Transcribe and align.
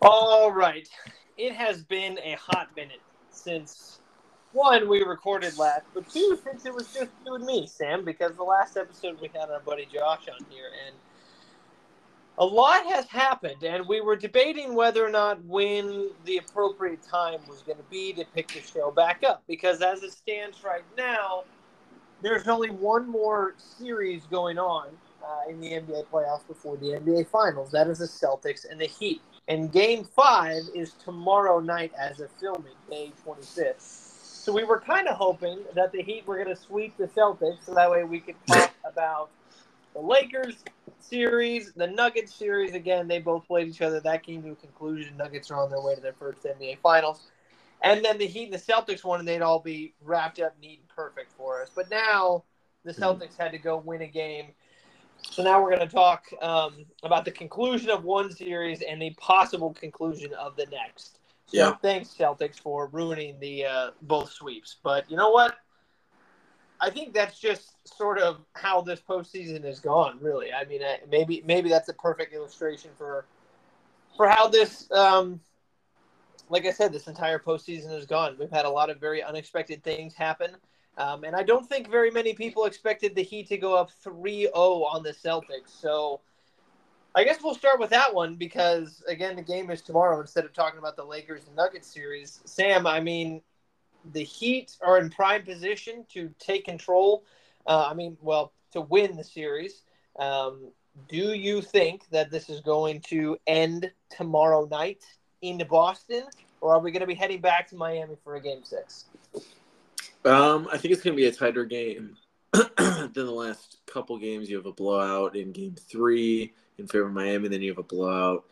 All 0.00 0.52
right. 0.52 0.88
It 1.36 1.54
has 1.54 1.82
been 1.82 2.18
a 2.22 2.36
hot 2.40 2.68
minute 2.76 3.00
since 3.30 4.00
one 4.52 4.88
we 4.88 5.02
recorded 5.02 5.58
last, 5.58 5.82
but 5.92 6.08
two 6.08 6.38
since 6.44 6.66
it 6.66 6.74
was 6.74 6.92
just 6.92 7.10
you 7.26 7.34
and 7.34 7.44
me, 7.44 7.66
Sam, 7.66 8.04
because 8.04 8.34
the 8.36 8.44
last 8.44 8.76
episode 8.76 9.20
we 9.20 9.28
had 9.34 9.50
our 9.50 9.60
buddy 9.60 9.86
Josh 9.92 10.28
on 10.28 10.44
here, 10.50 10.70
and 10.86 10.94
a 12.38 12.44
lot 12.44 12.86
has 12.86 13.06
happened, 13.06 13.62
and 13.64 13.86
we 13.88 14.00
were 14.00 14.14
debating 14.14 14.74
whether 14.74 15.04
or 15.04 15.10
not 15.10 15.44
when 15.44 16.10
the 16.24 16.38
appropriate 16.38 17.02
time 17.02 17.40
was 17.48 17.62
going 17.62 17.78
to 17.78 17.84
be 17.90 18.12
to 18.12 18.24
pick 18.34 18.48
the 18.48 18.60
show 18.60 18.92
back 18.92 19.24
up. 19.24 19.42
Because 19.48 19.82
as 19.82 20.04
it 20.04 20.12
stands 20.12 20.62
right 20.62 20.84
now, 20.96 21.42
there's 22.22 22.46
only 22.46 22.70
one 22.70 23.08
more 23.08 23.54
series 23.58 24.22
going 24.30 24.58
on 24.58 24.88
uh, 25.24 25.50
in 25.50 25.60
the 25.60 25.72
NBA 25.72 26.06
playoffs 26.06 26.46
before 26.46 26.76
the 26.76 26.86
NBA 26.86 27.28
Finals. 27.28 27.72
That 27.72 27.88
is 27.88 27.98
the 27.98 28.06
Celtics 28.06 28.64
and 28.70 28.80
the 28.80 28.86
Heat. 28.86 29.20
And 29.48 29.72
Game 29.72 30.04
Five 30.04 30.62
is 30.74 30.92
tomorrow 30.92 31.58
night 31.58 31.92
as 31.98 32.20
of 32.20 32.30
filming, 32.32 32.74
May 32.90 33.12
25th. 33.26 33.80
So 33.80 34.52
we 34.52 34.62
were 34.62 34.78
kind 34.78 35.08
of 35.08 35.16
hoping 35.16 35.60
that 35.74 35.90
the 35.90 36.02
Heat 36.02 36.26
were 36.26 36.36
going 36.36 36.54
to 36.54 36.60
sweep 36.60 36.96
the 36.98 37.06
Celtics, 37.06 37.64
so 37.64 37.74
that 37.74 37.90
way 37.90 38.04
we 38.04 38.20
could 38.20 38.36
talk 38.46 38.72
about 38.84 39.30
the 39.94 40.00
Lakers 40.00 40.56
series, 41.00 41.72
the 41.72 41.86
Nuggets 41.86 42.34
series. 42.34 42.74
Again, 42.74 43.08
they 43.08 43.20
both 43.20 43.46
played 43.46 43.68
each 43.68 43.80
other. 43.80 44.00
That 44.00 44.22
came 44.22 44.42
to 44.42 44.50
a 44.50 44.56
conclusion. 44.56 45.16
Nuggets 45.16 45.50
are 45.50 45.56
on 45.56 45.70
their 45.70 45.80
way 45.80 45.94
to 45.94 46.00
their 46.00 46.12
first 46.12 46.42
NBA 46.44 46.78
Finals. 46.78 47.30
And 47.82 48.04
then 48.04 48.18
the 48.18 48.26
Heat 48.26 48.44
and 48.44 48.52
the 48.52 48.58
Celtics 48.58 49.02
won, 49.02 49.20
and 49.20 49.28
they'd 49.28 49.40
all 49.40 49.60
be 49.60 49.94
wrapped 50.02 50.40
up 50.40 50.54
neat 50.60 50.80
and 50.80 50.88
perfect 50.88 51.32
for 51.32 51.62
us. 51.62 51.70
But 51.74 51.90
now 51.90 52.44
the 52.84 52.92
hmm. 52.92 53.02
Celtics 53.02 53.36
had 53.38 53.52
to 53.52 53.58
go 53.58 53.78
win 53.78 54.02
a 54.02 54.06
game. 54.06 54.48
So 55.22 55.42
now 55.42 55.62
we're 55.62 55.74
going 55.74 55.88
to 55.88 55.94
talk 55.94 56.26
um, 56.42 56.84
about 57.02 57.24
the 57.24 57.30
conclusion 57.30 57.90
of 57.90 58.04
one 58.04 58.30
series 58.30 58.82
and 58.82 59.00
the 59.00 59.10
possible 59.10 59.72
conclusion 59.72 60.32
of 60.34 60.56
the 60.56 60.66
next. 60.66 61.18
So 61.46 61.58
Yeah. 61.58 61.74
thanks, 61.80 62.08
Celtics, 62.10 62.58
for 62.60 62.88
ruining 62.88 63.38
the 63.40 63.64
uh, 63.66 63.90
both 64.02 64.30
sweeps. 64.32 64.76
But 64.82 65.10
you 65.10 65.16
know 65.16 65.30
what? 65.30 65.56
I 66.80 66.90
think 66.90 67.12
that's 67.12 67.38
just 67.38 67.72
sort 67.84 68.18
of 68.18 68.38
how 68.54 68.80
this 68.82 69.00
postseason 69.00 69.64
has 69.64 69.80
gone. 69.80 70.18
Really, 70.20 70.52
I 70.52 70.64
mean, 70.64 70.82
uh, 70.82 70.96
maybe 71.10 71.42
maybe 71.44 71.68
that's 71.68 71.88
a 71.88 71.94
perfect 71.94 72.32
illustration 72.32 72.90
for 72.96 73.26
for 74.16 74.28
how 74.28 74.48
this, 74.48 74.90
um, 74.92 75.40
like 76.48 76.66
I 76.66 76.70
said, 76.72 76.92
this 76.92 77.08
entire 77.08 77.38
postseason 77.38 77.90
has 77.92 78.06
gone. 78.06 78.36
We've 78.38 78.50
had 78.50 78.64
a 78.64 78.70
lot 78.70 78.90
of 78.90 79.00
very 79.00 79.22
unexpected 79.22 79.82
things 79.82 80.14
happen, 80.14 80.56
um, 80.98 81.24
and 81.24 81.34
I 81.34 81.42
don't 81.42 81.66
think 81.66 81.90
very 81.90 82.10
many 82.10 82.34
people 82.34 82.64
expected 82.64 83.14
the 83.14 83.22
Heat 83.22 83.48
to 83.48 83.56
go 83.56 83.74
up 83.74 83.90
3-0 84.04 84.50
on 84.54 85.02
the 85.02 85.12
Celtics. 85.12 85.80
So. 85.80 86.20
I 87.14 87.24
guess 87.24 87.38
we'll 87.42 87.54
start 87.54 87.80
with 87.80 87.90
that 87.90 88.14
one 88.14 88.36
because 88.36 89.02
again, 89.08 89.34
the 89.34 89.42
game 89.42 89.70
is 89.70 89.80
tomorrow 89.80 90.20
instead 90.20 90.44
of 90.44 90.52
talking 90.52 90.78
about 90.78 90.94
the 90.94 91.02
Lakers 91.02 91.46
and 91.48 91.56
Nuggets 91.56 91.92
series. 91.92 92.40
Sam, 92.44 92.86
I 92.86 93.00
mean, 93.00 93.40
the 94.12 94.22
Heat 94.22 94.76
are 94.82 94.98
in 94.98 95.10
prime 95.10 95.42
position 95.42 96.04
to 96.12 96.30
take 96.38 96.64
control. 96.64 97.24
Uh, 97.66 97.88
I 97.90 97.94
mean, 97.94 98.16
well, 98.20 98.52
to 98.72 98.80
win 98.82 99.16
the 99.16 99.24
series. 99.24 99.82
Um, 100.18 100.70
do 101.08 101.34
you 101.34 101.62
think 101.62 102.08
that 102.10 102.30
this 102.30 102.48
is 102.48 102.60
going 102.60 103.00
to 103.02 103.36
end 103.46 103.90
tomorrow 104.10 104.66
night 104.66 105.04
in 105.42 105.62
Boston, 105.68 106.24
or 106.60 106.74
are 106.74 106.80
we 106.80 106.90
going 106.90 107.00
to 107.00 107.06
be 107.06 107.14
heading 107.14 107.40
back 107.40 107.68
to 107.68 107.76
Miami 107.76 108.16
for 108.24 108.36
a 108.36 108.40
game 108.40 108.64
six? 108.64 109.04
Um, 110.28 110.68
I 110.70 110.76
think 110.76 110.92
it's 110.92 111.02
going 111.02 111.16
to 111.16 111.20
be 111.20 111.26
a 111.26 111.32
tighter 111.32 111.64
game 111.64 112.16
than 112.52 113.12
the 113.14 113.30
last 113.30 113.78
couple 113.86 114.18
games. 114.18 114.50
You 114.50 114.56
have 114.56 114.66
a 114.66 114.72
blowout 114.72 115.36
in 115.36 115.52
game 115.52 115.74
three 115.74 116.52
in 116.76 116.86
favor 116.86 117.06
of 117.06 117.12
Miami, 117.14 117.48
then 117.48 117.62
you 117.62 117.70
have 117.70 117.78
a 117.78 117.82
blowout 117.82 118.44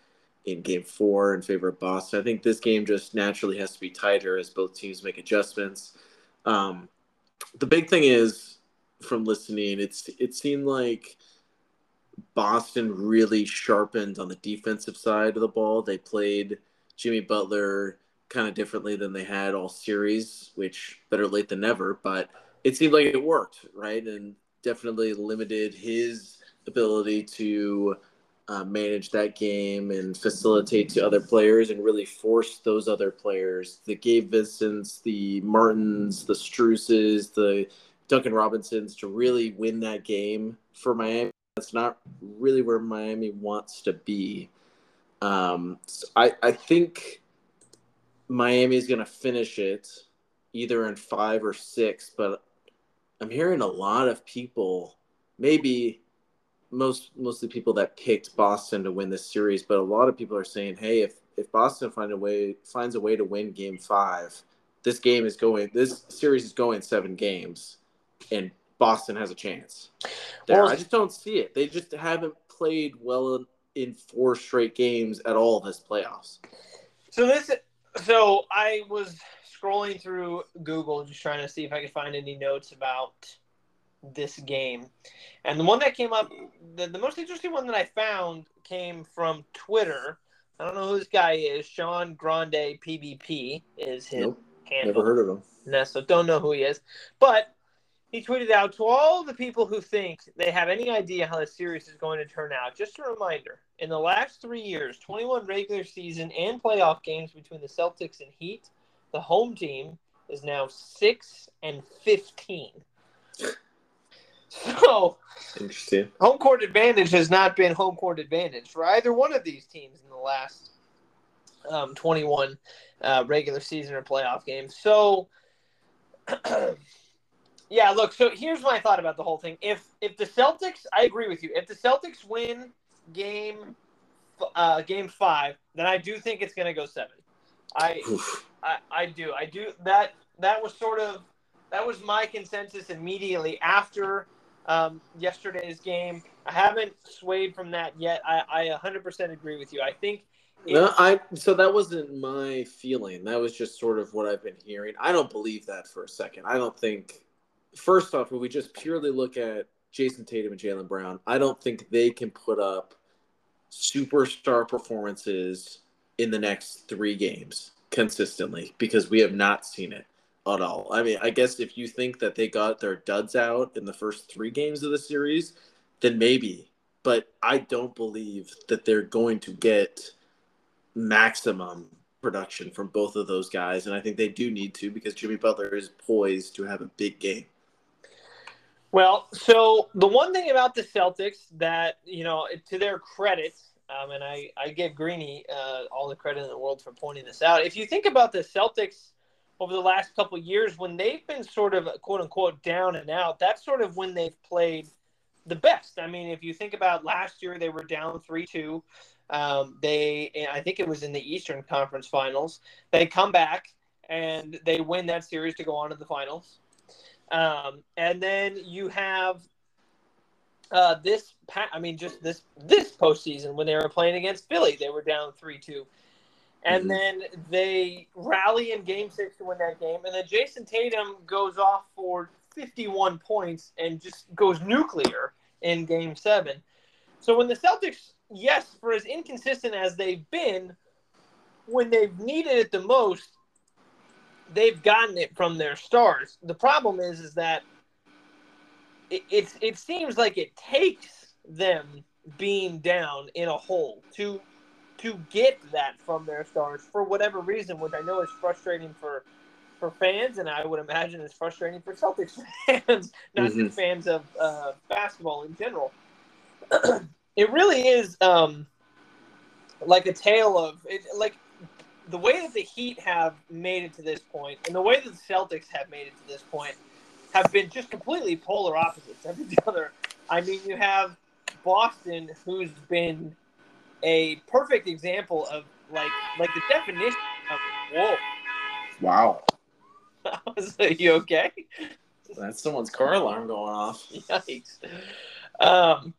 in 0.47 0.63
game 0.63 0.83
four 0.83 1.35
in 1.35 1.43
favor 1.43 1.69
of 1.69 1.79
Boston. 1.79 2.21
I 2.21 2.23
think 2.23 2.43
this 2.43 2.61
game 2.61 2.87
just 2.87 3.15
naturally 3.15 3.59
has 3.59 3.73
to 3.73 3.81
be 3.81 3.91
tighter 3.91 4.39
as 4.39 4.49
both 4.49 4.75
teams 4.75 5.03
make 5.03 5.19
adjustments. 5.19 5.99
Um, 6.47 6.89
the 7.59 7.67
big 7.67 7.91
thing 7.91 8.05
is 8.05 8.57
from 9.03 9.25
listening, 9.25 9.79
it's 9.79 10.09
it 10.19 10.35
seemed 10.35 10.65
like 10.65 11.17
Boston 12.35 12.95
really 12.95 13.45
sharpened 13.45 14.19
on 14.19 14.29
the 14.29 14.37
defensive 14.37 14.97
side 14.97 15.37
of 15.37 15.43
the 15.43 15.49
ball. 15.49 15.83
They 15.83 15.99
played 15.99 16.59
Jimmy 16.97 17.21
Butler 17.21 17.99
kind 18.29 18.49
of 18.49 18.55
differently 18.55 18.97
than 18.97 19.13
they 19.13 19.25
had 19.25 19.55
all 19.55 19.69
series, 19.69 20.51
which 20.55 21.01
better 21.11 21.27
late 21.27 21.49
than 21.49 21.61
never, 21.61 21.99
but 22.03 22.29
it 22.65 22.77
seemed 22.77 22.93
like 22.93 23.07
it 23.07 23.23
worked, 23.23 23.67
right? 23.75 24.05
And 24.05 24.35
definitely 24.63 25.15
limited 25.15 25.75
his 25.75 26.39
ability 26.67 27.23
to 27.23 27.97
uh, 28.49 28.65
manage 28.65 29.11
that 29.11 29.37
game 29.37 29.91
and 29.91 30.17
facilitate 30.17 30.89
to 30.89 31.05
other 31.05 31.21
players 31.21 31.71
and 31.71 31.85
really 31.85 32.05
force 32.05 32.59
those 32.59 32.89
other 32.89 33.11
players, 33.11 33.81
the 33.85 33.95
Gabe 33.95 34.31
Vincents, 34.31 35.01
the 35.01 35.41
Martins, 35.43 36.25
the 36.25 36.35
Struses, 36.35 37.33
the 37.33 37.67
Duncan 38.09 38.33
Robinsons, 38.33 38.95
to 38.97 39.09
really 39.09 39.53
win 39.53 39.81
that 39.81 40.05
game 40.05 40.57
for 40.73 40.95
Miami. 40.95 41.31
That's 41.57 41.75
not 41.75 41.99
really 42.21 42.63
where 42.63 42.79
Miami 42.79 43.31
wants 43.31 43.81
to 43.83 43.95
be. 43.95 44.51
Um, 45.23 45.79
so 45.87 46.07
I, 46.15 46.33
I 46.43 46.53
think 46.53 47.23
Miami 48.29 48.77
is 48.77 48.87
going 48.87 48.99
to 48.99 49.07
finish 49.07 49.59
it 49.59 49.89
either 50.53 50.87
in 50.89 50.97
five 50.97 51.45
or 51.45 51.53
six, 51.53 52.11
but 52.17 52.43
I'm 53.21 53.31
hearing 53.31 53.61
a 53.61 53.67
lot 53.67 54.09
of 54.09 54.25
people, 54.25 54.97
maybe 55.39 56.01
most 56.71 57.11
mostly 57.17 57.49
people 57.49 57.73
that 57.75 57.97
picked 57.97 58.37
Boston 58.37 58.83
to 58.85 58.93
win 58.93 59.09
this 59.09 59.25
series, 59.25 59.63
but 59.63 59.79
a 59.79 59.83
lot 59.83 60.09
of 60.09 60.17
people 60.19 60.37
are 60.37 60.45
saying, 60.45 60.77
hey, 60.77 61.03
if 61.03 61.15
if 61.37 61.51
Boston 61.53 61.91
find 61.91 62.13
a 62.13 62.17
way 62.17 62.57
finds 62.65 62.95
a 62.95 63.01
way 63.01 63.17
to 63.17 63.25
win 63.25 63.53
Game 63.53 63.79
Five, 63.79 64.35
this 64.83 64.99
game 64.99 65.25
is 65.25 65.37
going. 65.37 65.71
This 65.73 66.05
series 66.09 66.45
is 66.45 66.53
going 66.53 66.83
seven 66.83 67.15
games, 67.15 67.79
and 68.33 68.51
Boston 68.79 69.17
has 69.17 69.31
a 69.31 69.35
chance. 69.35 69.91
There, 70.47 70.63
Well- 70.63 70.73
I 70.73 70.77
just 70.77 70.91
don't 70.91 71.13
see 71.13 71.39
it. 71.39 71.55
They 71.55 71.67
just 71.69 71.93
haven't 71.93 72.35
played 72.49 72.95
well 73.01 73.37
in, 73.37 73.47
in 73.75 73.95
four 73.95 74.35
straight 74.35 74.75
games 74.75 75.21
at 75.21 75.37
all 75.37 75.61
this 75.61 75.81
playoffs. 75.89 76.39
So 77.11 77.27
this, 77.27 77.51
so 78.03 78.45
I 78.51 78.83
was 78.89 79.19
scrolling 79.61 80.01
through 80.01 80.43
Google 80.63 81.05
just 81.05 81.21
trying 81.23 81.41
to 81.41 81.49
see 81.49 81.65
if 81.65 81.73
I 81.73 81.81
could 81.83 81.93
find 81.93 82.15
any 82.15 82.37
notes 82.37 82.73
about 82.73 83.15
this 84.15 84.39
game, 84.41 84.87
and 85.45 85.59
the 85.59 85.65
one 85.65 85.79
that 85.81 85.97
came 85.97 86.13
up, 86.13 86.31
the, 86.77 86.87
the 86.87 86.99
most 86.99 87.19
interesting 87.19 87.53
one 87.53 87.67
that 87.67 87.75
I 87.77 87.85
found 87.85 88.47
came 88.65 89.05
from 89.05 89.45
Twitter. 89.53 90.19
I 90.61 90.65
don't 90.65 90.75
know 90.75 90.89
who 90.89 90.99
this 90.99 91.09
guy 91.09 91.33
is. 91.33 91.67
Sean 91.67 92.15
Grande 92.15 92.79
PBP 92.87 93.63
is 93.77 94.07
his 94.07 94.27
Nope, 94.27 94.43
handle. 94.65 94.95
never 94.95 95.05
heard 95.05 95.29
of 95.29 95.37
him. 95.37 95.43
No, 95.67 95.85
so 95.85 96.01
don't 96.01 96.27
know 96.27 96.39
who 96.39 96.53
he 96.53 96.63
is. 96.63 96.81
But 97.19 97.56
he 98.17 98.23
tweeted 98.23 98.51
out 98.51 98.73
to 98.73 98.85
all 98.85 99.23
the 99.23 99.35
people 99.35 99.67
who 99.67 99.79
think 99.79 100.21
they 100.37 100.51
have 100.51 100.71
any 100.71 100.89
idea 100.89 101.27
how 101.27 101.39
the 101.39 101.47
series 101.47 101.87
is 101.87 101.97
going 101.97 102.19
to 102.19 102.25
turn 102.25 102.51
out. 102.51 102.75
Just 102.75 102.99
a 102.99 103.03
reminder: 103.03 103.61
in 103.79 103.91
the 103.91 103.99
last 103.99 104.41
three 104.41 104.63
years, 104.63 104.99
21 104.99 105.45
regular 105.45 105.85
season 105.85 106.33
and 106.33 106.63
playoff 106.63 107.03
games 107.03 107.33
between 107.33 107.61
the 107.61 107.67
Celtics 107.67 108.21
and 108.21 108.31
Heat, 108.39 108.71
the 109.13 109.21
home 109.21 109.55
team 109.55 109.99
is 110.31 110.43
now 110.43 110.67
six 110.67 111.51
and 111.63 111.83
15. 112.05 112.71
So 114.81 115.19
Interesting. 115.61 116.11
home 116.19 116.39
court 116.39 116.63
advantage 116.63 117.11
has 117.11 117.31
not 117.31 117.55
been 117.55 117.75
home 117.75 117.97
court 117.97 118.19
advantage 118.19 118.71
for 118.71 118.87
either 118.87 119.13
one 119.13 119.35
of 119.35 119.45
these 119.45 119.67
teams 119.67 120.01
in 120.03 120.09
the 120.09 120.17
last 120.17 120.71
um, 121.69 121.95
21 121.95 122.57
uh, 123.03 123.25
regular 123.27 123.61
season 123.61 123.95
or 123.95 124.01
playoff 124.01 124.47
games. 124.47 124.75
So, 124.75 125.29
yeah, 127.69 127.91
look. 127.91 128.13
So 128.13 128.31
here's 128.31 128.63
my 128.63 128.79
thought 128.79 129.01
about 129.01 129.17
the 129.17 129.23
whole 129.23 129.39
thing. 129.39 129.59
If 129.61 129.85
if 130.01 130.17
the 130.17 130.27
Celtics, 130.27 130.87
I 130.93 131.05
agree 131.05 131.29
with 131.29 131.43
you. 131.43 131.51
If 131.55 131.67
the 131.67 131.75
Celtics 131.75 132.25
win 132.25 132.71
game 133.13 133.75
uh, 134.55 134.83
game 134.83 135.09
five, 135.09 135.57
then 135.75 135.87
I 135.87 135.99
do 135.99 136.19
think 136.19 136.43
it's 136.43 136.55
going 136.55 136.67
to 136.67 136.75
go 136.75 136.87
seven. 136.87 137.17
I 137.75 138.03
I, 138.63 138.77
I 138.91 139.07
do. 139.07 139.33
I 139.33 139.47
do 139.47 139.73
that. 139.85 140.15
That 140.39 140.63
was 140.63 140.75
sort 140.75 141.01
of 141.01 141.23
that 141.71 141.87
was 141.87 142.03
my 142.03 142.27
consensus 142.27 142.91
immediately 142.91 143.61
after 143.61 144.27
um, 144.67 145.01
yesterday's 145.19 145.81
game. 145.81 146.23
I 146.47 146.53
haven't 146.53 146.93
swayed 147.05 147.55
from 147.55 147.71
that 147.73 147.93
yet. 147.99 148.21
I, 148.25 148.43
I 148.49 148.79
100% 148.79 149.33
agree 149.33 149.59
with 149.59 149.73
you. 149.73 149.81
I 149.83 149.93
think 149.93 150.23
No, 150.67 150.93
I 150.99 151.21
so 151.35 151.55
that 151.55 151.73
wasn't 151.73 152.17
my 152.19 152.65
feeling. 152.65 153.25
That 153.25 153.41
was 153.41 153.57
just 153.57 153.79
sort 153.79 153.99
of 153.99 154.13
what 154.15 154.27
I've 154.27 154.43
been 154.43 154.57
hearing. 154.65 154.95
I 155.01 155.13
don't 155.13 155.31
believe 155.31 155.67
that 155.67 155.89
for 155.89 156.05
a 156.05 156.09
second. 156.09 156.45
I 156.47 156.55
don't 156.55 156.79
think. 156.79 157.23
First 157.77 158.15
off, 158.15 158.33
if 158.33 158.41
we 158.41 158.49
just 158.49 158.75
purely 158.75 159.11
look 159.11 159.37
at 159.37 159.67
Jayson 159.93 160.25
Tatum 160.25 160.53
and 160.53 160.61
Jaylen 160.61 160.89
Brown, 160.89 161.21
I 161.27 161.39
don't 161.39 161.61
think 161.61 161.89
they 161.91 162.11
can 162.11 162.31
put 162.31 162.59
up 162.59 162.95
superstar 163.71 164.67
performances 164.67 165.81
in 166.19 166.31
the 166.31 166.39
next 166.39 166.89
three 166.89 167.15
games 167.15 167.73
consistently 167.91 168.75
because 168.79 169.11
we 169.11 169.21
have 169.21 169.35
not 169.35 169.67
seen 169.67 169.93
it 169.93 170.07
at 170.47 170.61
all. 170.61 170.89
I 170.93 171.03
mean, 171.03 171.19
I 171.23 171.31
guess 171.31 171.61
if 171.61 171.77
you 171.77 171.89
think 171.89 172.19
that 172.21 172.35
they 172.35 172.49
got 172.49 172.81
their 172.81 172.97
duds 172.97 173.37
out 173.37 173.77
in 173.77 173.85
the 173.85 173.93
first 173.93 174.31
three 174.33 174.51
games 174.51 174.83
of 174.83 174.91
the 174.91 174.99
series, 174.99 175.55
then 176.01 176.19
maybe. 176.19 176.71
But 177.03 177.33
I 177.43 177.59
don't 177.59 177.95
believe 177.95 178.53
that 178.69 178.85
they're 178.85 179.03
going 179.03 179.41
to 179.41 179.53
get 179.53 180.01
maximum 180.95 181.87
production 182.23 182.71
from 182.71 182.89
both 182.89 183.17
of 183.17 183.27
those 183.27 183.49
guys, 183.49 183.87
and 183.87 183.95
I 183.95 184.01
think 184.01 184.17
they 184.17 184.29
do 184.29 184.51
need 184.51 184.75
to 184.75 184.91
because 184.91 185.15
Jimmy 185.15 185.37
Butler 185.37 185.75
is 185.75 185.91
poised 185.91 186.57
to 186.57 186.65
have 186.65 186.81
a 186.81 186.91
big 186.97 187.21
game. 187.21 187.47
Well, 188.97 189.29
so 189.35 189.91
the 189.95 190.07
one 190.07 190.33
thing 190.33 190.51
about 190.51 190.75
the 190.75 190.83
Celtics 190.83 191.49
that 191.59 191.99
you 192.07 192.25
know, 192.25 192.49
to 192.71 192.79
their 192.79 192.99
credit, 192.99 193.59
um, 193.91 194.11
and 194.11 194.25
I 194.25 194.49
I 194.57 194.71
give 194.71 194.95
Greeny 194.95 195.45
uh, 195.55 195.83
all 195.93 196.09
the 196.09 196.17
credit 196.17 196.45
in 196.45 196.49
the 196.49 196.57
world 196.57 196.81
for 196.81 196.95
pointing 196.95 197.27
this 197.27 197.43
out. 197.43 197.63
If 197.63 197.77
you 197.77 197.85
think 197.85 198.07
about 198.07 198.33
the 198.33 198.39
Celtics 198.39 199.09
over 199.61 199.75
the 199.75 199.81
last 199.81 200.17
couple 200.17 200.39
years, 200.39 200.79
when 200.79 200.97
they've 200.97 201.27
been 201.27 201.45
sort 201.45 201.75
of 201.75 201.87
quote 202.01 202.23
unquote 202.23 202.63
down 202.63 202.97
and 202.97 203.11
out, 203.11 203.39
that's 203.39 203.63
sort 203.63 203.83
of 203.83 203.99
when 203.99 204.15
they've 204.15 204.43
played 204.43 204.89
the 205.45 205.57
best. 205.57 205.99
I 205.99 206.07
mean, 206.07 206.29
if 206.29 206.43
you 206.43 206.55
think 206.55 206.73
about 206.73 207.05
last 207.05 207.43
year, 207.43 207.59
they 207.59 207.69
were 207.69 207.85
down 207.85 208.19
three 208.21 208.47
two. 208.47 208.83
Um, 209.29 209.77
they, 209.83 210.49
I 210.51 210.63
think 210.63 210.81
it 210.81 210.89
was 210.89 211.03
in 211.03 211.13
the 211.13 211.21
Eastern 211.21 211.63
Conference 211.65 212.07
Finals. 212.07 212.61
They 212.93 213.05
come 213.05 213.31
back 213.31 213.75
and 214.09 214.59
they 214.65 214.81
win 214.81 215.05
that 215.09 215.25
series 215.25 215.55
to 215.57 215.65
go 215.65 215.77
on 215.77 215.91
to 215.91 215.97
the 215.97 216.07
finals. 216.07 216.61
Um, 217.31 217.83
and 217.97 218.23
then 218.23 218.59
you 218.65 218.89
have 218.89 219.41
uh, 220.71 220.97
this. 221.03 221.35
I 221.73 221.79
mean, 221.79 221.97
just 221.97 222.23
this 222.23 222.43
this 222.65 222.93
postseason 222.93 223.55
when 223.55 223.67
they 223.67 223.75
were 223.75 223.89
playing 223.89 224.17
against 224.17 224.49
Philly, 224.49 224.77
they 224.79 224.89
were 224.89 225.03
down 225.03 225.33
three 225.33 225.59
two, 225.59 225.87
and 226.65 226.85
mm-hmm. 226.85 226.89
then 226.89 227.23
they 227.51 228.09
rally 228.15 228.73
in 228.73 228.83
Game 228.83 229.11
Six 229.11 229.37
to 229.39 229.45
win 229.45 229.59
that 229.59 229.81
game, 229.81 230.01
and 230.05 230.15
then 230.15 230.25
Jayson 230.27 230.65
Tatum 230.65 231.17
goes 231.27 231.59
off 231.59 231.85
for 231.95 232.31
fifty 232.55 232.87
one 232.87 233.19
points 233.19 233.73
and 233.79 234.01
just 234.01 234.33
goes 234.35 234.61
nuclear 234.61 235.33
in 235.63 235.85
Game 235.85 236.15
Seven. 236.15 236.63
So 237.21 237.37
when 237.37 237.49
the 237.49 237.57
Celtics 237.57 238.13
yes, 238.31 238.77
for 238.81 238.93
as 238.93 239.05
inconsistent 239.05 239.75
as 239.75 239.97
they've 239.97 240.29
been, 240.31 240.75
when 241.67 241.91
they've 241.91 242.19
needed 242.19 242.57
it 242.57 242.71
the 242.71 242.81
most, 242.81 243.36
they've 244.55 244.83
gotten 244.83 245.19
it 245.19 245.35
from 245.37 245.59
their 245.59 245.77
stars. 245.77 246.39
The 246.43 246.55
problem 246.55 247.01
is, 247.01 247.21
is 247.21 247.35
that 247.35 247.63
it, 249.11 249.23
it's 249.31 249.55
it 249.61 249.79
seems 249.79 250.17
like 250.17 250.39
it 250.39 250.55
takes 250.57 251.35
them 251.49 252.05
being 252.39 252.79
down 252.79 253.29
in 253.35 253.49
a 253.49 253.57
hole 253.57 254.03
to 254.15 254.41
to 254.99 255.21
get 255.31 255.61
that 255.73 256.01
from 256.05 256.25
their 256.25 256.45
stars 256.45 256.83
for 256.91 257.05
whatever 257.05 257.41
reason, 257.41 257.79
which 257.79 257.93
I 257.95 258.01
know 258.01 258.21
is 258.23 258.31
frustrating 258.41 258.95
for 258.99 259.25
for 259.79 259.91
fans, 259.91 260.39
and 260.39 260.49
I 260.49 260.65
would 260.65 260.81
imagine 260.81 261.21
is 261.21 261.33
frustrating 261.33 261.83
for 261.83 261.95
Celtics 261.95 262.39
fans, 262.67 263.13
not 263.35 263.51
mm-hmm. 263.51 263.65
just 263.65 263.77
fans 263.77 264.07
of 264.07 264.25
uh, 264.41 264.73
basketball 264.89 265.43
in 265.43 265.55
general. 265.57 265.93
it 267.37 267.53
really 267.53 267.87
is 267.89 268.17
um, 268.21 268.67
like 269.85 270.07
a 270.07 270.13
tale 270.13 270.59
of 270.59 270.79
it, 270.87 271.03
like 271.17 271.37
the 272.09 272.19
way 272.19 272.41
that 272.41 272.55
the 272.55 272.63
Heat 272.63 273.01
have 273.01 273.35
made 273.51 273.85
it 273.85 273.95
to 273.95 274.03
this 274.03 274.21
point, 274.21 274.59
and 274.67 274.75
the 274.75 274.83
way 274.83 275.01
that 275.01 275.13
the 275.13 275.35
Celtics 275.35 275.67
have 275.69 275.91
made 275.91 276.07
it 276.07 276.13
to 276.23 276.29
this 276.29 276.43
point, 276.43 276.75
have 277.33 277.51
been 277.53 277.69
just 277.69 277.91
completely 277.91 278.37
polar 278.37 278.77
opposites 278.77 279.27
every 279.27 279.47
other. 279.67 279.93
I 280.31 280.41
mean, 280.41 280.61
you 280.67 280.77
have 280.77 281.17
Boston, 281.65 282.31
who's 282.45 282.71
been 282.89 283.35
a 284.03 284.37
perfect 284.47 284.89
example 284.89 285.47
of 285.51 285.65
like 285.93 286.11
like 286.39 286.51
the 286.55 286.63
definition 286.69 287.21
of 287.51 287.59
wolf. 287.95 288.19
Wow. 289.01 289.43
Are 290.81 290.89
you 290.89 291.13
okay? 291.13 291.53
That's 292.37 292.63
someone's 292.63 292.91
car 292.91 293.15
alarm 293.15 293.47
going 293.47 293.73
off. 293.73 294.07
Yikes. 294.13 294.79
Um, 295.61 296.15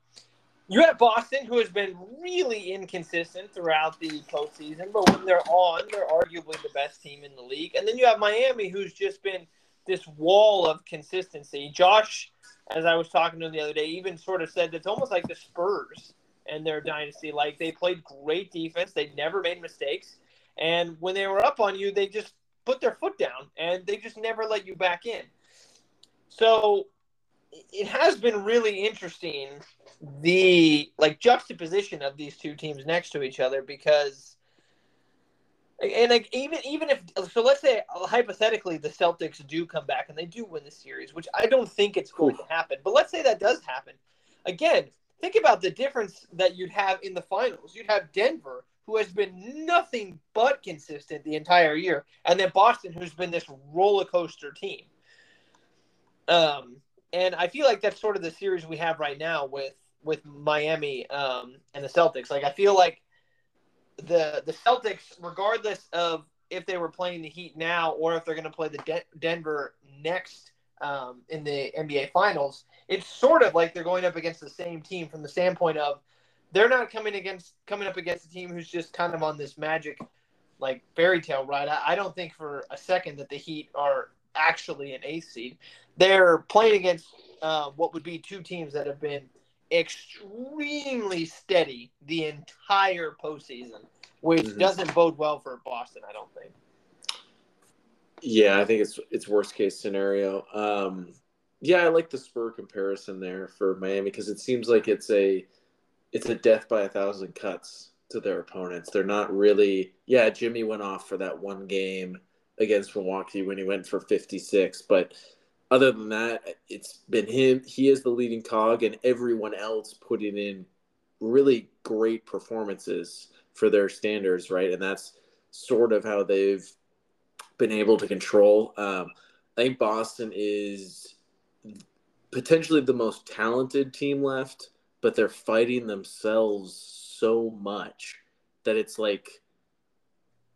you 0.70 0.82
have 0.82 0.98
Boston, 0.98 1.46
who 1.46 1.60
has 1.60 1.70
been 1.70 1.98
really 2.22 2.72
inconsistent 2.72 3.54
throughout 3.54 4.00
the 4.00 4.22
postseason, 4.32 4.92
but 4.92 5.10
when 5.10 5.26
they're 5.26 5.48
on, 5.48 5.84
they're 5.92 6.08
arguably 6.08 6.62
the 6.62 6.70
best 6.74 7.02
team 7.02 7.24
in 7.24 7.36
the 7.36 7.42
league. 7.42 7.76
And 7.76 7.88
then 7.88 7.98
you 7.98 8.06
have 8.06 8.20
Miami, 8.20 8.68
who's 8.68 8.94
just 8.94 9.24
been 9.24 9.48
this 9.86 10.06
wall 10.06 10.68
of 10.68 10.84
consistency. 10.84 11.72
Josh, 11.74 12.32
as 12.76 12.84
I 12.86 12.96
was 12.96 13.08
talking 13.10 13.40
to 13.40 13.46
him 13.46 13.54
the 13.54 13.62
other 13.62 13.74
day, 13.74 13.86
even 13.86 14.18
sort 14.18 14.42
of 14.42 14.50
said 14.50 14.74
it's 14.74 14.88
almost 14.88 15.12
like 15.12 15.28
the 15.28 15.36
Spurs 15.36 16.14
and 16.50 16.66
their 16.66 16.82
dynasty. 16.82 17.32
Like 17.32 17.58
they 17.58 17.72
played 17.72 18.04
great 18.04 18.52
defense, 18.52 18.92
they 18.92 19.12
never 19.16 19.42
made 19.42 19.62
mistakes, 19.62 20.18
and 20.58 20.98
when 21.00 21.16
they 21.16 21.28
were 21.28 21.44
up 21.44 21.62
on 21.62 21.78
you, 21.78 21.92
they 21.92 22.08
just 22.08 22.34
put 22.66 22.82
their 22.82 22.92
foot 22.92 23.18
down 23.18 23.48
and 23.56 23.86
they 23.86 23.96
just 23.96 24.18
never 24.18 24.44
let 24.44 24.68
you 24.68 24.76
back 24.76 25.06
in. 25.06 25.24
So 26.28 26.88
it 27.72 27.88
has 27.88 28.16
been 28.16 28.44
really 28.44 28.86
interesting 28.86 29.50
the 30.22 30.92
like 30.98 31.20
juxtaposition 31.20 32.02
of 32.02 32.18
these 32.18 32.38
two 32.38 32.56
teams 32.56 32.86
next 32.86 33.12
to 33.12 33.24
each 33.24 33.40
other 33.40 33.62
because 33.62 34.38
and 35.82 36.12
like 36.12 36.30
even 36.34 36.60
even 36.66 36.90
if 36.90 37.02
so 37.32 37.42
let's 37.42 37.62
say 37.62 37.82
hypothetically 37.90 38.78
the 38.78 38.90
Celtics 38.90 39.46
do 39.48 39.66
come 39.66 39.86
back 39.86 40.10
and 40.10 40.18
they 40.18 40.26
do 40.26 40.46
win 40.46 40.64
the 40.64 40.72
series 40.72 41.14
which 41.14 41.28
I 41.34 41.46
don't 41.46 41.70
think 41.70 41.98
it's 41.98 42.12
going 42.12 42.36
to 42.38 42.44
happen 42.50 42.78
but 42.84 42.94
let's 42.94 43.12
say 43.12 43.24
that 43.24 43.40
does 43.40 43.62
happen. 43.64 43.94
Again 44.46 44.86
think 45.20 45.36
about 45.36 45.62
the 45.62 45.72
difference 45.72 46.28
that 46.34 46.56
you'd 46.56 46.70
have 46.70 47.00
in 47.02 47.14
the 47.14 47.22
finals. 47.22 47.74
You'd 47.76 47.90
have 47.90 48.12
Denver 48.12 48.66
who 48.86 48.98
has 48.98 49.08
been 49.08 49.66
nothing 49.66 50.20
but 50.34 50.64
consistent 50.64 51.24
the 51.24 51.36
entire 51.36 51.76
year 51.76 52.06
and 52.26 52.40
then 52.40 52.52
Boston 52.54 52.94
who's 52.94 53.14
been 53.14 53.32
this 53.32 53.50
roller 53.74 54.06
coaster 54.06 54.52
team. 54.52 54.84
Um 56.28 56.78
and 57.14 57.36
I 57.36 57.48
feel 57.48 57.66
like 57.66 57.82
that's 57.82 58.00
sort 58.00 58.16
of 58.16 58.22
the 58.22 58.32
series 58.32 58.66
we 58.66 58.78
have 58.78 59.00
right 59.00 59.18
now 59.18 59.46
with 59.46 59.74
with 60.04 60.26
Miami 60.26 61.10
um, 61.10 61.56
and 61.74 61.84
the 61.84 61.90
Celtics. 61.90 62.30
Like 62.30 62.44
I 62.44 62.52
feel 62.52 62.76
like 62.76 63.02
the 63.98 64.44
the 64.46 64.54
Celtics, 64.54 65.18
regardless 65.22 65.88
of 65.94 66.26
if 66.50 66.66
they 66.66 66.78
were 66.78 66.90
playing 66.90 67.22
the 67.22 67.30
Heat 67.30 67.58
now 67.58 67.92
or 67.92 68.16
if 68.16 68.26
they're 68.26 68.36
going 68.36 68.44
to 68.46 68.50
play 68.50 68.70
the 68.70 68.78
De- 68.80 69.04
Denver 69.20 69.76
next 70.02 70.52
um, 70.82 71.22
in 71.30 71.44
the 71.44 71.74
NBA 71.78 72.12
Finals, 72.12 72.66
it's 72.88 73.06
sort 73.06 73.44
of 73.44 73.54
like 73.54 73.74
they're 73.74 73.84
going 73.84 74.06
up 74.06 74.16
against 74.16 74.40
the 74.40 74.50
same 74.50 74.82
team 74.82 75.08
from 75.08 75.22
the 75.22 75.28
standpoint 75.28 75.78
of 75.78 76.00
they're 76.54 76.70
not 76.70 76.90
coming 76.90 77.16
against 77.16 77.54
coming 77.66 77.88
up 77.88 77.98
against 77.98 78.26
a 78.26 78.30
team 78.30 78.50
who's 78.50 78.68
just 78.68 78.94
kind 78.94 79.14
of 79.14 79.24
on 79.24 79.38
this 79.38 79.58
magic 79.58 80.00
like 80.60 80.84
fairy 80.96 81.22
tale 81.22 81.46
ride. 81.46 81.68
I, 81.68 81.82
I 81.88 81.96
don't 81.96 82.16
think 82.16 82.34
for 82.34 82.64
a 82.72 82.78
second 82.78 83.18
that 83.18 83.30
the 83.30 83.36
Heat 83.36 83.70
are 83.76 84.10
actually 84.36 84.94
an 84.94 85.02
eighth 85.04 85.30
seed. 85.32 85.58
They're 85.98 86.40
playing 86.40 86.76
against 86.76 87.08
uh, 87.42 87.72
what 87.76 87.94
would 87.94 88.04
be 88.04 88.18
two 88.18 88.42
teams 88.42 88.74
that 88.74 88.88
have 88.88 89.00
been 89.00 89.24
extremely 89.72 91.26
steady 91.26 91.92
the 92.06 92.26
entire 92.26 93.16
postseason, 93.22 93.86
which 94.22 94.44
mm-hmm. 94.44 94.60
doesn't 94.60 94.94
bode 94.94 95.18
well 95.18 95.40
for 95.40 95.60
Boston, 95.66 96.04
I 96.08 96.14
don't 96.14 96.34
think. 96.34 96.52
Yeah, 98.22 98.60
I 98.60 98.66
think 98.66 98.82
it's 98.82 99.00
it's 99.12 99.28
worst 99.28 99.54
case 99.56 99.80
scenario. 99.80 100.46
Um, 100.54 101.14
yeah, 101.62 101.78
I 101.78 101.90
like 101.90 102.10
the 102.10 102.18
Spur 102.18 102.52
comparison 102.52 103.20
there 103.20 103.48
for 103.48 103.76
Miami 103.76 104.10
because 104.10 104.30
it 104.30 104.40
seems 104.40 104.68
like 104.70 104.88
it's 104.88 105.10
a 105.12 105.46
it's 106.14 106.30
a 106.30 106.36
death 106.36 106.68
by 106.68 106.82
a 106.82 106.90
thousand 106.90 107.36
cuts 107.36 107.92
to 108.10 108.20
their 108.20 108.40
opponents. 108.40 108.90
They're 108.90 109.04
not 109.04 109.36
really. 109.36 109.94
Yeah, 110.06 110.30
Jimmy 110.30 110.64
went 110.64 110.82
off 110.82 111.08
for 111.08 111.18
that 111.18 111.38
one 111.38 111.68
game 111.68 112.18
against 112.60 112.96
Milwaukee 112.96 113.44
when 113.44 113.58
he 113.58 113.64
went 113.64 113.86
for 113.86 114.00
56. 114.00 114.84
But 114.84 115.14
other 115.70 115.92
than 115.92 116.10
that, 116.10 116.44
it's 116.70 117.00
been 117.10 117.28
him. 117.28 117.62
He 117.66 117.90
is 117.90 118.02
the 118.02 118.10
leading 118.10 118.42
cog, 118.42 118.84
and 118.84 118.98
everyone 119.04 119.54
else 119.54 119.94
putting 119.94 120.38
in 120.38 120.66
really 121.20 121.70
great 121.84 122.26
performances 122.26 123.28
for 123.54 123.70
their 123.70 123.90
standards, 123.90 124.50
right? 124.50 124.72
And 124.72 124.82
that's 124.82 125.14
sort 125.52 125.92
of 125.92 126.04
how 126.04 126.24
they've 126.24 126.70
been 127.58 127.72
able 127.72 127.98
to 127.98 128.08
control. 128.08 128.74
Um, 128.78 129.08
I 129.58 129.64
think 129.64 129.80
Boston 129.80 130.32
is 130.34 131.16
potentially 132.32 132.82
the 132.82 132.94
most 132.94 133.26
talented 133.26 133.94
team 133.94 134.24
left, 134.24 134.70
but 135.02 135.16
they're 135.16 135.28
fighting 135.28 135.88
themselves 135.88 136.74
so 137.20 137.50
much 137.60 138.18
that 138.64 138.78
it's 138.78 138.98
like. 138.98 139.30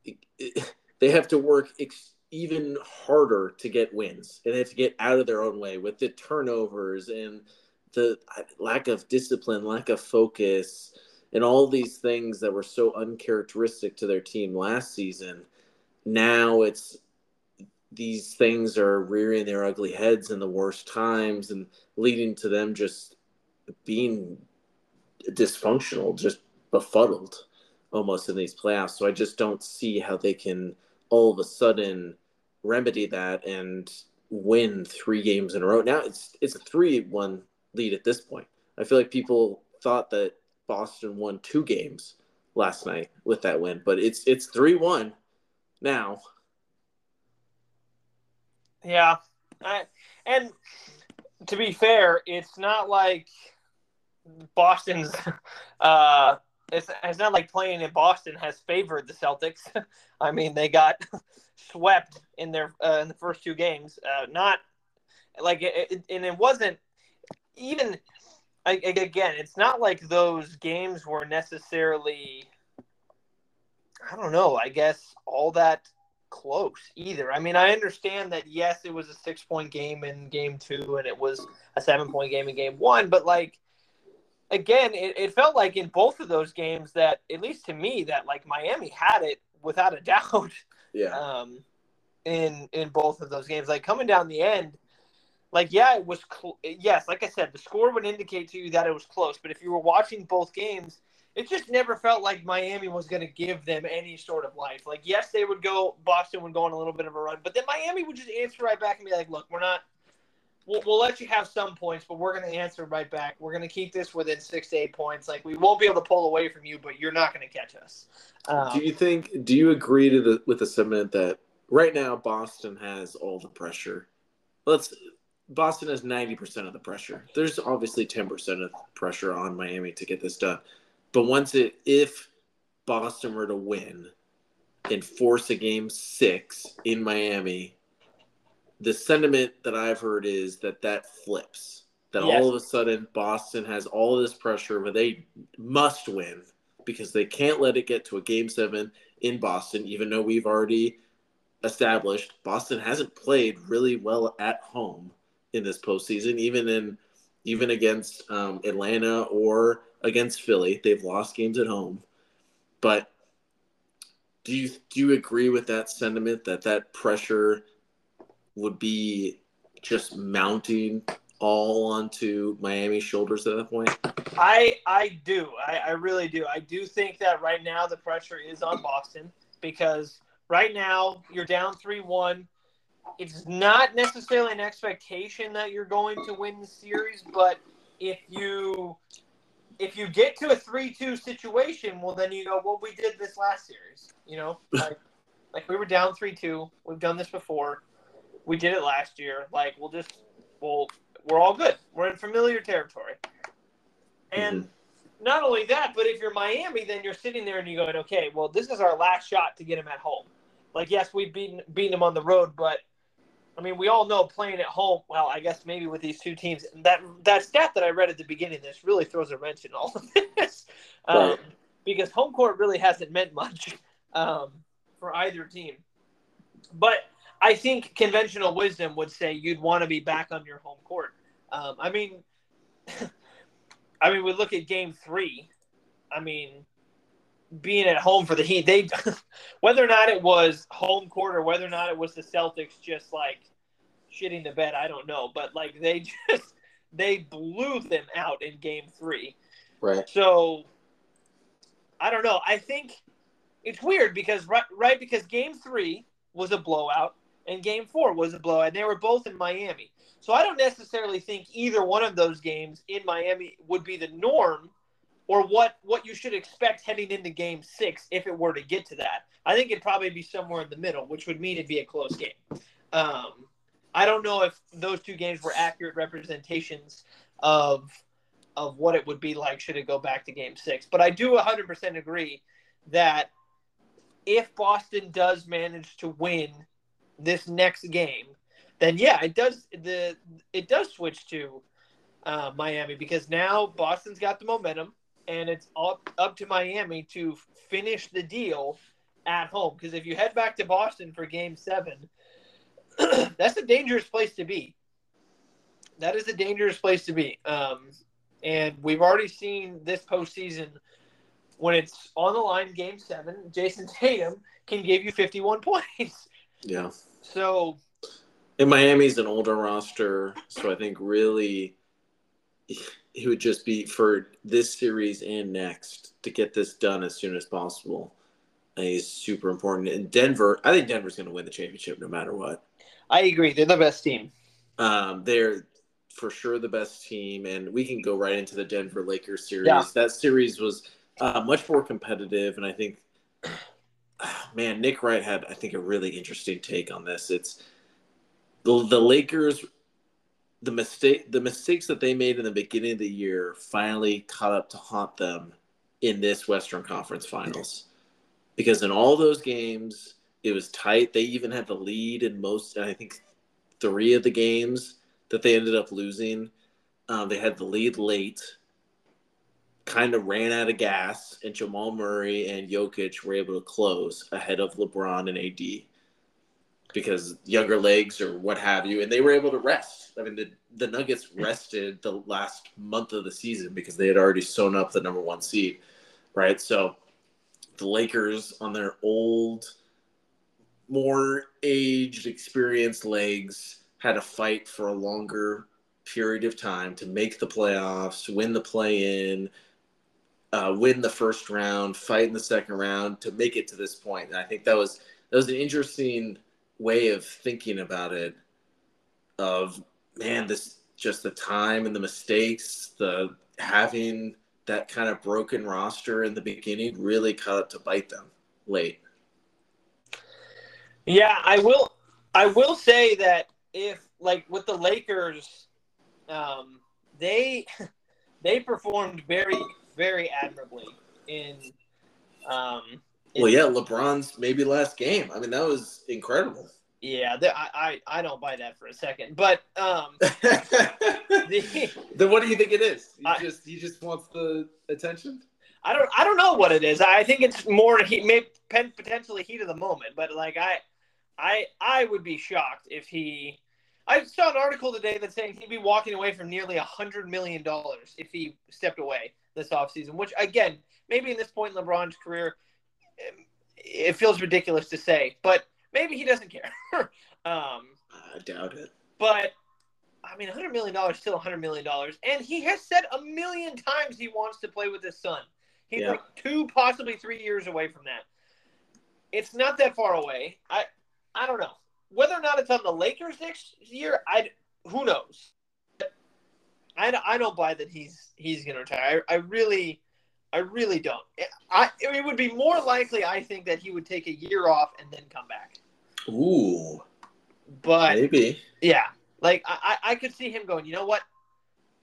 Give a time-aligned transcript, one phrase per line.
[0.05, 4.69] It, it, they have to work ex- even harder to get wins and they have
[4.69, 7.41] to get out of their own way with the turnovers and
[7.93, 8.17] the
[8.57, 10.93] lack of discipline, lack of focus,
[11.33, 15.43] and all these things that were so uncharacteristic to their team last season.
[16.05, 16.97] Now it's
[17.91, 22.73] these things are rearing their ugly heads in the worst times and leading to them
[22.73, 23.17] just
[23.83, 24.37] being
[25.31, 26.39] dysfunctional, just
[26.71, 27.35] befuddled
[27.91, 28.91] almost in these playoffs.
[28.91, 30.73] So I just don't see how they can
[31.09, 32.15] all of a sudden
[32.63, 33.89] remedy that and
[34.29, 35.81] win three games in a row.
[35.81, 38.47] Now it's it's a three one lead at this point.
[38.77, 40.33] I feel like people thought that
[40.67, 42.15] Boston won two games
[42.55, 43.81] last night with that win.
[43.85, 45.13] But it's it's three one
[45.81, 46.21] now.
[48.83, 49.17] Yeah,
[49.63, 49.83] I,
[50.25, 50.51] and
[51.47, 53.27] to be fair, it's not like
[54.55, 55.13] Boston's.
[55.79, 56.35] Uh,
[56.71, 59.61] it's, it's not like playing in Boston has favored the Celtics.
[60.21, 61.03] I mean, they got
[61.71, 63.99] swept in their uh, in the first two games.
[64.03, 64.59] Uh, not
[65.39, 66.77] like it, it, and it wasn't
[67.55, 67.97] even
[68.65, 69.35] again.
[69.37, 72.45] It's not like those games were necessarily.
[74.11, 74.55] I don't know.
[74.55, 75.87] I guess all that
[76.31, 77.31] close either.
[77.31, 80.97] I mean, I understand that yes, it was a six point game in game two,
[80.97, 83.59] and it was a seven point game in game one, but like
[84.51, 88.03] again, it, it felt like in both of those games that, at least to me,
[88.03, 90.51] that like Miami had it without a doubt.
[90.93, 91.17] Yeah.
[91.17, 91.63] Um,
[92.25, 94.77] in in both of those games, like coming down the end,
[95.51, 98.69] like yeah, it was cl- yes, like I said, the score would indicate to you
[98.71, 99.37] that it was close.
[99.37, 100.99] But if you were watching both games,
[101.35, 104.85] it just never felt like Miami was going to give them any sort of life.
[104.85, 107.37] Like yes, they would go, Boston would go on a little bit of a run,
[107.43, 109.81] but then Miami would just answer right back and be like, "Look, we're not."
[110.65, 113.35] We'll, we'll let you have some points, but we're going to answer right back.
[113.39, 115.27] We're going to keep this within six to eight points.
[115.27, 117.53] Like we won't be able to pull away from you, but you're not going to
[117.53, 118.07] catch us.
[118.47, 119.45] Um, do you think?
[119.45, 121.39] Do you agree to the with the sentiment that
[121.69, 124.07] right now Boston has all the pressure?
[124.65, 124.93] Let's.
[125.49, 127.25] Boston has ninety percent of the pressure.
[127.35, 130.59] There's obviously ten percent of pressure on Miami to get this done,
[131.11, 132.29] but once it if
[132.85, 134.07] Boston were to win
[134.89, 137.75] and force a game six in Miami,
[138.81, 141.83] the sentiment that I've heard is that that flips.
[142.11, 142.41] That yes.
[142.41, 145.25] all of a sudden Boston has all this pressure, but they
[145.57, 146.41] must win
[146.83, 150.47] because they can't let it get to a game seven in Boston, even though we've
[150.47, 150.97] already
[151.63, 155.11] established Boston hasn't played really well at home
[155.53, 156.97] in this postseason, even in
[157.43, 160.81] even against um, Atlanta or against Philly.
[160.83, 162.01] They've lost games at home,
[162.81, 163.11] but
[164.43, 167.63] do you do you agree with that sentiment that that pressure
[168.61, 169.41] would be
[169.81, 171.01] just mounting
[171.39, 173.89] all onto Miami's shoulders at that point?
[174.37, 175.49] I I do.
[175.65, 176.45] I, I really do.
[176.45, 181.45] I do think that right now the pressure is on Boston because right now you're
[181.45, 182.47] down three one.
[183.17, 187.57] It's not necessarily an expectation that you're going to win the series, but
[187.99, 188.95] if you
[189.79, 193.17] if you get to a three two situation, well then you go, well we did
[193.17, 194.13] this last series.
[194.27, 194.99] You know, like,
[195.51, 196.69] like we were down three two.
[196.85, 197.81] We've done this before
[198.45, 199.47] we did it last year.
[199.51, 200.17] Like we'll just
[200.59, 200.87] we'll
[201.25, 201.75] we're all good.
[201.93, 203.13] We're in familiar territory.
[204.31, 205.23] And mm-hmm.
[205.23, 208.31] not only that, but if you're Miami, then you're sitting there and you're going, okay,
[208.33, 210.25] well, this is our last shot to get him at home.
[210.73, 212.79] Like, yes, we've beaten beaten him on the road, but
[213.57, 215.01] I mean, we all know playing at home.
[215.09, 218.17] Well, I guess maybe with these two teams, that that stat that I read at
[218.17, 220.05] the beginning this really throws a wrench in all of
[220.37, 220.65] this,
[221.07, 221.39] um, right.
[221.85, 223.75] because home court really hasn't meant much
[224.13, 224.51] um,
[224.99, 225.75] for either team.
[226.73, 226.99] But
[227.41, 231.13] I think conventional wisdom would say you'd want to be back on your home court.
[231.51, 232.23] Um, I mean,
[234.01, 235.49] I mean, we look at Game Three.
[236.11, 236.65] I mean,
[237.61, 238.87] being at home for the Heat, they
[239.61, 242.79] whether or not it was home court or whether or not it was the Celtics
[242.79, 243.39] just like
[244.11, 245.29] shitting the bed, I don't know.
[245.33, 246.53] But like they just
[246.93, 249.35] they blew them out in Game Three.
[249.81, 250.07] Right.
[250.07, 250.63] So
[251.99, 252.39] I don't know.
[252.45, 252.93] I think
[253.63, 257.15] it's weird because right, right because Game Three was a blowout
[257.47, 258.67] and game four was a blowout.
[258.67, 259.91] And they were both in Miami.
[260.19, 264.09] So I don't necessarily think either one of those games in Miami would be the
[264.09, 264.69] norm
[265.27, 268.85] or what, what you should expect heading into game six if it were to get
[268.87, 269.25] to that.
[269.45, 271.85] I think it'd probably be somewhere in the middle, which would mean it'd be a
[271.85, 272.33] close game.
[272.93, 273.45] Um,
[273.93, 277.03] I don't know if those two games were accurate representations
[277.39, 277.89] of
[278.57, 280.85] of what it would be like should it go back to game six.
[280.85, 282.41] But I do 100% agree
[282.87, 283.31] that
[284.25, 286.51] if Boston does manage to win
[287.23, 288.27] this next game,
[288.79, 290.15] then yeah, it does the
[290.53, 291.61] it does switch to
[292.25, 294.93] uh, Miami because now Boston's got the momentum,
[295.27, 297.37] and it's up up to Miami to
[297.69, 298.77] finish the deal
[299.25, 299.75] at home.
[299.77, 302.09] Because if you head back to Boston for Game Seven,
[303.37, 304.75] that's a dangerous place to be.
[305.99, 307.37] That is a dangerous place to be.
[307.45, 307.91] Um,
[308.43, 310.69] and we've already seen this postseason
[311.57, 315.61] when it's on the line, Game Seven, Jayson Tatum can give you 51
[315.99, 316.27] points.
[316.63, 316.89] Yeah.
[317.21, 317.77] So,
[318.59, 321.75] and Miami's an older roster, so I think really
[322.67, 327.35] it would just be for this series and next to get this done as soon
[327.35, 328.13] as possible.
[328.77, 329.89] Is super important.
[329.89, 332.63] And Denver, I think Denver's going to win the championship no matter what.
[333.09, 333.53] I agree.
[333.53, 334.31] They're the best team.
[334.79, 335.67] Um, they're
[336.09, 339.67] for sure the best team, and we can go right into the Denver Lakers series.
[339.67, 339.83] Yeah.
[339.93, 340.83] That series was
[341.19, 342.99] uh, much more competitive, and I think,
[344.55, 347.29] man, Nick Wright had I think a really interesting take on this.
[347.29, 347.63] It's
[348.63, 349.65] the the Lakers,
[350.61, 354.53] the mistake the mistakes that they made in the beginning of the year finally caught
[354.53, 355.53] up to haunt them
[356.01, 357.85] in this Western Conference Finals,
[358.55, 361.13] because in all those games it was tight.
[361.13, 363.21] They even had the lead in most, I think,
[363.79, 364.95] three of the games
[365.29, 366.49] that they ended up losing.
[367.09, 368.41] Um, they had the lead late,
[369.85, 374.27] kind of ran out of gas, and Jamal Murray and Jokic were able to close
[374.31, 375.85] ahead of LeBron and AD
[376.93, 380.13] because younger legs or what have you, and they were able to rest.
[380.19, 384.17] I mean, the, the Nuggets rested the last month of the season because they had
[384.17, 385.79] already sewn up the number one seed,
[386.35, 386.59] right?
[386.59, 386.95] So
[387.77, 389.65] the Lakers on their old–
[390.91, 395.67] more aged, experienced legs had to fight for a longer
[396.03, 399.49] period of time to make the playoffs, win the play in,
[400.53, 403.95] uh, win the first round, fight in the second round to make it to this
[403.95, 404.29] point.
[404.29, 406.37] And I think that was that was an interesting
[406.79, 408.35] way of thinking about it.
[409.39, 409.81] Of
[410.17, 416.23] man, this just the time and the mistakes, the having that kind of broken roster
[416.23, 418.25] in the beginning really caught up to bite them
[418.67, 418.99] late.
[421.05, 421.91] Yeah, I will.
[422.35, 425.67] I will say that if like with the Lakers,
[426.29, 426.79] um,
[427.19, 427.65] they
[428.41, 429.59] they performed very
[430.01, 430.87] very admirably
[431.27, 431.57] in.
[432.47, 432.81] Um,
[433.35, 435.29] in, well, yeah, LeBron's maybe last game.
[435.33, 436.67] I mean, that was incredible.
[437.01, 442.31] Yeah, the, I, I I don't buy that for a second, but um, the, then
[442.31, 443.11] what do you think it is?
[443.19, 445.41] He I, just he just wants the attention.
[445.83, 446.99] I don't I don't know what it is.
[446.99, 450.77] I think it's more he may potentially heat of the moment, but like I
[451.37, 453.59] I I would be shocked if he.
[454.07, 457.29] I saw an article today that's saying he'd be walking away from nearly a hundred
[457.29, 460.77] million dollars if he stepped away this offseason, which again,
[461.09, 462.55] maybe in this point in LeBron's career,
[463.77, 466.71] it feels ridiculous to say, but maybe he doesn't care.
[467.45, 467.87] um,
[468.33, 468.91] I doubt it.
[469.19, 469.51] But
[470.23, 471.85] I mean, $100 million is still $100 million.
[472.23, 475.39] And he has said a million times he wants to play with his son.
[475.89, 476.11] He's yeah.
[476.11, 478.23] like two, possibly three years away from that.
[479.31, 480.57] It's not that far away.
[480.69, 480.85] I,
[481.35, 481.73] I don't know
[482.09, 484.19] whether or not it's on the Lakers next year.
[484.27, 484.49] I
[484.87, 485.51] who knows.
[487.01, 489.23] I, I don't buy that he's he's going to retire.
[489.27, 490.01] I, I really
[490.53, 491.23] I really don't.
[491.71, 494.91] I it would be more likely I think that he would take a year off
[494.99, 495.73] and then come back.
[496.29, 497.01] Ooh.
[497.81, 498.59] But maybe.
[498.81, 499.05] Yeah.
[499.41, 501.21] Like I, I could see him going, you know what?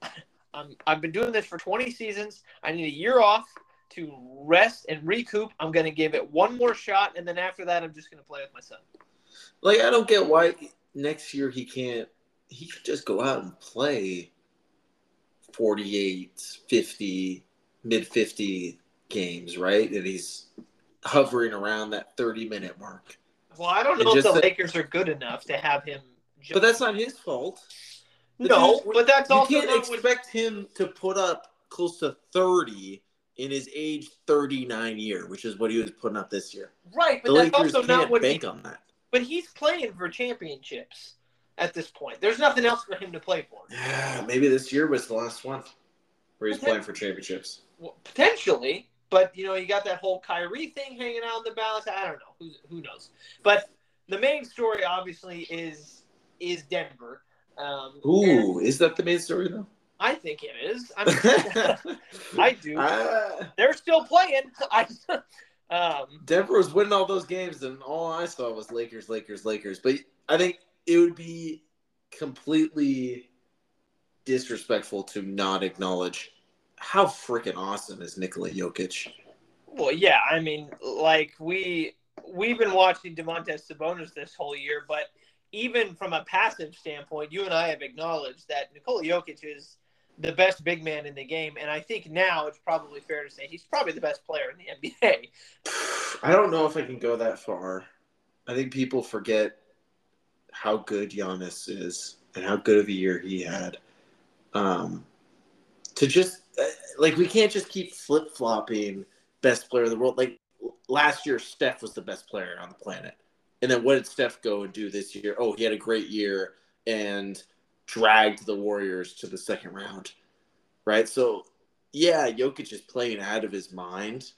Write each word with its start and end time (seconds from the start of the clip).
I'm, 0.54 0.74
I've 0.86 1.00
been 1.00 1.12
doing 1.12 1.30
this 1.30 1.46
for 1.46 1.58
20 1.58 1.90
seasons. 1.92 2.42
I 2.64 2.72
need 2.72 2.86
a 2.86 2.96
year 2.96 3.20
off 3.20 3.46
to 3.90 4.12
rest 4.40 4.86
and 4.88 5.06
recoup. 5.06 5.50
I'm 5.60 5.70
going 5.70 5.84
to 5.84 5.92
give 5.92 6.14
it 6.14 6.32
one 6.32 6.56
more 6.56 6.74
shot, 6.74 7.16
and 7.16 7.26
then 7.26 7.38
after 7.38 7.64
that, 7.64 7.82
I'm 7.82 7.94
just 7.94 8.10
going 8.10 8.22
to 8.22 8.26
play 8.26 8.40
with 8.40 8.52
my 8.52 8.60
son. 8.60 8.78
Like 9.62 9.80
I 9.80 9.90
don't 9.90 10.08
get 10.08 10.26
why 10.26 10.54
next 10.94 11.32
year 11.32 11.50
he 11.50 11.64
can't. 11.64 12.08
He 12.48 12.66
could 12.66 12.84
just 12.84 13.04
go 13.04 13.22
out 13.22 13.42
and 13.42 13.58
play 13.60 14.32
48, 15.52 16.58
50, 16.68 17.44
mid 17.84 18.06
50 18.06 18.78
games, 19.08 19.58
right? 19.58 19.90
And 19.90 20.06
he's 20.06 20.46
hovering 21.04 21.52
around 21.52 21.90
that 21.90 22.16
30 22.16 22.48
minute 22.48 22.78
mark. 22.78 23.18
Well, 23.56 23.68
I 23.68 23.82
don't 23.82 24.02
know 24.02 24.14
if 24.14 24.22
the 24.22 24.34
say, 24.34 24.40
Lakers 24.40 24.76
are 24.76 24.84
good 24.84 25.08
enough 25.08 25.44
to 25.44 25.56
have 25.56 25.84
him. 25.84 26.00
Just... 26.40 26.54
But 26.54 26.62
that's 26.62 26.80
not 26.80 26.94
his 26.94 27.18
fault. 27.18 27.60
no, 28.38 28.80
but 28.92 29.06
that's 29.06 29.30
you 29.30 29.36
also 29.36 29.60
can't 29.60 29.76
expect 29.76 30.28
him 30.28 30.68
to 30.74 30.86
put 30.86 31.16
up 31.16 31.52
close 31.68 31.98
to 31.98 32.16
30 32.32 33.02
in 33.36 33.50
his 33.50 33.68
age 33.74 34.08
39 34.26 34.98
year, 34.98 35.26
which 35.28 35.44
is 35.44 35.58
what 35.58 35.70
he 35.70 35.78
was 35.78 35.90
putting 35.90 36.16
up 36.16 36.30
this 36.30 36.54
year. 36.54 36.72
Right, 36.94 37.20
but 37.22 37.30
the 37.30 37.34
Lakers 37.34 37.72
can't 37.72 38.22
bank 38.22 38.42
he... 38.42 38.46
on 38.46 38.62
that. 38.62 38.82
But 39.10 39.22
he's 39.22 39.48
playing 39.48 39.94
for 39.94 40.08
championships 40.08 41.14
at 41.58 41.74
this 41.74 41.90
point. 41.90 42.20
There's 42.20 42.38
nothing 42.38 42.64
else 42.64 42.84
for 42.84 42.96
him 42.96 43.12
to 43.12 43.20
play 43.20 43.46
for. 43.50 43.62
Yeah, 43.70 44.24
maybe 44.26 44.48
this 44.48 44.72
year 44.72 44.86
was 44.86 45.06
the 45.06 45.14
last 45.14 45.44
one 45.44 45.62
where 46.38 46.50
he's 46.50 46.60
playing 46.60 46.82
for 46.82 46.92
championships. 46.92 47.62
Well, 47.78 47.96
potentially, 48.04 48.88
but 49.10 49.36
you 49.36 49.44
know, 49.44 49.54
you 49.54 49.66
got 49.66 49.84
that 49.84 49.98
whole 49.98 50.20
Kyrie 50.20 50.68
thing 50.68 50.96
hanging 50.96 51.20
out 51.24 51.38
in 51.38 51.44
the 51.44 51.52
balance. 51.52 51.86
I 51.86 52.06
don't 52.06 52.14
know. 52.14 52.34
Who's, 52.38 52.60
who 52.70 52.80
knows? 52.80 53.10
But 53.42 53.70
the 54.08 54.18
main 54.18 54.44
story, 54.44 54.84
obviously, 54.84 55.42
is 55.42 56.02
is 56.40 56.62
Denver. 56.62 57.22
Um, 57.58 58.00
Ooh, 58.06 58.60
is 58.60 58.78
that 58.78 58.96
the 58.96 59.02
main 59.02 59.18
story 59.18 59.48
though? 59.48 59.66
I 60.00 60.14
think 60.14 60.44
it 60.44 60.54
is. 60.62 60.92
I, 60.96 61.04
mean, 61.04 61.98
I 62.38 62.52
do. 62.52 62.78
Uh, 62.78 63.46
They're 63.56 63.72
still 63.72 64.04
playing. 64.04 64.42
I, 64.70 64.86
um, 65.70 66.20
Denver 66.24 66.56
was 66.56 66.72
winning 66.72 66.92
all 66.92 67.04
those 67.04 67.26
games, 67.26 67.62
and 67.64 67.82
all 67.82 68.12
I 68.12 68.26
saw 68.26 68.52
was 68.52 68.70
Lakers, 68.70 69.08
Lakers, 69.08 69.44
Lakers. 69.44 69.80
But 69.80 69.96
I 70.28 70.36
think 70.36 70.60
it 70.88 70.98
would 70.98 71.14
be 71.14 71.62
completely 72.10 73.28
disrespectful 74.24 75.02
to 75.02 75.22
not 75.22 75.62
acknowledge 75.62 76.32
how 76.76 77.04
freaking 77.04 77.56
awesome 77.56 78.00
is 78.00 78.16
Nikola 78.16 78.50
Jokic. 78.50 79.12
Well, 79.66 79.92
yeah, 79.92 80.20
I 80.30 80.40
mean, 80.40 80.70
like 80.82 81.34
we 81.38 81.94
we've 82.26 82.58
been 82.58 82.72
watching 82.72 83.14
Domantas 83.14 83.70
Sabonis 83.70 84.14
this 84.14 84.34
whole 84.34 84.56
year, 84.56 84.84
but 84.88 85.04
even 85.52 85.94
from 85.94 86.12
a 86.12 86.24
passive 86.24 86.74
standpoint, 86.74 87.32
you 87.32 87.44
and 87.44 87.52
I 87.52 87.68
have 87.68 87.82
acknowledged 87.82 88.48
that 88.48 88.72
Nikola 88.72 89.02
Jokic 89.02 89.40
is 89.42 89.76
the 90.18 90.32
best 90.32 90.64
big 90.64 90.82
man 90.82 91.06
in 91.06 91.14
the 91.14 91.24
game, 91.24 91.56
and 91.60 91.70
I 91.70 91.80
think 91.80 92.10
now 92.10 92.46
it's 92.46 92.58
probably 92.58 93.00
fair 93.00 93.24
to 93.24 93.30
say 93.30 93.46
he's 93.46 93.64
probably 93.64 93.92
the 93.92 94.00
best 94.00 94.24
player 94.24 94.50
in 94.50 94.58
the 94.58 94.88
NBA. 94.88 95.28
I 96.22 96.32
don't 96.32 96.50
know 96.50 96.66
if 96.66 96.76
I 96.76 96.82
can 96.82 96.98
go 96.98 97.16
that 97.16 97.38
far. 97.38 97.84
I 98.46 98.54
think 98.54 98.72
people 98.72 99.02
forget 99.02 99.58
how 100.52 100.78
good 100.78 101.10
Giannis 101.10 101.68
is 101.68 102.16
and 102.34 102.44
how 102.44 102.56
good 102.56 102.78
of 102.78 102.88
a 102.88 102.92
year 102.92 103.18
he 103.18 103.42
had. 103.42 103.78
Um, 104.54 105.04
to 105.94 106.06
just 106.06 106.42
uh, 106.58 106.64
like 106.98 107.16
we 107.16 107.26
can't 107.26 107.52
just 107.52 107.68
keep 107.68 107.92
flip 107.92 108.34
flopping 108.34 109.04
best 109.42 109.68
player 109.68 109.84
of 109.84 109.90
the 109.90 109.98
world. 109.98 110.16
Like 110.16 110.38
last 110.88 111.26
year, 111.26 111.38
Steph 111.38 111.82
was 111.82 111.92
the 111.92 112.02
best 112.02 112.28
player 112.28 112.56
on 112.60 112.68
the 112.68 112.74
planet, 112.74 113.14
and 113.62 113.70
then 113.70 113.82
what 113.82 113.94
did 113.94 114.06
Steph 114.06 114.40
go 114.42 114.62
and 114.62 114.72
do 114.72 114.90
this 114.90 115.14
year? 115.14 115.36
Oh, 115.38 115.52
he 115.52 115.64
had 115.64 115.72
a 115.72 115.76
great 115.78 116.08
year 116.08 116.54
and 116.86 117.42
dragged 117.86 118.46
the 118.46 118.54
Warriors 118.54 119.14
to 119.14 119.26
the 119.26 119.38
second 119.38 119.72
round, 119.72 120.12
right? 120.84 121.08
So, 121.08 121.44
yeah, 121.92 122.30
Jokic 122.30 122.72
is 122.72 122.80
playing 122.80 123.20
out 123.20 123.44
of 123.44 123.52
his 123.52 123.72
mind. 123.72 124.32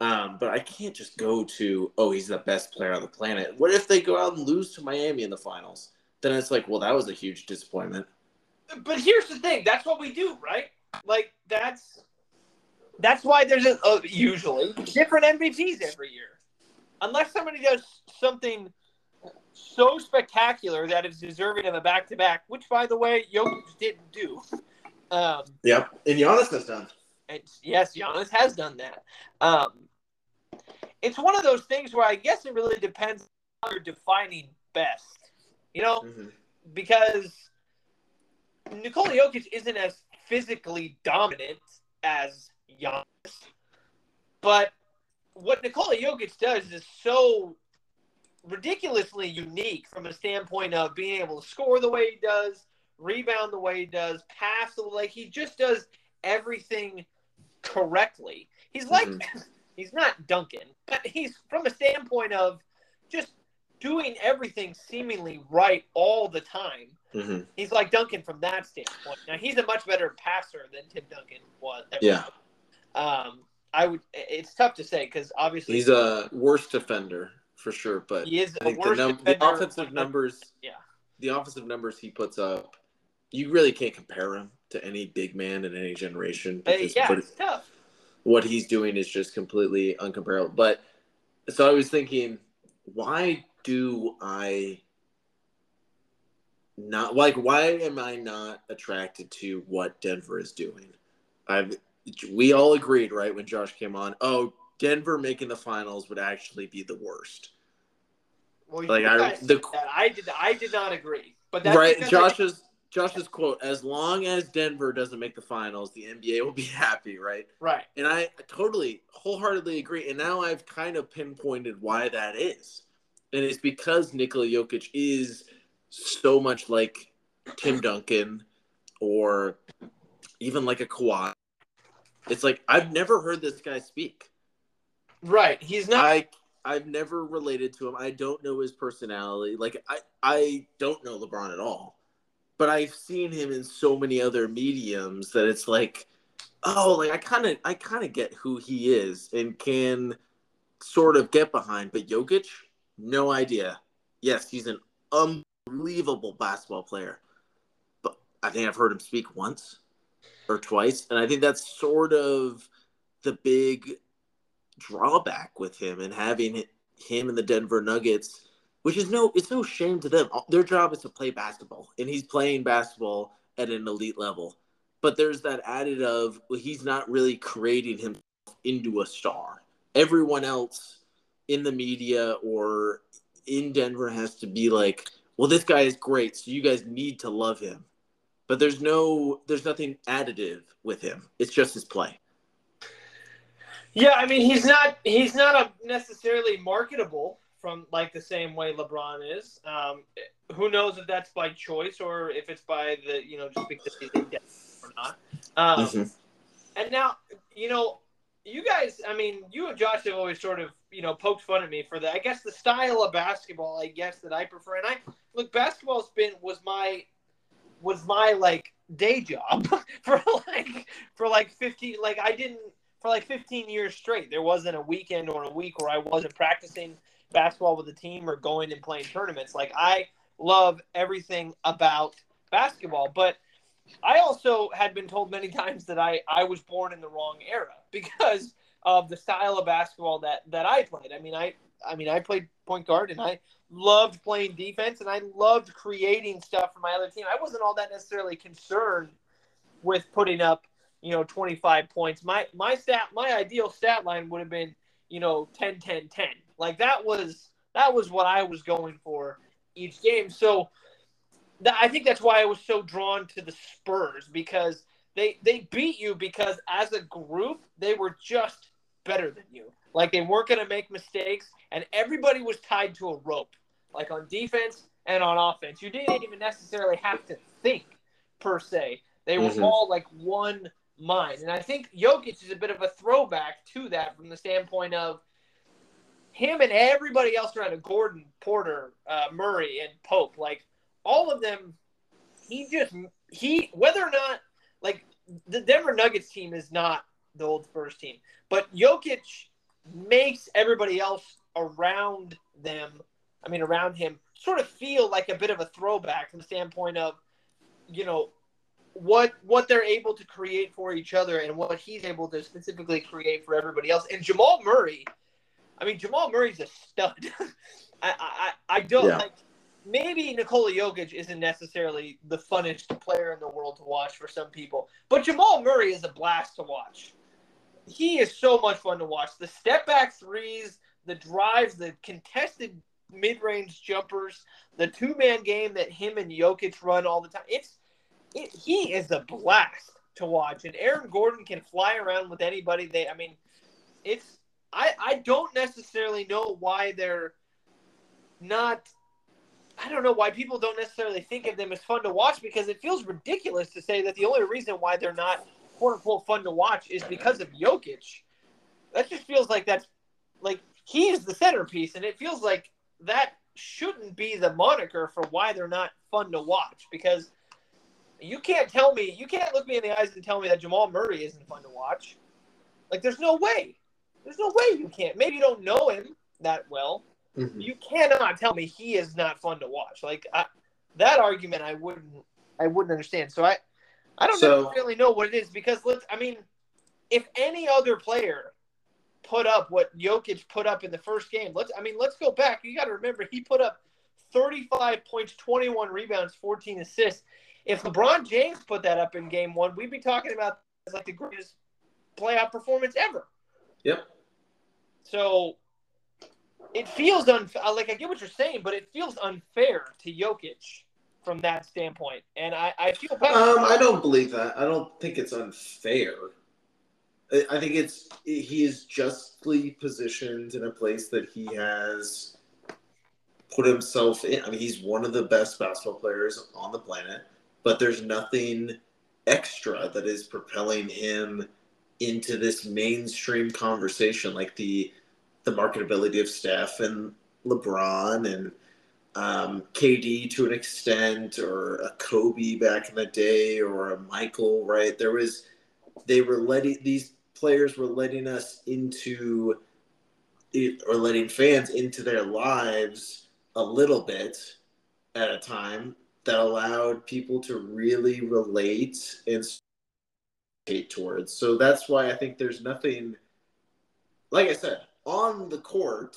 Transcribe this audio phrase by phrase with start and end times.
[0.00, 3.54] Um, but I can't just go to, oh, he's the best player on the planet.
[3.58, 5.90] What if they go out and lose to Miami in the finals?
[6.20, 8.06] Then it's like, well, that was a huge disappointment.
[8.82, 10.66] But here's the thing that's what we do, right?
[11.04, 12.00] Like, that's
[12.98, 16.38] That's why there's a, uh, usually different MVPs every year,
[17.00, 17.82] unless somebody does
[18.20, 18.72] something
[19.52, 22.42] so spectacular that is deserving of a back to back.
[22.48, 24.40] Which, by the way, Jokic didn't do.
[25.10, 26.88] Um, Yep, and Giannis has done.
[27.28, 29.02] And yes, Giannis has done that.
[29.40, 29.88] Um,
[31.02, 33.28] it's one of those things where I guess it really depends on
[33.62, 35.32] how you're defining best.
[35.74, 36.32] You know, Mhm.
[36.72, 37.50] because
[38.70, 41.60] Nikola Jokic isn't as physically dominant
[42.02, 43.48] as Giannis,
[44.40, 44.72] but
[45.34, 47.56] what Nikola Jokic does is so
[48.44, 52.66] ridiculously unique from a standpoint of being able to score the way he does,
[52.98, 55.86] rebound the way he does, pass the like he just does
[56.22, 57.04] everything
[57.64, 58.48] correctly.
[58.72, 59.08] He's like
[59.76, 62.60] he's not Duncan, but he's from a standpoint of
[63.10, 63.32] just
[63.80, 66.88] doing everything seemingly right all the time.
[67.14, 67.46] Mhm.
[67.56, 69.18] He's like Duncan from that standpoint.
[69.28, 71.84] Now he's a much better passer than Tim Duncan was.
[72.00, 72.24] Yeah.
[72.94, 73.40] Um,
[73.72, 74.00] I would.
[74.12, 78.56] It's tough to say because obviously He's a worse defender for sure, but he is
[78.60, 80.72] I a think the, num- the offensive numbers, Yeah.
[81.20, 82.76] the offensive numbers he puts up,
[83.30, 86.62] you really can't compare him to any big man in any generation.
[86.66, 87.70] Uh, because yeah, what- it's tough.
[88.22, 90.54] what he's doing is just completely uncomparable.
[90.54, 90.82] But
[91.48, 92.38] so I was thinking,
[92.84, 94.80] why do I
[96.76, 97.34] not like?
[97.36, 100.92] Why am I not attracted to what Denver is doing?
[101.46, 101.76] I've
[102.32, 104.14] we all agreed right when Josh came on.
[104.20, 107.50] Oh, Denver making the finals would actually be the worst.
[108.68, 109.62] Well, Like, I- the-
[109.94, 110.28] I did.
[110.36, 111.34] I did not agree.
[111.50, 112.62] But that's right, because Josh's
[112.94, 117.18] Josh's quote: "As long as Denver doesn't make the finals, the NBA will be happy."
[117.18, 117.48] Right.
[117.58, 117.84] Right.
[117.96, 120.08] And I totally, wholeheartedly agree.
[120.08, 122.82] And now I've kind of pinpointed why that is.
[123.32, 125.44] And it's because Nikola Jokic is
[125.90, 127.12] so much like
[127.56, 128.44] Tim Duncan
[129.00, 129.58] or
[130.38, 131.32] even like a Kawhi.
[132.30, 134.30] It's like I've never heard this guy speak.
[135.20, 135.60] Right.
[135.60, 136.04] He's not.
[136.04, 136.28] I
[136.64, 137.96] I've never related to him.
[137.98, 139.56] I don't know his personality.
[139.56, 141.98] Like I I don't know LeBron at all.
[142.58, 146.06] But I've seen him in so many other mediums that it's like
[146.64, 150.16] oh, like I kind of I kind of get who he is and can
[150.82, 152.46] sort of get behind, but Jokic,
[152.98, 153.80] no idea.
[154.20, 154.80] Yes, he's an
[155.12, 157.20] unbelievable basketball player.
[158.02, 159.76] But I think I've heard him speak once
[160.48, 162.68] or twice, and I think that's sort of
[163.22, 163.92] the big
[164.78, 166.64] drawback with him and having
[166.96, 168.48] him and the Denver Nuggets,
[168.84, 170.28] which is no, it's no shame to them.
[170.50, 174.56] Their job is to play basketball, and he's playing basketball at an elite level.
[175.00, 178.22] But there's that added of well, he's not really creating himself
[178.62, 179.62] into a star.
[179.94, 180.98] Everyone else
[181.48, 183.00] in the media or
[183.46, 187.20] in Denver has to be like, well, this guy is great, so you guys need
[187.20, 187.84] to love him.
[188.48, 191.22] But there's no, there's nothing additive with him.
[191.38, 192.20] It's just his play.
[193.94, 198.74] Yeah, I mean he's not he's not a necessarily marketable from like the same way
[198.74, 199.58] LeBron is.
[199.64, 200.02] Um,
[200.54, 203.96] who knows if that's by choice or if it's by the you know just because
[203.98, 204.42] he's debt
[204.82, 205.16] or not.
[205.56, 206.10] Um, Mhm.
[206.76, 207.16] And now
[207.56, 208.00] you know
[208.44, 209.00] you guys.
[209.08, 211.82] I mean you and Josh have always sort of you know poked fun at me
[211.88, 212.14] for that.
[212.14, 214.76] I guess the style of basketball I guess that I prefer.
[214.76, 214.98] And I
[215.34, 217.06] look basketball's been was my
[217.80, 219.66] was my like day job
[220.02, 222.60] for like for like 15 like I didn't
[223.00, 224.28] for like 15 years straight.
[224.30, 226.98] There wasn't a weekend or a week where I wasn't practicing
[227.34, 229.54] basketball with the team or going and playing tournaments.
[229.54, 232.14] Like I love everything about
[232.50, 233.36] basketball, but
[234.02, 237.38] I also had been told many times that I I was born in the wrong
[237.46, 241.12] era because of the style of basketball that that I played.
[241.14, 241.54] I mean, I
[241.86, 246.40] I mean, I played point guard and I loved playing defense and I loved creating
[246.40, 247.24] stuff for my other team.
[247.28, 249.10] I wasn't all that necessarily concerned
[249.82, 250.64] with putting up
[251.04, 254.74] you know 25 points my my stat my ideal stat line would have been
[255.10, 256.26] you know 10 10 10
[256.58, 259.38] like that was that was what i was going for
[259.74, 260.68] each game so
[261.60, 264.84] that, i think that's why i was so drawn to the spurs because
[265.16, 268.70] they they beat you because as a group they were just
[269.04, 273.08] better than you like they weren't going to make mistakes and everybody was tied to
[273.08, 273.54] a rope
[273.92, 277.84] like on defense and on offense you didn't even necessarily have to think
[278.40, 279.62] per se they were Mhm.
[279.62, 281.40] all like one mind.
[281.40, 284.94] And I think Jokic is a bit of a throwback to that from the standpoint
[284.94, 285.20] of
[286.34, 290.36] him and everybody else around him, Gordon, Porter, uh, Murray, and Pope.
[290.36, 290.66] Like
[291.04, 291.74] all of them,
[292.48, 292.92] he just
[293.30, 294.40] he whether or not
[294.82, 295.04] like
[295.46, 297.04] the Denver Nuggets team is not
[297.36, 298.16] the old first team,
[298.50, 299.20] but Jokic
[299.94, 303.00] makes everybody else around them,
[303.44, 306.44] I mean around him, sort of feel like a bit of a throwback from the
[306.44, 307.14] standpoint of,
[307.88, 308.30] you know,
[308.94, 313.00] what what they're able to create for each other and what he's able to specifically
[313.00, 314.06] create for everybody else.
[314.10, 315.04] And Jamal Murray,
[315.84, 317.12] I mean Jamal Murray's a stud.
[318.02, 319.18] I, I I don't Yeah.
[319.18, 319.32] like
[319.84, 324.48] maybe Nikola Jokic isn't necessarily the funnest player in the world to watch for some
[324.48, 327.12] people, but Jamal Murray is a blast to watch.
[327.86, 329.28] He is so much fun to watch.
[329.38, 332.80] The step back threes, the drives, the contested
[333.12, 334.42] mid range jumpers,
[334.78, 337.42] the two man game that him and Jokic run all the time.
[337.46, 337.76] It's
[338.34, 342.86] it, he is a blast to watch, and Aaron Gordon can fly around with anybody.
[342.86, 343.36] They, I mean,
[344.02, 344.38] it's
[344.74, 347.34] I I don't necessarily know why they're
[348.40, 348.88] not.
[349.82, 352.68] I don't know why people don't necessarily think of them as fun to watch because
[352.68, 356.44] it feels ridiculous to say that the only reason why they're not quote unquote fun
[356.44, 358.22] to watch is because of Jokic.
[358.92, 359.86] That just feels like that's
[360.40, 365.24] like he is the centerpiece, and it feels like that shouldn't be the moniker for
[365.30, 367.30] why they're not fun to watch because
[368.20, 370.60] you can't tell me you can't look me in the eyes and tell me that
[370.60, 372.16] Jamal Murray isn't fun to watch.
[372.90, 373.76] Like there's no way.
[374.24, 375.16] There's no way you can't.
[375.16, 377.04] Maybe you don't know him that well.
[377.36, 377.60] Mhm.
[377.62, 380.02] You cannot tell me he is not fun to watch.
[380.02, 380.46] Like I,
[380.96, 382.24] that argument I wouldn't
[382.60, 383.32] I wouldn't understand.
[383.32, 383.58] So I
[384.18, 386.38] I don't So- necessarily know what it is because let's I mean
[387.10, 388.52] if any other player
[389.22, 392.30] put up what Jokic put up in the first game, let's I mean let's go
[392.30, 392.60] back.
[392.64, 393.80] You got to remember he put up
[394.32, 397.22] 35 points, 21 rebounds, 14 assists.
[397.64, 400.58] If LeBron James put that up in game 1, we'd be talking about
[400.92, 401.54] like the greatest
[402.16, 403.26] playoff performance ever.
[403.84, 404.06] Yep.
[405.04, 405.56] So
[406.74, 407.62] it feels unfair.
[407.74, 410.82] Like I get what you're saying, but it feels unfair to Jokic
[411.24, 412.22] from that standpoint.
[412.36, 413.34] And I, I feel bad.
[413.34, 414.58] Um, I don't believe that.
[414.58, 416.14] I don't think it's unfair.
[417.32, 422.36] I I think it's he is justly positioned in a place that he has
[423.54, 424.42] put himself in.
[424.44, 427.22] I mean, he's one of the best basketball players on the planet,
[427.62, 428.76] but there's nothing
[429.26, 431.48] extra that is propelling him
[432.00, 434.92] into this mainstream conversation, like the
[435.44, 437.12] the marketability of Steph and
[437.46, 438.52] LeBron and
[439.14, 444.64] um, KD to an extent, or a Kobe back in the day, or a Michael.
[444.64, 444.98] Right?
[444.98, 445.44] There was
[446.06, 449.56] they were letting these players were letting us into
[450.88, 454.36] or letting fans into their lives a little bit
[455.14, 459.44] at a time that allowed people to really relate and
[460.66, 461.32] towards.
[461.32, 463.16] So that's why I think there's nothing,
[464.30, 466.16] like I said, on the court,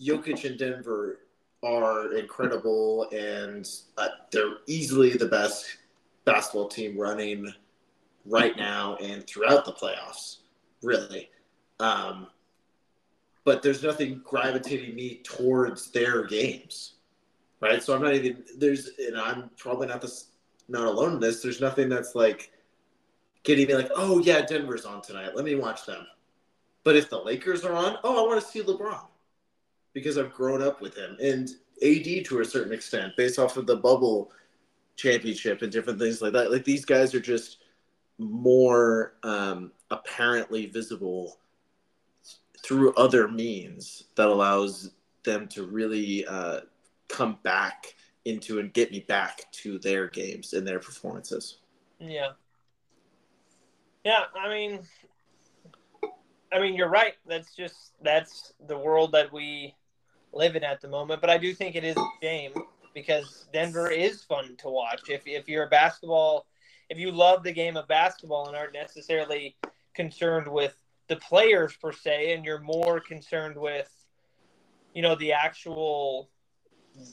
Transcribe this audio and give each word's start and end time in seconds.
Jokic 0.00 0.44
and 0.44 0.58
Denver 0.58 1.20
are 1.64 2.14
incredible 2.14 3.08
and 3.10 3.68
uh, 3.96 4.08
they're 4.30 4.58
easily 4.66 5.14
the 5.14 5.26
best 5.26 5.66
basketball 6.24 6.68
team 6.68 6.98
running 6.98 7.52
right 8.26 8.56
now 8.56 8.96
and 8.96 9.26
throughout 9.26 9.64
the 9.64 9.72
playoffs, 9.72 10.38
really. 10.82 11.30
Um, 11.80 12.28
but 13.44 13.62
there's 13.62 13.82
nothing 13.82 14.20
gravitating 14.24 14.94
me 14.94 15.22
towards 15.24 15.90
their 15.90 16.24
games, 16.24 16.94
right? 17.60 17.82
So 17.82 17.94
I'm 17.94 18.02
not 18.02 18.14
even 18.14 18.44
there's, 18.58 18.90
and 18.98 19.16
I'm 19.16 19.50
probably 19.56 19.86
not 19.86 20.02
this 20.02 20.26
not 20.68 20.84
alone 20.84 21.14
in 21.14 21.20
this. 21.20 21.42
There's 21.42 21.60
nothing 21.60 21.88
that's 21.88 22.14
like 22.14 22.52
getting 23.42 23.66
me 23.66 23.74
like, 23.74 23.90
oh 23.94 24.20
yeah, 24.20 24.42
Denver's 24.42 24.84
on 24.84 25.02
tonight. 25.02 25.34
Let 25.34 25.44
me 25.44 25.54
watch 25.54 25.86
them. 25.86 26.06
But 26.84 26.96
if 26.96 27.10
the 27.10 27.18
Lakers 27.18 27.64
are 27.64 27.74
on, 27.74 27.98
oh, 28.04 28.24
I 28.24 28.28
want 28.28 28.40
to 28.40 28.46
see 28.46 28.62
LeBron 28.62 29.06
because 29.92 30.16
I've 30.16 30.32
grown 30.32 30.62
up 30.62 30.80
with 30.80 30.96
him 30.96 31.16
and 31.20 31.48
AD 31.82 32.24
to 32.26 32.40
a 32.40 32.44
certain 32.44 32.72
extent 32.72 33.14
based 33.16 33.38
off 33.38 33.56
of 33.56 33.66
the 33.66 33.76
bubble 33.76 34.30
championship 34.96 35.62
and 35.62 35.72
different 35.72 35.98
things 35.98 36.20
like 36.20 36.32
that. 36.32 36.50
Like 36.50 36.64
these 36.64 36.84
guys 36.84 37.14
are 37.14 37.20
just 37.20 37.58
more 38.18 39.14
um, 39.22 39.72
apparently 39.90 40.66
visible 40.66 41.38
through 42.62 42.92
other 42.94 43.28
means 43.28 44.04
that 44.16 44.28
allows 44.28 44.90
them 45.24 45.46
to 45.48 45.66
really 45.66 46.26
uh, 46.26 46.60
come 47.08 47.38
back 47.42 47.94
into 48.24 48.58
and 48.58 48.72
get 48.72 48.90
me 48.90 49.00
back 49.00 49.50
to 49.52 49.78
their 49.78 50.08
games 50.08 50.52
and 50.52 50.66
their 50.66 50.78
performances. 50.78 51.58
Yeah. 51.98 52.30
Yeah, 54.08 54.24
I 54.34 54.48
mean 54.48 54.80
I 56.50 56.58
mean 56.60 56.74
you're 56.74 56.88
right. 56.88 57.12
That's 57.26 57.54
just 57.54 57.92
that's 58.02 58.54
the 58.66 58.78
world 58.78 59.12
that 59.12 59.30
we 59.30 59.74
live 60.32 60.56
in 60.56 60.64
at 60.64 60.80
the 60.80 60.88
moment. 60.88 61.20
But 61.20 61.28
I 61.28 61.36
do 61.36 61.52
think 61.52 61.76
it 61.76 61.84
is 61.84 61.94
a 61.94 62.08
shame 62.22 62.52
because 62.94 63.48
Denver 63.52 63.90
is 63.90 64.24
fun 64.24 64.56
to 64.60 64.70
watch. 64.70 65.10
If 65.10 65.26
if 65.26 65.46
you're 65.46 65.64
a 65.64 65.68
basketball 65.68 66.46
if 66.88 66.96
you 66.96 67.12
love 67.12 67.42
the 67.42 67.52
game 67.52 67.76
of 67.76 67.86
basketball 67.86 68.48
and 68.48 68.56
aren't 68.56 68.72
necessarily 68.72 69.56
concerned 69.92 70.48
with 70.48 70.74
the 71.08 71.16
players 71.16 71.76
per 71.76 71.92
se 71.92 72.32
and 72.32 72.46
you're 72.46 72.60
more 72.60 73.00
concerned 73.00 73.58
with 73.58 73.92
you 74.94 75.02
know 75.02 75.16
the 75.16 75.34
actual 75.34 76.30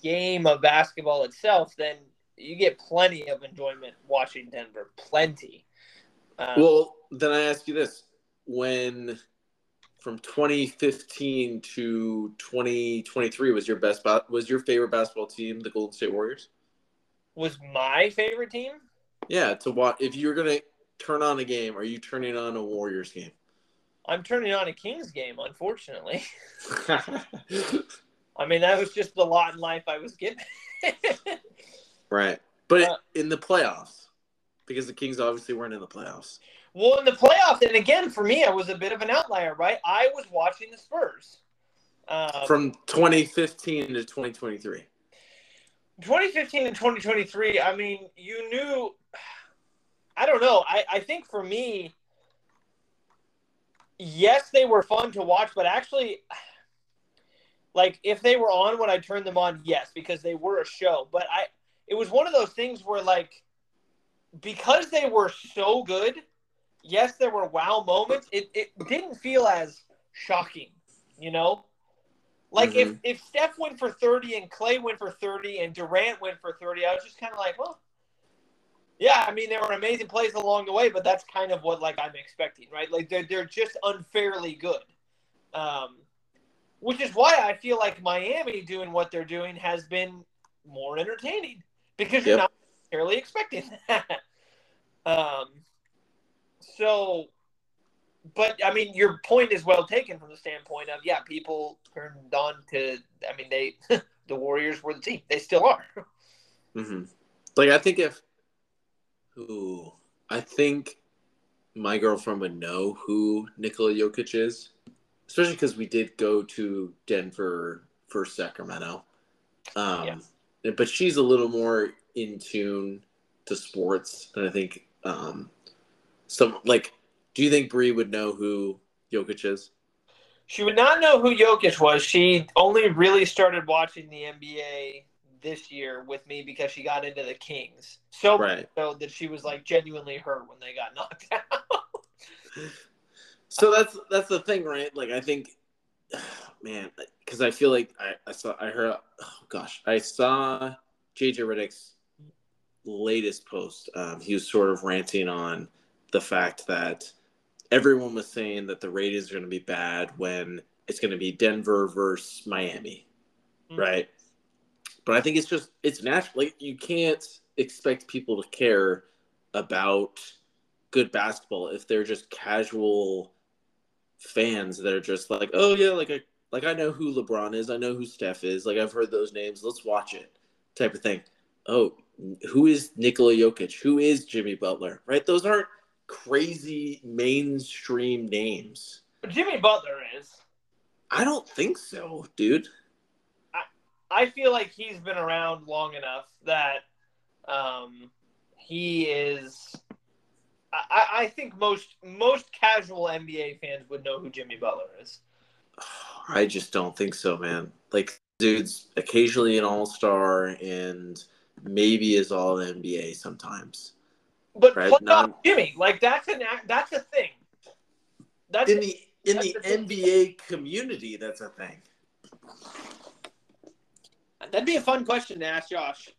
game 0.01 0.47
of 0.47 0.61
basketball 0.61 1.25
itself, 1.25 1.75
then 1.75 1.97
you 2.37 2.55
get 2.55 2.79
plenty 2.79 3.29
of 3.29 3.43
enjoyment 3.43 3.95
watching 4.07 4.49
Denver. 4.49 4.91
Plenty. 4.95 5.65
Um, 6.39 6.61
Well, 6.61 6.95
then 7.11 7.31
I 7.31 7.41
ask 7.41 7.67
you 7.67 7.73
this: 7.73 8.03
when 8.45 9.19
from 9.99 10.19
2015 10.19 11.61
to 11.61 12.33
2023 12.37 13.51
was 13.51 13.67
your 13.67 13.77
best 13.77 14.05
was 14.29 14.49
your 14.49 14.59
favorite 14.59 14.91
basketball 14.91 15.27
team 15.27 15.59
the 15.59 15.69
Golden 15.69 15.93
State 15.93 16.13
Warriors? 16.13 16.49
was 17.33 17.57
my 17.73 18.09
favorite 18.11 18.49
team. 18.49 18.73
Yeah, 19.27 19.55
to 19.55 19.71
watch 19.71 19.97
if 19.99 20.15
you're 20.15 20.33
gonna 20.33 20.59
turn 20.99 21.21
on 21.21 21.39
a 21.39 21.43
game, 21.43 21.77
are 21.77 21.83
you 21.83 21.97
turning 21.97 22.37
on 22.37 22.55
a 22.55 22.63
Warriors 22.63 23.11
game? 23.11 23.31
I'm 24.07 24.21
turning 24.23 24.53
on 24.53 24.67
a 24.67 24.73
Kings 24.73 25.11
game, 25.11 25.37
unfortunately. 25.39 26.23
I 26.87 28.45
mean, 28.47 28.61
that 28.61 28.77
was 28.79 28.93
just 28.93 29.15
the 29.15 29.25
lot 29.25 29.55
in 29.55 29.59
life 29.59 29.83
I 29.87 29.97
was 29.97 30.15
given. 30.15 30.37
right, 32.09 32.39
but 32.67 32.83
Uh, 32.83 32.95
in 33.15 33.29
the 33.29 33.37
playoffs, 33.37 34.04
because 34.65 34.87
the 34.87 34.93
Kings 34.93 35.19
obviously 35.19 35.55
weren't 35.55 35.73
in 35.73 35.79
the 35.79 35.87
playoffs. 35.87 36.39
well, 36.73 36.99
in 36.99 37.05
the 37.05 37.11
playoffs, 37.11 37.61
and 37.61 37.75
again, 37.75 38.09
for 38.09 38.23
me, 38.23 38.43
I 38.43 38.49
was 38.49 38.69
a 38.69 38.75
bit 38.77 38.91
of 38.91 39.01
an 39.01 39.09
outlier, 39.09 39.55
right? 39.55 39.77
I 39.85 40.09
was 40.13 40.25
watching 40.31 40.71
the 40.71 40.77
Spurs. 40.77 41.37
Uh, 42.07 42.45
From 42.45 42.71
2015 42.87 43.87
to 43.87 44.03
2023. 44.03 44.83
2015 46.01 46.67
and 46.67 46.75
2023, 46.75 47.59
I 47.59 47.75
mean, 47.75 48.09
you 48.17 48.49
knew. 48.49 48.95
I 50.17 50.25
don't 50.25 50.41
know. 50.41 50.63
I, 50.67 50.83
I 50.91 50.99
think 50.99 51.25
for 51.25 51.43
me, 51.43 51.93
yes, 53.97 54.49
they 54.53 54.65
were 54.65 54.83
fun 54.83 55.11
to 55.13 55.21
watch, 55.21 55.51
but 55.55 55.65
actually, 55.65 56.19
like 57.73 57.99
if 58.03 58.21
they 58.21 58.35
were 58.35 58.51
on 58.51 58.77
when 58.79 58.89
I 58.89 58.97
turned 58.97 59.25
them 59.25 59.37
on, 59.37 59.61
yes, 59.63 59.91
because 59.93 60.21
they 60.21 60.35
were 60.35 60.59
a 60.59 60.65
show. 60.65 61.07
But 61.11 61.27
I, 61.31 61.45
it 61.87 61.95
was 61.95 62.09
one 62.09 62.27
of 62.27 62.33
those 62.33 62.51
things 62.51 62.83
where 62.83 63.01
like 63.01 63.43
because 64.41 64.89
they 64.89 65.07
were 65.09 65.29
so 65.29 65.83
good, 65.83 66.15
yes, 66.83 67.15
there 67.17 67.29
were 67.29 67.47
wow 67.47 67.83
moments. 67.85 68.27
It, 68.31 68.49
it 68.53 68.71
didn't 68.87 69.15
feel 69.15 69.47
as 69.47 69.81
shocking, 70.11 70.69
you 71.19 71.31
know? 71.31 71.65
Like 72.51 72.71
Mhm. 72.71 72.75
if, 72.75 72.99
if 73.03 73.21
Steph 73.21 73.57
went 73.57 73.77
for 73.79 73.91
30 73.91 74.35
and 74.37 74.49
Clay 74.49 74.79
went 74.79 74.97
for 74.97 75.11
30 75.11 75.59
and 75.59 75.73
Durant 75.73 76.21
went 76.21 76.39
for 76.39 76.57
30, 76.59 76.85
I 76.85 76.93
was 76.93 77.03
just 77.03 77.17
kind 77.19 77.33
of 77.33 77.39
like, 77.39 77.57
well, 77.59 77.79
yeah, 78.97 79.25
I 79.27 79.33
mean, 79.33 79.49
there 79.49 79.61
were 79.61 79.73
amazing 79.73 80.07
plays 80.07 80.33
along 80.35 80.65
the 80.65 80.71
way, 80.71 80.89
but 80.89 81.03
that's 81.03 81.23
kind 81.25 81.51
of 81.51 81.63
what 81.63 81.81
like 81.81 81.99
I'm 81.99 82.15
expecting, 82.15 82.67
right? 82.71 82.89
Like 82.91 83.09
they're, 83.09 83.23
they're 83.23 83.45
just 83.45 83.77
unfairly 83.83 84.53
good. 84.55 84.83
Um, 85.53 85.97
which 86.79 87.01
is 87.01 87.13
why 87.15 87.35
I 87.41 87.55
feel 87.55 87.77
like 87.77 88.01
Miami 88.01 88.61
doing 88.61 88.91
what 88.91 89.11
they're 89.11 89.25
doing 89.25 89.55
has 89.55 89.85
been 89.85 90.23
more 90.67 90.97
entertaining 90.99 91.63
because 91.97 92.25
you're 92.25 92.37
not 92.37 92.51
necessarily 92.95 93.17
expecting 93.17 93.69
that. 93.87 94.21
um, 95.05 95.49
so, 96.59 97.25
but 98.35 98.59
I 98.63 98.73
mean, 98.73 98.93
your 98.93 99.19
point 99.25 99.51
is 99.51 99.63
well 99.65 99.85
taken 99.85 100.19
from 100.19 100.29
the 100.29 100.37
standpoint 100.37 100.89
of 100.89 101.01
yeah, 101.03 101.19
people 101.21 101.77
turned 101.93 102.33
on 102.33 102.55
to. 102.71 102.97
I 103.29 103.35
mean, 103.35 103.49
they 103.49 103.75
the 104.27 104.35
Warriors 104.35 104.83
were 104.83 104.93
the 104.93 105.01
team. 105.01 105.21
They 105.29 105.39
still 105.39 105.65
are. 105.65 105.85
hmm 106.75 107.03
Like 107.55 107.69
I 107.69 107.77
think 107.77 107.99
if 107.99 108.21
who 109.29 109.91
I 110.29 110.41
think 110.41 110.97
my 111.75 111.97
girlfriend 111.97 112.39
would 112.39 112.57
know 112.57 112.97
who 113.05 113.47
Nikola 113.57 113.93
Jokic 113.93 114.33
is, 114.33 114.69
especially 115.27 115.53
because 115.53 115.75
we 115.75 115.85
did 115.85 116.15
go 116.17 116.41
to 116.41 116.93
Denver 117.05 117.83
for 118.07 118.25
Sacramento. 118.25 119.03
Um, 119.75 120.21
but 120.77 120.87
she's 120.87 121.17
a 121.17 121.21
little 121.21 121.49
more 121.49 121.91
in 122.15 122.39
tune 122.39 123.03
to 123.45 123.55
sports, 123.55 124.31
and 124.35 124.47
I 124.47 124.51
think 124.51 124.87
um, 125.03 125.49
some 126.27 126.59
like. 126.65 126.93
Do 127.33 127.43
you 127.43 127.49
think 127.49 127.69
Bree 127.69 127.91
would 127.91 128.11
know 128.11 128.31
who 128.33 128.79
Jokic 129.11 129.43
is? 129.45 129.71
She 130.47 130.63
would 130.63 130.75
not 130.75 131.01
know 131.01 131.21
who 131.21 131.35
Jokic 131.35 131.79
was. 131.79 132.03
She 132.03 132.47
only 132.55 132.89
really 132.89 133.25
started 133.25 133.67
watching 133.67 134.09
the 134.09 134.23
NBA 134.23 135.05
this 135.41 135.71
year 135.71 136.03
with 136.03 136.25
me 136.27 136.43
because 136.43 136.71
she 136.71 136.83
got 136.83 137.05
into 137.05 137.23
the 137.23 137.33
Kings. 137.33 137.99
So 138.11 138.37
much 138.37 138.39
Right. 138.39 138.69
so 138.77 138.93
that 138.95 139.11
she 139.11 139.27
was 139.27 139.43
like 139.43 139.63
genuinely 139.65 140.17
hurt 140.17 140.47
when 140.47 140.59
they 140.59 140.73
got 140.73 140.95
knocked 140.95 141.27
out. 141.33 141.81
So 143.49 143.71
that's 143.71 143.97
that's 144.09 144.27
the 144.27 144.39
thing, 144.39 144.63
right? 144.63 144.95
Like 144.95 145.09
I 145.11 145.21
think, 145.21 145.49
man, 146.63 146.91
because 147.25 147.41
I 147.41 147.51
feel 147.51 147.71
like 147.71 147.93
I, 147.99 148.13
I 148.27 148.31
saw 148.31 148.55
I 148.59 148.67
heard 148.69 148.95
oh 149.21 149.33
gosh 149.49 149.81
I 149.85 149.97
saw 149.97 150.75
JJ 151.15 151.39
Redick's 151.39 151.94
latest 152.85 153.45
post. 153.45 153.89
Um, 153.95 154.19
he 154.19 154.33
was 154.33 154.49
sort 154.49 154.69
of 154.69 154.83
ranting 154.83 155.27
on 155.27 155.67
the 156.11 156.21
fact 156.21 156.67
that 156.67 157.11
everyone 157.71 158.13
was 158.13 158.31
saying 158.31 158.67
that 158.67 158.79
the 158.79 158.89
ratings 158.89 159.29
are 159.29 159.33
going 159.33 159.43
to 159.43 159.49
be 159.49 159.59
bad 159.59 160.11
when 160.17 160.61
it's 160.87 160.99
going 160.99 161.11
to 161.11 161.17
be 161.17 161.31
Denver 161.31 161.87
versus 161.87 162.45
Miami, 162.45 163.07
Mhm. 163.71 163.77
right? 163.77 164.09
But 165.03 165.15
I 165.15 165.21
think 165.21 165.37
it's 165.37 165.47
just 165.47 165.69
it's 165.83 166.03
natural. 166.03 166.43
Like 166.45 166.55
you 166.59 166.77
can't 166.77 167.23
expect 167.57 168.07
people 168.07 168.41
to 168.41 168.49
care 168.49 169.05
about 169.53 170.19
good 170.91 171.11
basketball 171.11 171.69
if 171.69 171.87
they're 171.87 172.03
just 172.03 172.29
casual 172.29 173.33
fans 174.17 174.77
that 174.77 174.93
are 174.93 175.01
just 175.01 175.29
like, 175.29 175.49
oh 175.53 175.75
yeah, 175.75 175.89
like 175.89 176.09
I 176.11 176.21
like 176.51 176.65
I 176.65 176.73
know 176.73 176.91
who 176.91 177.13
LeBron 177.13 177.53
is, 177.53 177.69
I 177.69 177.77
know 177.77 177.93
who 177.93 178.05
Steph 178.05 178.43
is, 178.43 178.65
like 178.65 178.77
I've 178.77 178.93
heard 178.93 179.11
those 179.11 179.33
names, 179.33 179.63
let's 179.63 179.83
watch 179.83 180.13
it, 180.13 180.37
type 180.75 180.93
of 180.93 181.01
thing. 181.01 181.21
Oh, 181.67 181.97
who 182.51 182.67
is 182.67 182.91
Nikola 182.95 183.33
Jokic? 183.33 183.79
Who 183.81 183.99
is 183.99 184.25
Jimmy 184.25 184.55
Butler? 184.55 185.01
Right? 185.05 185.25
Those 185.25 185.45
aren't 185.45 185.67
crazy 186.07 187.01
mainstream 187.03 188.27
names. 188.27 189.01
But 189.21 189.31
Jimmy 189.31 189.57
Butler 189.57 189.99
is. 190.17 190.31
I 191.11 191.23
don't 191.23 191.47
think 191.47 191.77
so, 191.77 192.25
dude. 192.35 192.67
I 194.11 194.29
feel 194.29 194.51
like 194.51 194.71
he's 194.71 194.99
been 194.99 195.17
around 195.17 195.67
long 195.67 195.93
enough 195.95 196.25
that 196.45 196.83
um, 197.47 198.11
he 198.55 199.03
is. 199.03 199.75
I, 200.73 201.07
I 201.13 201.27
think 201.27 201.57
most 201.57 201.95
most 202.03 202.51
casual 202.51 203.07
NBA 203.07 203.59
fans 203.59 203.89
would 203.89 204.03
know 204.03 204.19
who 204.19 204.29
Jimmy 204.29 204.55
Butler 204.55 204.89
is. 205.01 205.19
I 206.29 206.45
just 206.45 206.71
don't 206.71 206.95
think 206.95 207.13
so, 207.13 207.37
man. 207.37 207.71
Like, 207.91 208.19
dude's 208.39 208.87
occasionally 208.97 209.57
an 209.57 209.63
all 209.63 209.85
star 209.85 210.57
and 210.61 211.23
maybe 211.63 212.15
is 212.15 212.31
all 212.31 212.57
NBA 212.57 213.15
sometimes. 213.15 213.93
But 214.55 214.75
Right, 214.75 214.91
playoff 214.91 215.01
not- 215.01 215.43
Jimmy, 215.43 215.73
like 215.77 215.99
that's 215.99 216.27
an 216.27 216.41
that's 216.67 216.91
a 216.93 216.99
thing. 216.99 217.29
That's 218.49 218.69
In 218.71 218.79
the 218.79 218.99
in 219.25 219.37
the 219.39 219.53
That's 219.53 219.67
thing. 219.67 219.85
NBA 219.87 220.37
community, 220.47 221.17
that's 221.17 221.41
a 221.41 221.49
thing. 221.49 221.81
That'd 224.51 224.65
be 224.65 224.75
a 224.75 224.81
fun 224.81 225.05
question 225.05 225.39
to 225.39 225.45
ask 225.47 225.69
Josh. 225.69 226.09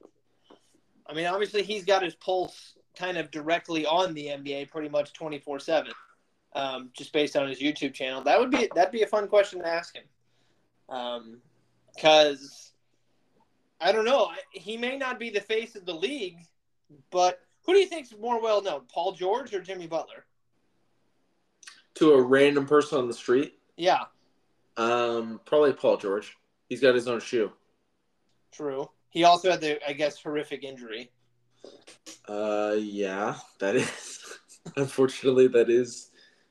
I 1.06 1.14
mean, 1.14 1.26
obviously 1.26 1.62
he's 1.62 1.84
got 1.84 2.02
his 2.02 2.14
pulse 2.16 2.74
kind 2.96 3.16
of 3.16 3.30
directly 3.30 3.86
on 3.86 4.12
the 4.14 4.26
NBA, 4.26 4.70
pretty 4.70 4.88
much 4.88 5.12
twenty 5.12 5.38
four 5.38 5.58
seven, 5.60 5.92
um, 6.54 6.90
just 6.96 7.12
based 7.12 7.36
on 7.36 7.48
his 7.48 7.60
YouTube 7.60 7.94
channel. 7.94 8.22
That 8.22 8.40
would 8.40 8.50
be 8.50 8.68
that'd 8.74 8.92
be 8.92 9.02
a 9.02 9.06
fun 9.06 9.28
question 9.28 9.60
to 9.60 9.68
ask 9.68 9.94
him, 9.94 10.04
um, 10.88 11.38
because 11.94 12.65
I 13.80 13.92
don't 13.92 14.04
know. 14.04 14.30
He 14.50 14.76
may 14.76 14.96
not 14.96 15.18
be 15.18 15.30
the 15.30 15.40
face 15.40 15.76
of 15.76 15.84
the 15.84 15.94
league, 15.94 16.38
but 17.10 17.40
who 17.64 17.72
do 17.74 17.78
you 17.78 17.86
think's 17.86 18.14
more 18.18 18.40
well 18.40 18.62
known, 18.62 18.82
Paul 18.92 19.12
George 19.12 19.52
or 19.54 19.60
Jimmy 19.60 19.86
Butler? 19.86 20.24
To 21.96 22.12
a 22.12 22.22
random 22.22 22.66
person 22.66 22.98
on 22.98 23.08
the 23.08 23.14
street, 23.14 23.58
Yeah, 23.76 24.04
um, 24.76 25.40
probably 25.46 25.72
Paul 25.72 25.96
George. 25.96 26.36
He's 26.68 26.80
got 26.80 26.94
his 26.94 27.08
own 27.08 27.20
shoe. 27.20 27.52
true. 28.52 28.90
He 29.08 29.24
also 29.24 29.50
had 29.50 29.62
the, 29.62 29.78
I 29.88 29.94
guess, 29.94 30.20
horrific 30.20 30.62
injury. 30.62 31.10
Uh, 32.28 32.76
yeah, 32.78 33.36
that 33.60 33.76
is. 33.76 34.38
Unfortunately, 34.76 35.46
that 35.48 35.70
is 35.70 36.10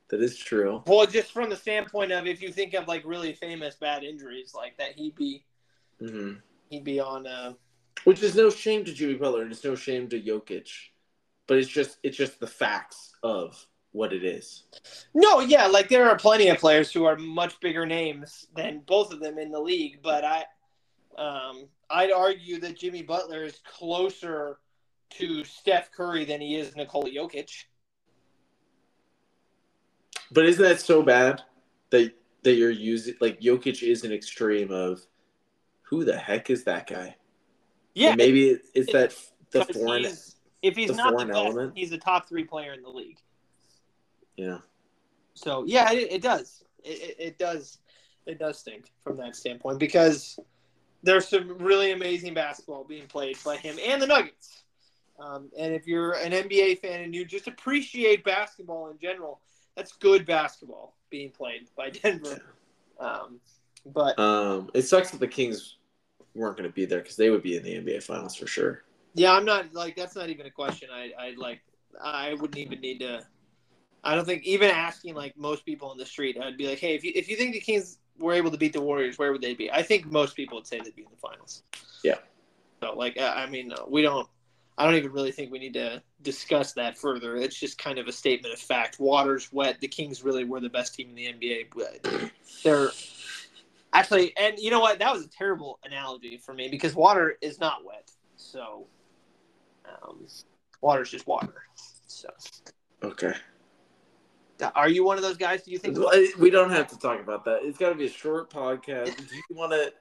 that 0.09 0.21
is 0.21 0.37
true. 0.37 0.81
Well, 0.87 1.05
just 1.05 1.31
from 1.31 1.49
the 1.49 1.55
standpoint 1.55 2.11
of 2.11 2.25
if 2.25 2.41
you 2.41 2.51
think 2.51 2.73
of 2.73 2.87
like 2.87 3.03
really 3.05 3.33
famous 3.33 3.75
bad 3.75 4.03
injuries 4.03 4.53
like 4.55 4.77
that, 4.77 4.93
he'd 4.93 5.15
be 5.15 5.43
hmm 5.99 6.33
he'd 6.69 6.83
be 6.83 6.99
on. 6.99 7.27
Uh, 7.27 7.53
Which 8.03 8.23
is 8.23 8.35
no 8.35 8.49
shame 8.49 8.85
to 8.85 8.93
Jimmy 8.93 9.15
Butler, 9.15 9.43
and 9.43 9.51
it's 9.51 9.63
no 9.63 9.75
shame 9.75 10.07
to 10.09 10.21
Jokic, 10.21 10.69
but 11.47 11.57
it's 11.57 11.69
just 11.69 11.97
it's 12.03 12.17
just 12.17 12.39
the 12.39 12.47
facts 12.47 13.13
of 13.23 13.65
what 13.91 14.11
it 14.11 14.25
is. 14.25 14.63
no, 15.13 15.39
yeah, 15.39 15.67
like 15.67 15.87
there 15.87 16.09
are 16.09 16.17
plenty 16.17 16.49
of 16.49 16.57
players 16.57 16.91
who 16.91 17.05
are 17.05 17.15
much 17.15 17.59
bigger 17.61 17.85
names 17.85 18.47
than 18.55 18.81
both 18.85 19.13
of 19.13 19.21
them 19.21 19.37
in 19.39 19.51
the 19.51 19.59
league, 19.59 19.99
but 20.03 20.25
I, 20.25 20.43
um, 21.17 21.69
I'd 21.89 22.11
argue 22.11 22.59
that 22.59 22.77
Jimmy 22.77 23.03
Butler 23.03 23.43
is 23.43 23.61
closer 23.65 24.57
to 25.11 25.45
Steph 25.45 25.91
Curry 25.91 26.25
than 26.25 26.41
he 26.41 26.55
is 26.55 26.75
Nikola 26.75 27.09
Jokic. 27.09 27.49
But 30.31 30.45
isn't 30.45 30.63
that 30.63 30.81
so 30.81 31.01
bad 31.01 31.41
that 31.91 32.13
that 32.43 32.55
you're 32.55 32.71
using 32.71 33.15
like 33.21 33.39
Jokic 33.39 33.81
is 33.81 34.03
an 34.03 34.11
extreme 34.11 34.71
of 34.71 35.05
who 35.85 36.03
the 36.05 36.17
heck 36.17 36.49
is 36.49 36.63
that 36.65 36.87
guy? 36.87 37.15
Yeah, 37.93 38.09
And 38.09 38.17
maybe 38.17 38.59
it's 38.73 38.91
that 38.91 39.15
the 39.51 39.65
foreign. 39.73 40.03
he's- 40.03 40.35
if 40.61 40.75
he's 40.75 40.89
the 40.89 40.95
not 40.95 41.17
the 41.17 41.25
best, 41.27 41.37
element. 41.37 41.73
he's 41.77 41.91
a 41.91 41.97
top 41.97 42.27
three 42.27 42.43
player 42.43 42.73
in 42.73 42.81
the 42.81 42.89
league. 42.89 43.19
Yeah, 44.35 44.59
So 45.35 45.63
yeah, 45.65 45.91
it, 45.93 46.11
it 46.13 46.21
does. 46.21 46.63
It, 46.83 46.89
it, 46.89 47.15
it 47.19 47.37
does. 47.37 47.77
It 48.25 48.39
does 48.39 48.57
stink 48.59 48.91
from 49.03 49.17
that 49.17 49.35
standpoint 49.35 49.77
because 49.79 50.39
there's 51.03 51.27
some 51.27 51.57
really 51.59 51.91
amazing 51.91 52.33
basketball 52.33 52.83
being 52.83 53.05
played 53.07 53.37
by 53.45 53.57
him 53.57 53.77
and 53.85 54.01
the 54.01 54.07
Nuggets. 54.07 54.63
Um, 55.19 55.51
and 55.57 55.73
if 55.73 55.85
you're 55.87 56.13
an 56.13 56.31
NBA 56.33 56.79
fan 56.79 57.01
and 57.01 57.13
you 57.15 57.23
just 57.23 57.47
appreciate 57.47 58.23
basketball 58.25 58.89
in 58.89 58.97
general, 58.97 59.39
that's 59.77 59.93
good 59.93 60.25
basketball 60.25 60.95
being 61.11 61.29
played 61.29 61.67
by 61.77 61.89
Denver. 61.91 62.41
Um, 62.99 63.39
but 63.85 64.17
um, 64.19 64.71
it 64.73 64.81
sucks 64.81 65.11
that 65.11 65.19
the 65.19 65.27
Kings 65.27 65.77
weren't 66.35 66.57
going 66.57 66.69
to 66.69 66.73
be 66.73 66.85
there 66.85 66.99
because 66.99 67.15
they 67.15 67.29
would 67.29 67.41
be 67.41 67.57
in 67.57 67.63
the 67.63 67.75
NBA 67.75 68.03
Finals 68.03 68.35
for 68.35 68.47
sure. 68.47 68.83
yeah, 69.13 69.31
I'm 69.31 69.45
not 69.45 69.73
like 69.73 69.95
that's 69.95 70.15
not 70.15 70.29
even 70.29 70.45
a 70.45 70.51
question. 70.51 70.89
I 70.93 71.11
I 71.17 71.33
like 71.37 71.61
I 72.01 72.33
wouldn't 72.33 72.57
even 72.57 72.81
need 72.81 72.99
to. 72.99 73.25
I 74.03 74.13
don't 74.13 74.25
think 74.25 74.43
even 74.43 74.69
asking 74.69 75.15
like 75.15 75.35
most 75.37 75.65
people 75.65 75.91
in 75.91 75.97
the 75.97 76.05
street, 76.05 76.37
I'd 76.39 76.57
be 76.57 76.67
like, 76.67 76.79
hey, 76.79 76.93
if 76.93 77.03
you 77.03 77.11
if 77.15 77.27
you 77.29 77.35
think 77.37 77.53
the 77.53 77.59
Kings 77.59 77.97
were 78.19 78.33
able 78.33 78.51
to 78.51 78.57
beat 78.57 78.73
the 78.73 78.81
Warriors, 78.81 79.17
where 79.17 79.31
would 79.31 79.41
they 79.41 79.53
be? 79.55 79.71
I 79.71 79.81
think 79.81 80.05
most 80.05 80.35
people 80.35 80.57
would 80.57 80.67
say 80.67 80.79
they'd 80.79 80.95
be 80.95 81.01
in 81.03 81.07
the 81.09 81.17
finals. 81.17 81.63
Yeah. 82.03 82.15
So 82.81 82.93
like, 82.93 83.19
I 83.19 83.45
mean, 83.47 83.73
we 83.87 84.01
don't. 84.01 84.27
I 84.77 84.83
don't 84.83 84.95
even 84.95 85.13
really 85.13 85.31
think 85.31 85.53
we 85.53 85.59
need 85.59 85.73
to 85.75 86.03
discuss 86.21 86.73
that 86.73 86.97
further. 86.97 87.37
It's 87.37 87.57
just 87.57 87.77
kind 87.77 87.97
of 87.97 88.07
a 88.09 88.11
statement 88.11 88.53
of 88.53 88.59
fact. 88.59 88.99
Water's 88.99 89.51
wet. 89.53 89.79
The 89.79 89.87
Kings 89.87 90.21
really 90.21 90.43
were 90.43 90.59
the 90.59 90.69
best 90.69 90.93
team 90.95 91.07
in 91.09 91.15
the 91.15 91.25
NBA. 91.27 91.67
But 91.73 92.31
they're 92.61 92.89
actually, 93.99 94.35
and 94.37 94.57
you 94.59 94.71
know 94.71 94.79
what? 94.79 94.99
That 94.99 95.13
was 95.13 95.25
a 95.25 95.29
terrible 95.29 95.79
analogy 95.83 96.37
for 96.37 96.53
me 96.53 96.67
because 96.69 96.95
water 96.95 97.37
is 97.41 97.59
not 97.59 97.83
wet. 97.85 98.11
So, 98.35 98.87
um, 99.85 100.19
is 100.23 100.45
just 101.09 101.27
water. 101.27 101.53
So, 102.07 102.29
Okay. 103.03 103.33
are 104.75 104.89
you 104.89 105.03
one 105.03 105.17
of 105.17 105.23
those 105.23 105.37
guys? 105.37 105.63
Do 105.63 105.71
you 105.71 105.77
think? 105.77 105.97
We 106.39 106.49
don't 106.49 106.71
have 106.71 106.87
to 106.87 106.99
talk 106.99 107.19
about 107.19 107.45
that. 107.45 107.59
It's 107.63 107.77
got 107.77 107.89
to 107.89 107.95
be 107.95 108.05
a 108.05 108.09
short 108.09 108.49
podcast. 108.49 109.15
Do 109.15 109.35
you 109.35 109.43
want 109.55 109.71
to? 109.71 109.93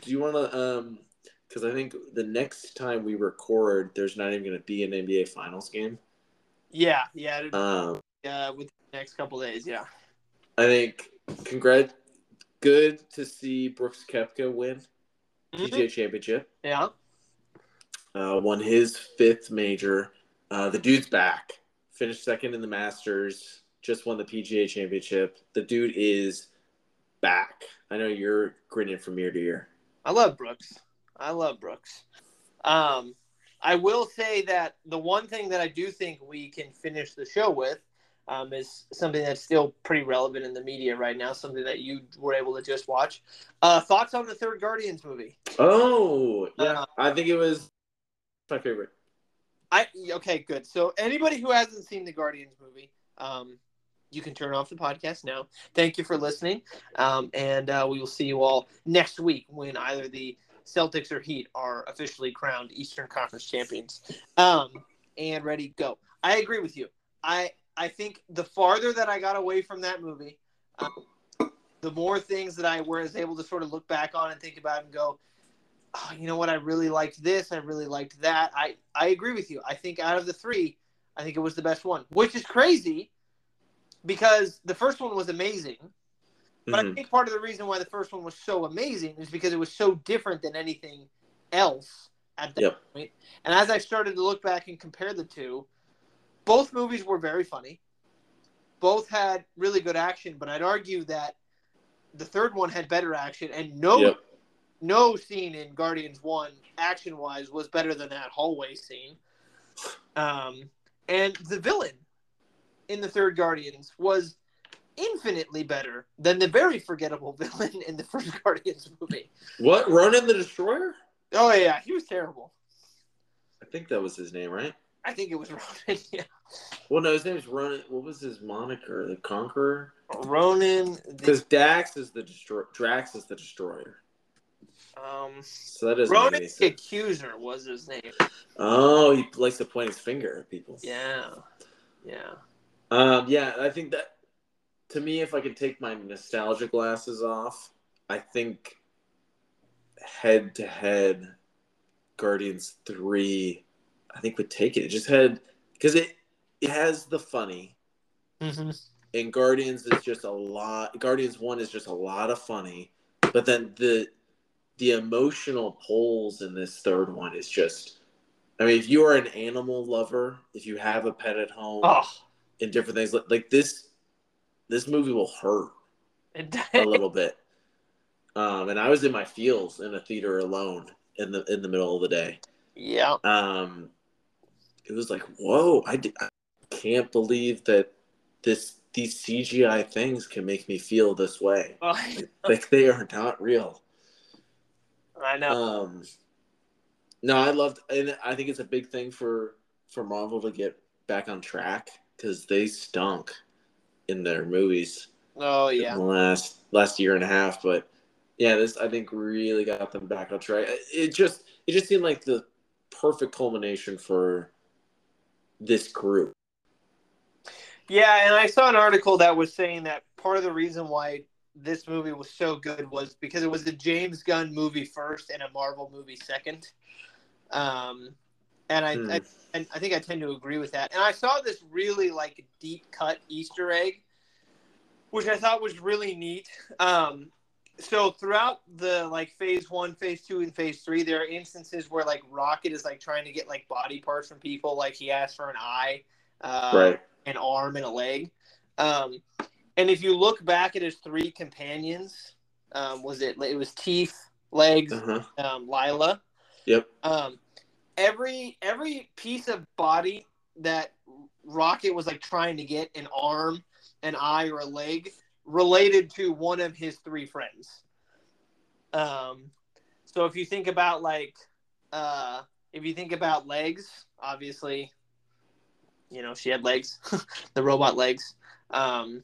Do 0.00 0.10
you 0.10 0.20
want 0.20 0.34
to? 0.34 0.58
Um, 0.58 0.98
because 1.48 1.64
I 1.64 1.72
think 1.72 1.94
the 2.14 2.24
next 2.24 2.74
time 2.74 3.04
we 3.04 3.14
record, 3.14 3.90
there's 3.94 4.16
not 4.16 4.32
even 4.32 4.44
going 4.44 4.58
to 4.58 4.64
be 4.64 4.82
an 4.82 4.90
NBA 4.90 5.28
Finals 5.28 5.68
game. 5.68 5.98
Yeah, 6.72 7.02
yeah, 7.14 7.42
Um, 7.52 8.00
uh, 8.28 8.52
with 8.56 8.68
the 8.90 8.98
next 8.98 9.14
couple 9.14 9.38
days. 9.40 9.64
Yeah. 9.64 9.84
I 10.58 10.64
think 10.64 11.10
congrat. 11.44 11.94
Good 12.64 13.10
to 13.10 13.26
see 13.26 13.68
Brooks 13.68 14.06
Koepka 14.10 14.50
win 14.50 14.80
Mhm. 15.52 15.68
PGA 15.68 15.86
Championship. 15.86 16.50
Yeah. 16.62 16.88
Uh, 18.14 18.40
won 18.42 18.58
his 18.58 18.96
fifth 18.96 19.50
major. 19.50 20.14
Uh, 20.50 20.70
the 20.70 20.78
dude's 20.78 21.06
back. 21.10 21.60
Finished 21.90 22.24
second 22.24 22.54
in 22.54 22.62
the 22.62 22.66
Masters. 22.66 23.60
Just 23.82 24.06
won 24.06 24.16
the 24.16 24.24
PGA 24.24 24.66
Championship. 24.66 25.40
The 25.52 25.60
dude 25.60 25.92
is 25.94 26.46
back. 27.20 27.64
I 27.90 27.98
know 27.98 28.06
you're 28.06 28.56
grinning 28.70 28.96
from 28.96 29.18
ear 29.18 29.30
to 29.30 29.38
ear. 29.38 29.68
I 30.06 30.12
love 30.12 30.38
Brooks. 30.38 30.72
I 31.18 31.32
love 31.32 31.60
Brooks. 31.60 32.04
Um, 32.64 33.14
I 33.60 33.74
will 33.74 34.06
say 34.06 34.40
that 34.46 34.78
the 34.86 34.98
one 34.98 35.26
thing 35.26 35.50
that 35.50 35.60
I 35.60 35.68
do 35.68 35.90
think 35.90 36.22
we 36.22 36.48
can 36.48 36.72
finish 36.72 37.12
the 37.12 37.26
show 37.26 37.50
with 37.50 37.80
um, 38.28 38.52
is 38.52 38.86
something 38.92 39.22
that's 39.22 39.42
still 39.42 39.74
pretty 39.82 40.04
relevant 40.04 40.44
in 40.44 40.54
the 40.54 40.62
media 40.62 40.96
right 40.96 41.16
now. 41.16 41.32
Something 41.32 41.64
that 41.64 41.80
you 41.80 42.00
were 42.18 42.34
able 42.34 42.56
to 42.56 42.62
just 42.62 42.88
watch. 42.88 43.22
Uh, 43.62 43.80
thoughts 43.80 44.14
on 44.14 44.26
the 44.26 44.34
third 44.34 44.60
Guardians 44.60 45.04
movie? 45.04 45.38
Oh, 45.58 46.48
yeah. 46.58 46.80
Uh, 46.80 46.84
I 46.98 47.12
think 47.12 47.28
it 47.28 47.36
was 47.36 47.70
my 48.50 48.58
favorite. 48.58 48.90
I 49.72 49.86
okay, 50.12 50.38
good. 50.38 50.66
So 50.66 50.94
anybody 50.98 51.40
who 51.40 51.50
hasn't 51.50 51.84
seen 51.84 52.04
the 52.04 52.12
Guardians 52.12 52.54
movie, 52.60 52.90
um, 53.18 53.58
you 54.10 54.22
can 54.22 54.34
turn 54.34 54.54
off 54.54 54.68
the 54.68 54.76
podcast 54.76 55.24
now. 55.24 55.48
Thank 55.74 55.98
you 55.98 56.04
for 56.04 56.16
listening, 56.16 56.62
um, 56.96 57.30
and 57.34 57.70
uh, 57.70 57.86
we 57.90 57.98
will 57.98 58.06
see 58.06 58.26
you 58.26 58.42
all 58.42 58.68
next 58.86 59.18
week 59.18 59.46
when 59.48 59.76
either 59.76 60.06
the 60.06 60.38
Celtics 60.64 61.10
or 61.10 61.20
Heat 61.20 61.48
are 61.54 61.84
officially 61.88 62.30
crowned 62.30 62.70
Eastern 62.72 63.08
Conference 63.08 63.44
champions. 63.46 64.02
Um, 64.36 64.70
and 65.18 65.44
ready 65.44 65.74
go. 65.76 65.98
I 66.22 66.38
agree 66.38 66.60
with 66.60 66.76
you. 66.76 66.88
I 67.22 67.50
I 67.76 67.88
think 67.88 68.22
the 68.28 68.44
farther 68.44 68.92
that 68.92 69.08
I 69.08 69.18
got 69.18 69.36
away 69.36 69.62
from 69.62 69.80
that 69.82 70.00
movie, 70.02 70.38
um, 70.78 70.90
the 71.80 71.90
more 71.90 72.18
things 72.20 72.56
that 72.56 72.66
I 72.66 72.80
was 72.80 73.16
able 73.16 73.36
to 73.36 73.42
sort 73.44 73.62
of 73.62 73.72
look 73.72 73.86
back 73.88 74.12
on 74.14 74.30
and 74.30 74.40
think 74.40 74.56
about 74.56 74.84
and 74.84 74.92
go, 74.92 75.18
oh, 75.94 76.12
you 76.18 76.26
know 76.26 76.36
what? 76.36 76.48
I 76.48 76.54
really 76.54 76.88
liked 76.88 77.22
this. 77.22 77.52
I 77.52 77.56
really 77.58 77.86
liked 77.86 78.20
that. 78.22 78.52
I, 78.54 78.76
I 78.94 79.08
agree 79.08 79.32
with 79.32 79.50
you. 79.50 79.60
I 79.68 79.74
think 79.74 79.98
out 79.98 80.16
of 80.16 80.26
the 80.26 80.32
three, 80.32 80.78
I 81.16 81.22
think 81.22 81.36
it 81.36 81.40
was 81.40 81.54
the 81.54 81.62
best 81.62 81.84
one, 81.84 82.04
which 82.10 82.34
is 82.34 82.44
crazy 82.44 83.10
because 84.06 84.60
the 84.64 84.74
first 84.74 85.00
one 85.00 85.14
was 85.14 85.28
amazing. 85.28 85.76
But 86.66 86.80
I 86.80 86.84
Mhm. 86.84 86.94
think 86.94 87.10
part 87.10 87.28
of 87.28 87.34
the 87.34 87.40
reason 87.40 87.66
why 87.66 87.78
the 87.78 87.84
first 87.84 88.12
one 88.12 88.24
was 88.24 88.34
so 88.34 88.64
amazing 88.64 89.16
is 89.18 89.30
because 89.30 89.52
it 89.52 89.58
was 89.58 89.72
so 89.72 89.96
different 89.96 90.42
than 90.42 90.56
anything 90.56 91.08
else 91.52 92.10
at 92.38 92.54
that 92.54 92.62
Yep. 92.62 92.92
point. 92.92 93.10
And 93.44 93.54
as 93.54 93.68
I 93.68 93.78
started 93.78 94.14
to 94.16 94.22
look 94.22 94.42
back 94.42 94.68
and 94.68 94.80
compare 94.80 95.12
the 95.12 95.24
two, 95.24 95.66
both 96.44 96.72
movies 96.72 97.04
were 97.04 97.18
very 97.18 97.44
funny. 97.44 97.80
Both 98.80 99.08
had 99.08 99.44
really 99.56 99.80
good 99.80 99.96
action, 99.96 100.36
but 100.38 100.48
I'd 100.48 100.62
argue 100.62 101.04
that 101.04 101.36
the 102.14 102.24
third 102.24 102.54
one 102.54 102.68
had 102.68 102.88
better 102.88 103.14
action, 103.14 103.50
and 103.52 103.74
no 103.76 103.98
Yep. 104.00 104.16
no 104.80 105.16
scene 105.16 105.54
in 105.54 105.74
Guardians 105.74 106.22
One, 106.22 106.52
action 106.78 107.16
wise, 107.16 107.50
was 107.50 107.68
better 107.68 107.94
than 107.94 108.10
that 108.10 108.30
hallway 108.30 108.74
scene. 108.74 109.16
Um, 110.16 110.70
and 111.08 111.34
the 111.48 111.58
villain 111.58 111.98
in 112.88 113.00
the 113.00 113.08
third 113.08 113.36
Guardians 113.36 113.92
was 113.98 114.36
infinitely 114.96 115.64
better 115.64 116.06
than 116.18 116.38
the 116.38 116.46
very 116.46 116.78
forgettable 116.78 117.32
villain 117.38 117.82
in 117.88 117.96
the 117.96 118.04
first 118.04 118.42
Guardians 118.44 118.88
movie. 119.00 119.30
What? 119.58 119.90
Ronan 119.90 120.26
the 120.26 120.34
Destroyer? 120.34 120.94
Oh 121.32 121.52
yeah, 121.52 121.80
he 121.80 121.92
was 121.92 122.04
terrible. 122.04 122.52
I 123.62 123.66
think 123.66 123.88
that 123.88 124.00
was 124.00 124.14
his 124.14 124.32
name, 124.32 124.50
right? 124.50 124.74
I 125.04 125.12
think 125.14 125.32
it 125.32 125.36
was 125.36 125.50
Ronan. 125.88 126.00
Yeah, 126.12 126.22
Well, 126.88 127.02
no, 127.02 127.12
his 127.12 127.24
name's 127.24 127.42
is 127.42 127.48
Ronan. 127.48 127.82
What 127.88 128.04
was 128.04 128.20
his 128.20 128.40
moniker? 128.40 129.06
The 129.08 129.16
Conqueror? 129.16 129.94
Ronan. 130.24 130.92
The, 130.94 131.14
Because 131.16 131.42
Dax 131.44 131.96
is 131.96 132.10
the 132.10 132.22
destroyer. 132.22 132.68
Drax 132.74 133.14
is 133.14 133.24
the 133.24 133.36
destroyer. 133.36 133.96
um, 134.96 135.32
So 135.42 135.86
that 135.86 135.98
make 135.98 136.10
Ronan 136.10 136.42
the 136.42 136.48
sense. 136.48 136.72
Accuser 136.72 137.38
was 137.38 137.64
his 137.64 137.88
name. 137.88 138.02
Oh, 138.58 139.14
he 139.16 139.24
likes 139.36 139.56
to 139.58 139.64
point 139.64 139.88
his 139.88 139.98
finger 139.98 140.38
at 140.38 140.50
people. 140.50 140.78
Yeah, 140.82 141.30
yeah. 142.04 142.32
Um, 142.90 143.24
yeah, 143.28 143.54
I 143.58 143.70
think 143.70 143.90
that 143.92 144.16
to 144.90 145.00
me, 145.00 145.20
if 145.20 145.34
I 145.34 145.40
could 145.40 145.56
take 145.56 145.80
my 145.80 145.94
nostalgia 145.94 146.66
glasses 146.68 147.22
off, 147.22 147.70
I 148.08 148.18
think 148.18 148.76
head 150.00 150.54
to 150.56 150.66
head 150.66 151.34
Guardians 152.16 152.74
three, 152.86 153.64
I 154.14 154.20
think 154.20 154.36
would 154.38 154.50
take 154.50 154.76
it. 154.76 154.84
It 154.84 154.88
just 154.88 155.08
had 155.08 155.40
because 155.72 155.94
it 155.94 156.16
has 156.66 157.06
the 157.06 157.18
funny, 157.18 157.76
Mm-hmm. 158.40 158.70
and 159.14 159.32
Guardians 159.32 159.86
is 159.86 160.02
just 160.02 160.24
a 160.24 160.30
lot. 160.30 160.98
Guardians 161.00 161.38
one 161.38 161.60
is 161.60 161.70
just 161.70 161.86
a 161.86 161.92
lot 161.92 162.30
of 162.30 162.38
funny, 162.38 162.92
but 163.32 163.46
then 163.46 163.72
the 163.76 164.08
the 164.78 164.92
emotional 164.92 165.78
pulls 165.86 166.42
in 166.42 166.54
this 166.54 166.80
third 166.80 167.14
one 167.14 167.34
is 167.34 167.48
just. 167.48 167.98
I 168.60 168.64
mean, 168.66 168.78
if 168.78 168.88
you 168.88 169.04
are 169.04 169.16
an 169.16 169.26
animal 169.28 169.84
lover, 169.84 170.38
if 170.52 170.64
you 170.66 170.76
have 170.76 171.06
a 171.06 171.12
pet 171.12 171.36
at 171.36 171.50
home, 171.50 171.80
Oh, 171.84 172.02
and 172.60 172.72
different 172.72 172.96
things 172.96 173.12
like, 173.12 173.24
like 173.28 173.50
this 173.50 173.88
this 174.68 174.88
movie 174.88 175.12
will 175.12 175.30
hurt 175.40 175.70
a 176.74 176.82
little 176.82 177.10
bit 177.10 177.36
um 178.36 178.68
and 178.68 178.78
i 178.78 178.88
was 178.88 179.04
in 179.04 179.12
my 179.12 179.24
feels 179.24 179.80
in 179.80 179.94
a 179.94 180.00
theater 180.00 180.38
alone 180.38 180.86
in 181.16 181.30
the 181.30 181.44
in 181.52 181.62
the 181.62 181.68
middle 181.68 181.94
of 181.94 182.02
the 182.02 182.08
day 182.08 182.38
yeah. 182.74 183.16
um 183.24 183.88
it 184.84 184.92
was 184.92 185.10
like 185.10 185.22
whoa 185.38 185.82
i, 185.86 185.96
did. 185.96 186.12
I 186.20 186.28
can't 186.84 187.10
believe 187.12 187.64
that 187.64 187.92
this 188.42 188.76
these 188.92 189.22
cgi 189.24 189.88
things 189.90 190.26
can 190.26 190.44
make 190.44 190.68
me 190.68 190.78
feel 190.78 191.14
this 191.14 191.40
way 191.40 191.76
Well, 191.82 191.96
like 192.46 192.68
they 192.70 192.88
are 192.88 193.08
not 193.12 193.40
real 193.40 193.82
I 195.24 195.38
know. 195.38 195.82
um 195.82 196.02
no 197.22 197.36
i 197.36 197.50
loved 197.50 197.78
and 197.90 198.16
i 198.24 198.34
think 198.34 198.48
it's 198.48 198.60
a 198.60 198.64
big 198.64 198.88
thing 198.88 199.10
for 199.10 199.56
for 199.88 200.04
marvel 200.04 200.40
to 200.42 200.50
get 200.50 200.78
back 201.06 201.28
on 201.28 201.40
track 201.40 201.88
because 202.16 202.46
they 202.46 202.66
stunk 202.66 203.32
in 204.08 204.22
their 204.22 204.44
movies 204.44 205.08
oh 205.36 205.68
in 205.68 205.82
yeah. 205.82 205.94
the 205.94 206.02
last 206.02 206.64
last 206.72 206.98
year 206.98 207.14
and 207.14 207.24
a 207.24 207.26
half. 207.26 207.62
But 207.62 207.88
yeah, 208.38 208.56
this 208.56 208.76
I 208.76 208.88
think 208.88 209.10
really 209.12 209.64
got 209.64 209.92
them 209.92 210.06
back 210.06 210.32
on 210.32 210.40
track. 210.40 210.66
It 210.92 211.14
just 211.14 211.44
it 211.66 211.72
just 211.72 211.86
seemed 211.86 212.02
like 212.02 212.24
the 212.24 212.44
perfect 212.90 213.34
culmination 213.34 213.96
for 213.96 214.52
this 215.60 215.88
group. 215.88 216.32
Yeah, 217.88 218.26
and 218.26 218.34
I 218.34 218.46
saw 218.46 218.68
an 218.68 218.76
article 218.76 219.18
that 219.18 219.36
was 219.36 219.52
saying 219.52 219.84
that 219.84 220.04
part 220.16 220.38
of 220.38 220.42
the 220.42 220.52
reason 220.52 220.88
why 220.88 221.24
this 221.54 221.86
movie 221.86 222.12
was 222.12 222.30
so 222.30 222.56
good 222.56 222.90
was 222.90 223.14
because 223.14 223.42
it 223.42 223.50
was 223.50 223.66
a 223.66 223.72
James 223.72 224.22
Gunn 224.22 224.52
movie 224.54 224.84
first 224.84 225.30
and 225.30 225.42
a 225.42 225.50
Marvel 225.50 225.90
movie 225.92 226.16
second. 226.16 226.70
Um, 227.50 228.14
and 228.68 228.84
I, 228.84 228.94
Hmm. 228.96 229.10
I 229.10 229.20
and 229.52 229.66
I 229.72 229.78
think 229.78 229.94
I 229.94 229.98
tend 229.98 230.20
to 230.22 230.32
agree 230.32 230.58
with 230.58 230.72
that. 230.72 230.92
And 230.92 231.02
I 231.02 231.12
saw 231.12 231.40
this 231.40 231.62
really 231.70 232.10
like 232.10 232.44
deep 232.58 232.90
cut 232.90 233.18
Easter 233.28 233.70
egg, 233.70 234.02
which 235.10 235.28
I 235.28 235.36
thought 235.36 235.62
was 235.62 235.78
really 235.78 236.14
neat. 236.14 236.48
Um, 236.80 237.30
so 237.78 238.10
throughout 238.10 238.60
the 238.76 239.06
like 239.08 239.30
phase 239.32 239.70
one, 239.70 239.94
phase 239.94 240.22
two, 240.22 240.40
and 240.40 240.54
phase 240.54 240.80
three, 240.82 241.02
there 241.02 241.20
are 241.20 241.26
instances 241.26 241.90
where 241.90 242.04
like 242.04 242.22
Rocket 242.30 242.72
is 242.72 242.84
like 242.84 242.98
trying 243.00 243.24
to 243.24 243.32
get 243.32 243.48
like 243.48 243.68
body 243.68 244.00
parts 244.00 244.28
from 244.28 244.38
people. 244.38 244.76
Like 244.76 244.94
he 244.94 245.10
asked 245.10 245.36
for 245.36 245.50
an 245.50 245.56
eye, 245.58 246.02
uh, 246.44 246.70
right. 246.74 247.00
an 247.26 247.36
arm 247.36 247.74
and 247.76 247.84
a 247.84 247.90
leg. 247.90 248.30
Um, 248.78 249.20
and 249.76 249.90
if 249.90 250.02
you 250.02 250.16
look 250.16 250.44
back 250.44 250.76
at 250.76 250.82
his 250.82 250.96
three 250.96 251.32
companions, 251.32 252.34
um, 252.72 253.02
was 253.02 253.22
it 253.22 253.36
it 253.42 253.56
was 253.56 253.72
teeth, 253.74 254.30
legs, 254.52 254.92
Uh-huh. 254.92 255.22
um, 255.38 255.68
Lylla. 255.68 256.20
Yep. 256.66 256.86
Um, 257.02 257.38
every 257.96 258.56
every 258.62 259.10
piece 259.16 259.48
of 259.48 259.66
body 259.76 260.26
that 260.60 260.92
Rocket 261.44 261.94
was 261.94 262.06
like 262.06 262.20
trying 262.20 262.56
to 262.56 262.64
get 262.64 262.90
an 262.94 263.08
arm, 263.14 263.62
an 264.02 264.16
eye, 264.20 264.48
or 264.50 264.60
a 264.60 264.66
leg 264.66 265.10
related 265.44 266.10
to 266.10 266.32
one 266.32 266.60
of 266.60 266.74
his 266.74 266.96
three 266.98 267.26
friends. 267.26 267.82
Um, 268.92 269.50
so 270.04 270.24
if 270.24 270.36
you 270.36 270.44
think 270.44 270.68
about 270.68 271.02
like, 271.02 271.34
uh, 271.92 272.42
if 272.72 272.84
you 272.84 272.94
think 272.94 273.12
about 273.12 273.46
legs, 273.46 274.06
obviously, 274.20 274.92
you 276.14 276.22
know 276.22 276.34
she 276.34 276.50
had 276.50 276.64
legs, 276.64 276.98
the 277.54 277.62
robot 277.62 277.96
legs. 277.96 278.34
Um, 278.70 279.22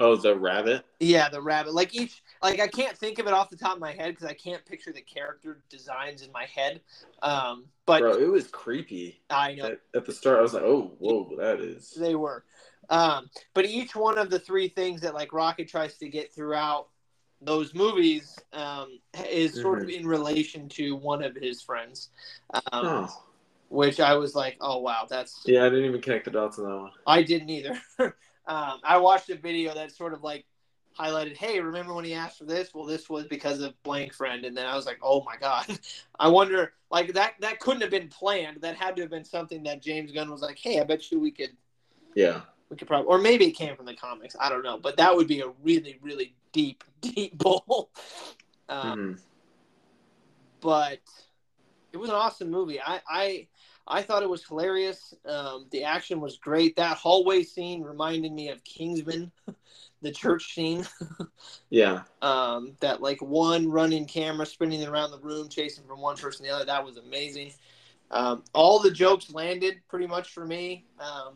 Oh, 0.00 0.14
the 0.14 0.38
rabbit. 0.38 0.84
Yeah, 1.00 1.28
the 1.28 1.42
rabbit. 1.42 1.74
Like 1.74 1.92
each, 1.94 2.22
like 2.40 2.60
I 2.60 2.68
can't 2.68 2.96
think 2.96 3.18
of 3.18 3.26
it 3.26 3.32
off 3.32 3.50
the 3.50 3.56
top 3.56 3.74
of 3.74 3.80
my 3.80 3.92
head 3.92 4.10
because 4.10 4.26
I 4.26 4.32
can't 4.32 4.64
picture 4.64 4.92
the 4.92 5.00
character 5.00 5.60
designs 5.68 6.22
in 6.22 6.30
my 6.30 6.44
head. 6.44 6.80
Um, 7.20 7.64
but 7.84 8.00
Bro, 8.00 8.18
it 8.18 8.30
was 8.30 8.46
creepy. 8.46 9.20
I 9.28 9.56
know 9.56 9.64
At, 9.66 9.80
at 9.96 10.06
the 10.06 10.12
start, 10.12 10.38
I 10.38 10.42
was 10.42 10.54
like, 10.54 10.62
"Oh, 10.62 10.92
whoa, 10.98 11.34
that 11.38 11.60
is." 11.60 11.94
they 11.98 12.14
were. 12.14 12.44
Um, 12.90 13.28
but 13.54 13.66
each 13.66 13.96
one 13.96 14.18
of 14.18 14.30
the 14.30 14.38
three 14.38 14.68
things 14.68 15.00
that 15.00 15.14
like 15.14 15.32
Rocket 15.32 15.68
tries 15.68 15.98
to 15.98 16.08
get 16.08 16.32
throughout 16.32 16.88
those 17.40 17.74
movies 17.74 18.38
um, 18.52 19.00
is 19.28 19.60
sort 19.60 19.82
of 19.82 19.88
in 19.88 20.06
relation 20.06 20.68
to 20.70 20.94
one 20.94 21.22
of 21.22 21.34
his 21.34 21.60
friends, 21.60 22.10
um, 22.52 22.60
Oh, 22.72 23.22
which 23.68 24.00
I 24.00 24.14
was 24.14 24.34
like, 24.34 24.56
oh 24.60 24.78
wow, 24.78 25.06
that's 25.08 25.42
yeah, 25.46 25.64
I 25.64 25.68
didn't 25.68 25.86
even 25.86 26.00
connect 26.00 26.24
the 26.24 26.30
dots 26.30 26.58
on 26.58 26.64
that 26.64 26.76
one. 26.76 26.90
I 27.06 27.22
didn't 27.22 27.50
either. 27.50 27.80
um, 28.46 28.80
I 28.82 28.98
watched 28.98 29.30
a 29.30 29.36
video 29.36 29.74
that 29.74 29.92
sort 29.92 30.12
of 30.12 30.22
like 30.22 30.46
highlighted, 30.98 31.36
hey, 31.36 31.60
remember 31.60 31.94
when 31.94 32.04
he 32.04 32.14
asked 32.14 32.38
for 32.38 32.44
this? 32.44 32.74
Well, 32.74 32.84
this 32.84 33.08
was 33.08 33.26
because 33.26 33.60
of 33.60 33.80
blank 33.84 34.12
friend, 34.12 34.44
and 34.44 34.56
then 34.56 34.66
I 34.66 34.74
was 34.74 34.86
like, 34.86 34.98
oh 35.02 35.22
my 35.24 35.36
god, 35.36 35.66
I 36.18 36.28
wonder 36.28 36.72
like 36.90 37.12
that 37.14 37.34
that 37.40 37.60
couldn't 37.60 37.82
have 37.82 37.90
been 37.90 38.08
planned. 38.08 38.62
That 38.62 38.76
had 38.76 38.96
to 38.96 39.02
have 39.02 39.10
been 39.10 39.24
something 39.24 39.62
that 39.64 39.82
James 39.82 40.12
Gunn 40.12 40.30
was 40.30 40.42
like, 40.42 40.58
hey, 40.58 40.80
I 40.80 40.84
bet 40.84 41.10
you 41.12 41.20
we 41.20 41.30
could 41.30 41.50
Yeah, 42.14 42.40
we 42.70 42.76
could 42.76 42.88
probably, 42.88 43.06
or 43.06 43.18
maybe 43.18 43.46
it 43.46 43.52
came 43.52 43.76
from 43.76 43.86
the 43.86 43.94
comics. 43.94 44.34
I 44.40 44.48
don't 44.48 44.62
know, 44.62 44.78
but 44.78 44.96
that 44.96 45.14
would 45.14 45.28
be 45.28 45.40
a 45.40 45.50
really 45.62 45.98
really 46.02 46.34
deep 46.52 46.82
deep 47.00 47.36
bowl. 47.36 47.90
Um, 48.70 48.98
Mhm. 48.98 49.18
but 50.60 51.00
it 51.92 51.96
was 51.96 52.10
an 52.10 52.16
awesome 52.16 52.50
movie. 52.50 52.80
I 52.80 53.00
I 53.08 53.46
I 53.86 54.02
thought 54.02 54.22
it 54.22 54.28
was 54.28 54.44
hilarious. 54.44 55.14
Um, 55.24 55.66
the 55.70 55.84
action 55.84 56.20
was 56.20 56.36
great. 56.36 56.76
That 56.76 56.96
hallway 56.96 57.42
scene 57.42 57.82
reminded 57.82 58.32
me 58.32 58.50
of 58.50 58.62
Kingsman, 58.64 59.32
the 60.02 60.12
church 60.12 60.54
scene. 60.54 60.86
yeah. 61.70 62.02
um, 62.20 62.76
that 62.80 63.00
like 63.00 63.20
one 63.22 63.70
running 63.70 64.04
camera 64.04 64.44
spinning 64.46 64.86
around 64.86 65.10
the 65.10 65.18
room, 65.18 65.48
chasing 65.48 65.84
from 65.84 66.00
one 66.00 66.16
person 66.16 66.44
to 66.44 66.50
the 66.50 66.54
other. 66.54 66.64
That 66.66 66.84
was 66.84 66.98
amazing. 66.98 67.52
Um, 68.10 68.44
all 68.54 68.78
the 68.78 68.90
jokes 68.90 69.30
landed 69.32 69.80
pretty 69.88 70.06
much 70.06 70.30
for 70.30 70.46
me. 70.46 70.84
Um, 71.00 71.34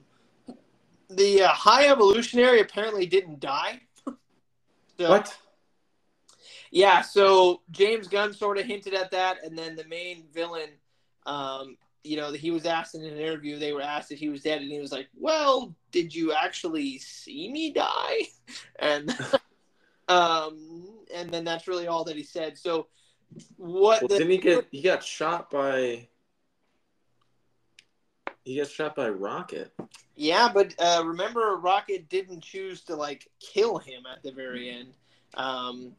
the 1.11 1.42
uh, 1.42 1.48
high 1.48 1.88
evolutionary 1.88 2.61
apparently 2.61 3.07
didn't 3.07 3.40
die. 3.40 3.80
so, 4.07 5.09
What? 5.09 5.36
Yeah, 6.72 7.02
so 7.02 7.60
James 7.70 8.08
Gunn 8.08 8.32
sort 8.32 8.56
of 8.56 8.64
hinted 8.64 8.94
at 8.94 9.10
that, 9.10 9.44
and 9.44 9.56
then 9.56 9.76
the 9.76 9.84
main 9.84 10.24
villain, 10.32 10.70
um, 11.26 11.76
you 12.02 12.16
know, 12.16 12.32
he 12.32 12.50
was 12.50 12.64
asked 12.64 12.94
in 12.94 13.04
an 13.04 13.18
interview. 13.18 13.58
They 13.58 13.74
were 13.74 13.82
asked 13.82 14.10
if 14.10 14.18
he 14.18 14.30
was 14.30 14.42
dead, 14.42 14.62
and 14.62 14.72
he 14.72 14.80
was 14.80 14.90
like, 14.90 15.08
"Well, 15.14 15.74
did 15.90 16.14
you 16.14 16.32
actually 16.32 16.98
see 16.98 17.50
me 17.50 17.72
die?" 17.72 18.22
And 18.78 19.14
um, 20.08 20.88
and 21.14 21.30
then 21.30 21.44
that's 21.44 21.68
really 21.68 21.88
all 21.88 22.04
that 22.04 22.16
he 22.16 22.22
said. 22.22 22.56
So, 22.56 22.86
what? 23.56 24.00
Well, 24.00 24.08
the, 24.08 24.18
didn't 24.18 24.30
he 24.30 24.38
get? 24.38 24.66
He 24.70 24.80
got 24.80 25.04
shot 25.04 25.50
by. 25.50 26.08
He 28.44 28.56
got 28.56 28.68
shot 28.68 28.96
by 28.96 29.10
Rocket. 29.10 29.72
Yeah, 30.16 30.50
but 30.52 30.74
uh, 30.78 31.02
remember, 31.04 31.56
Rocket 31.56 32.08
didn't 32.08 32.42
choose 32.42 32.80
to 32.84 32.96
like 32.96 33.28
kill 33.40 33.76
him 33.76 34.04
at 34.10 34.22
the 34.22 34.32
very 34.32 34.70
end. 34.70 34.94
Um, 35.34 35.94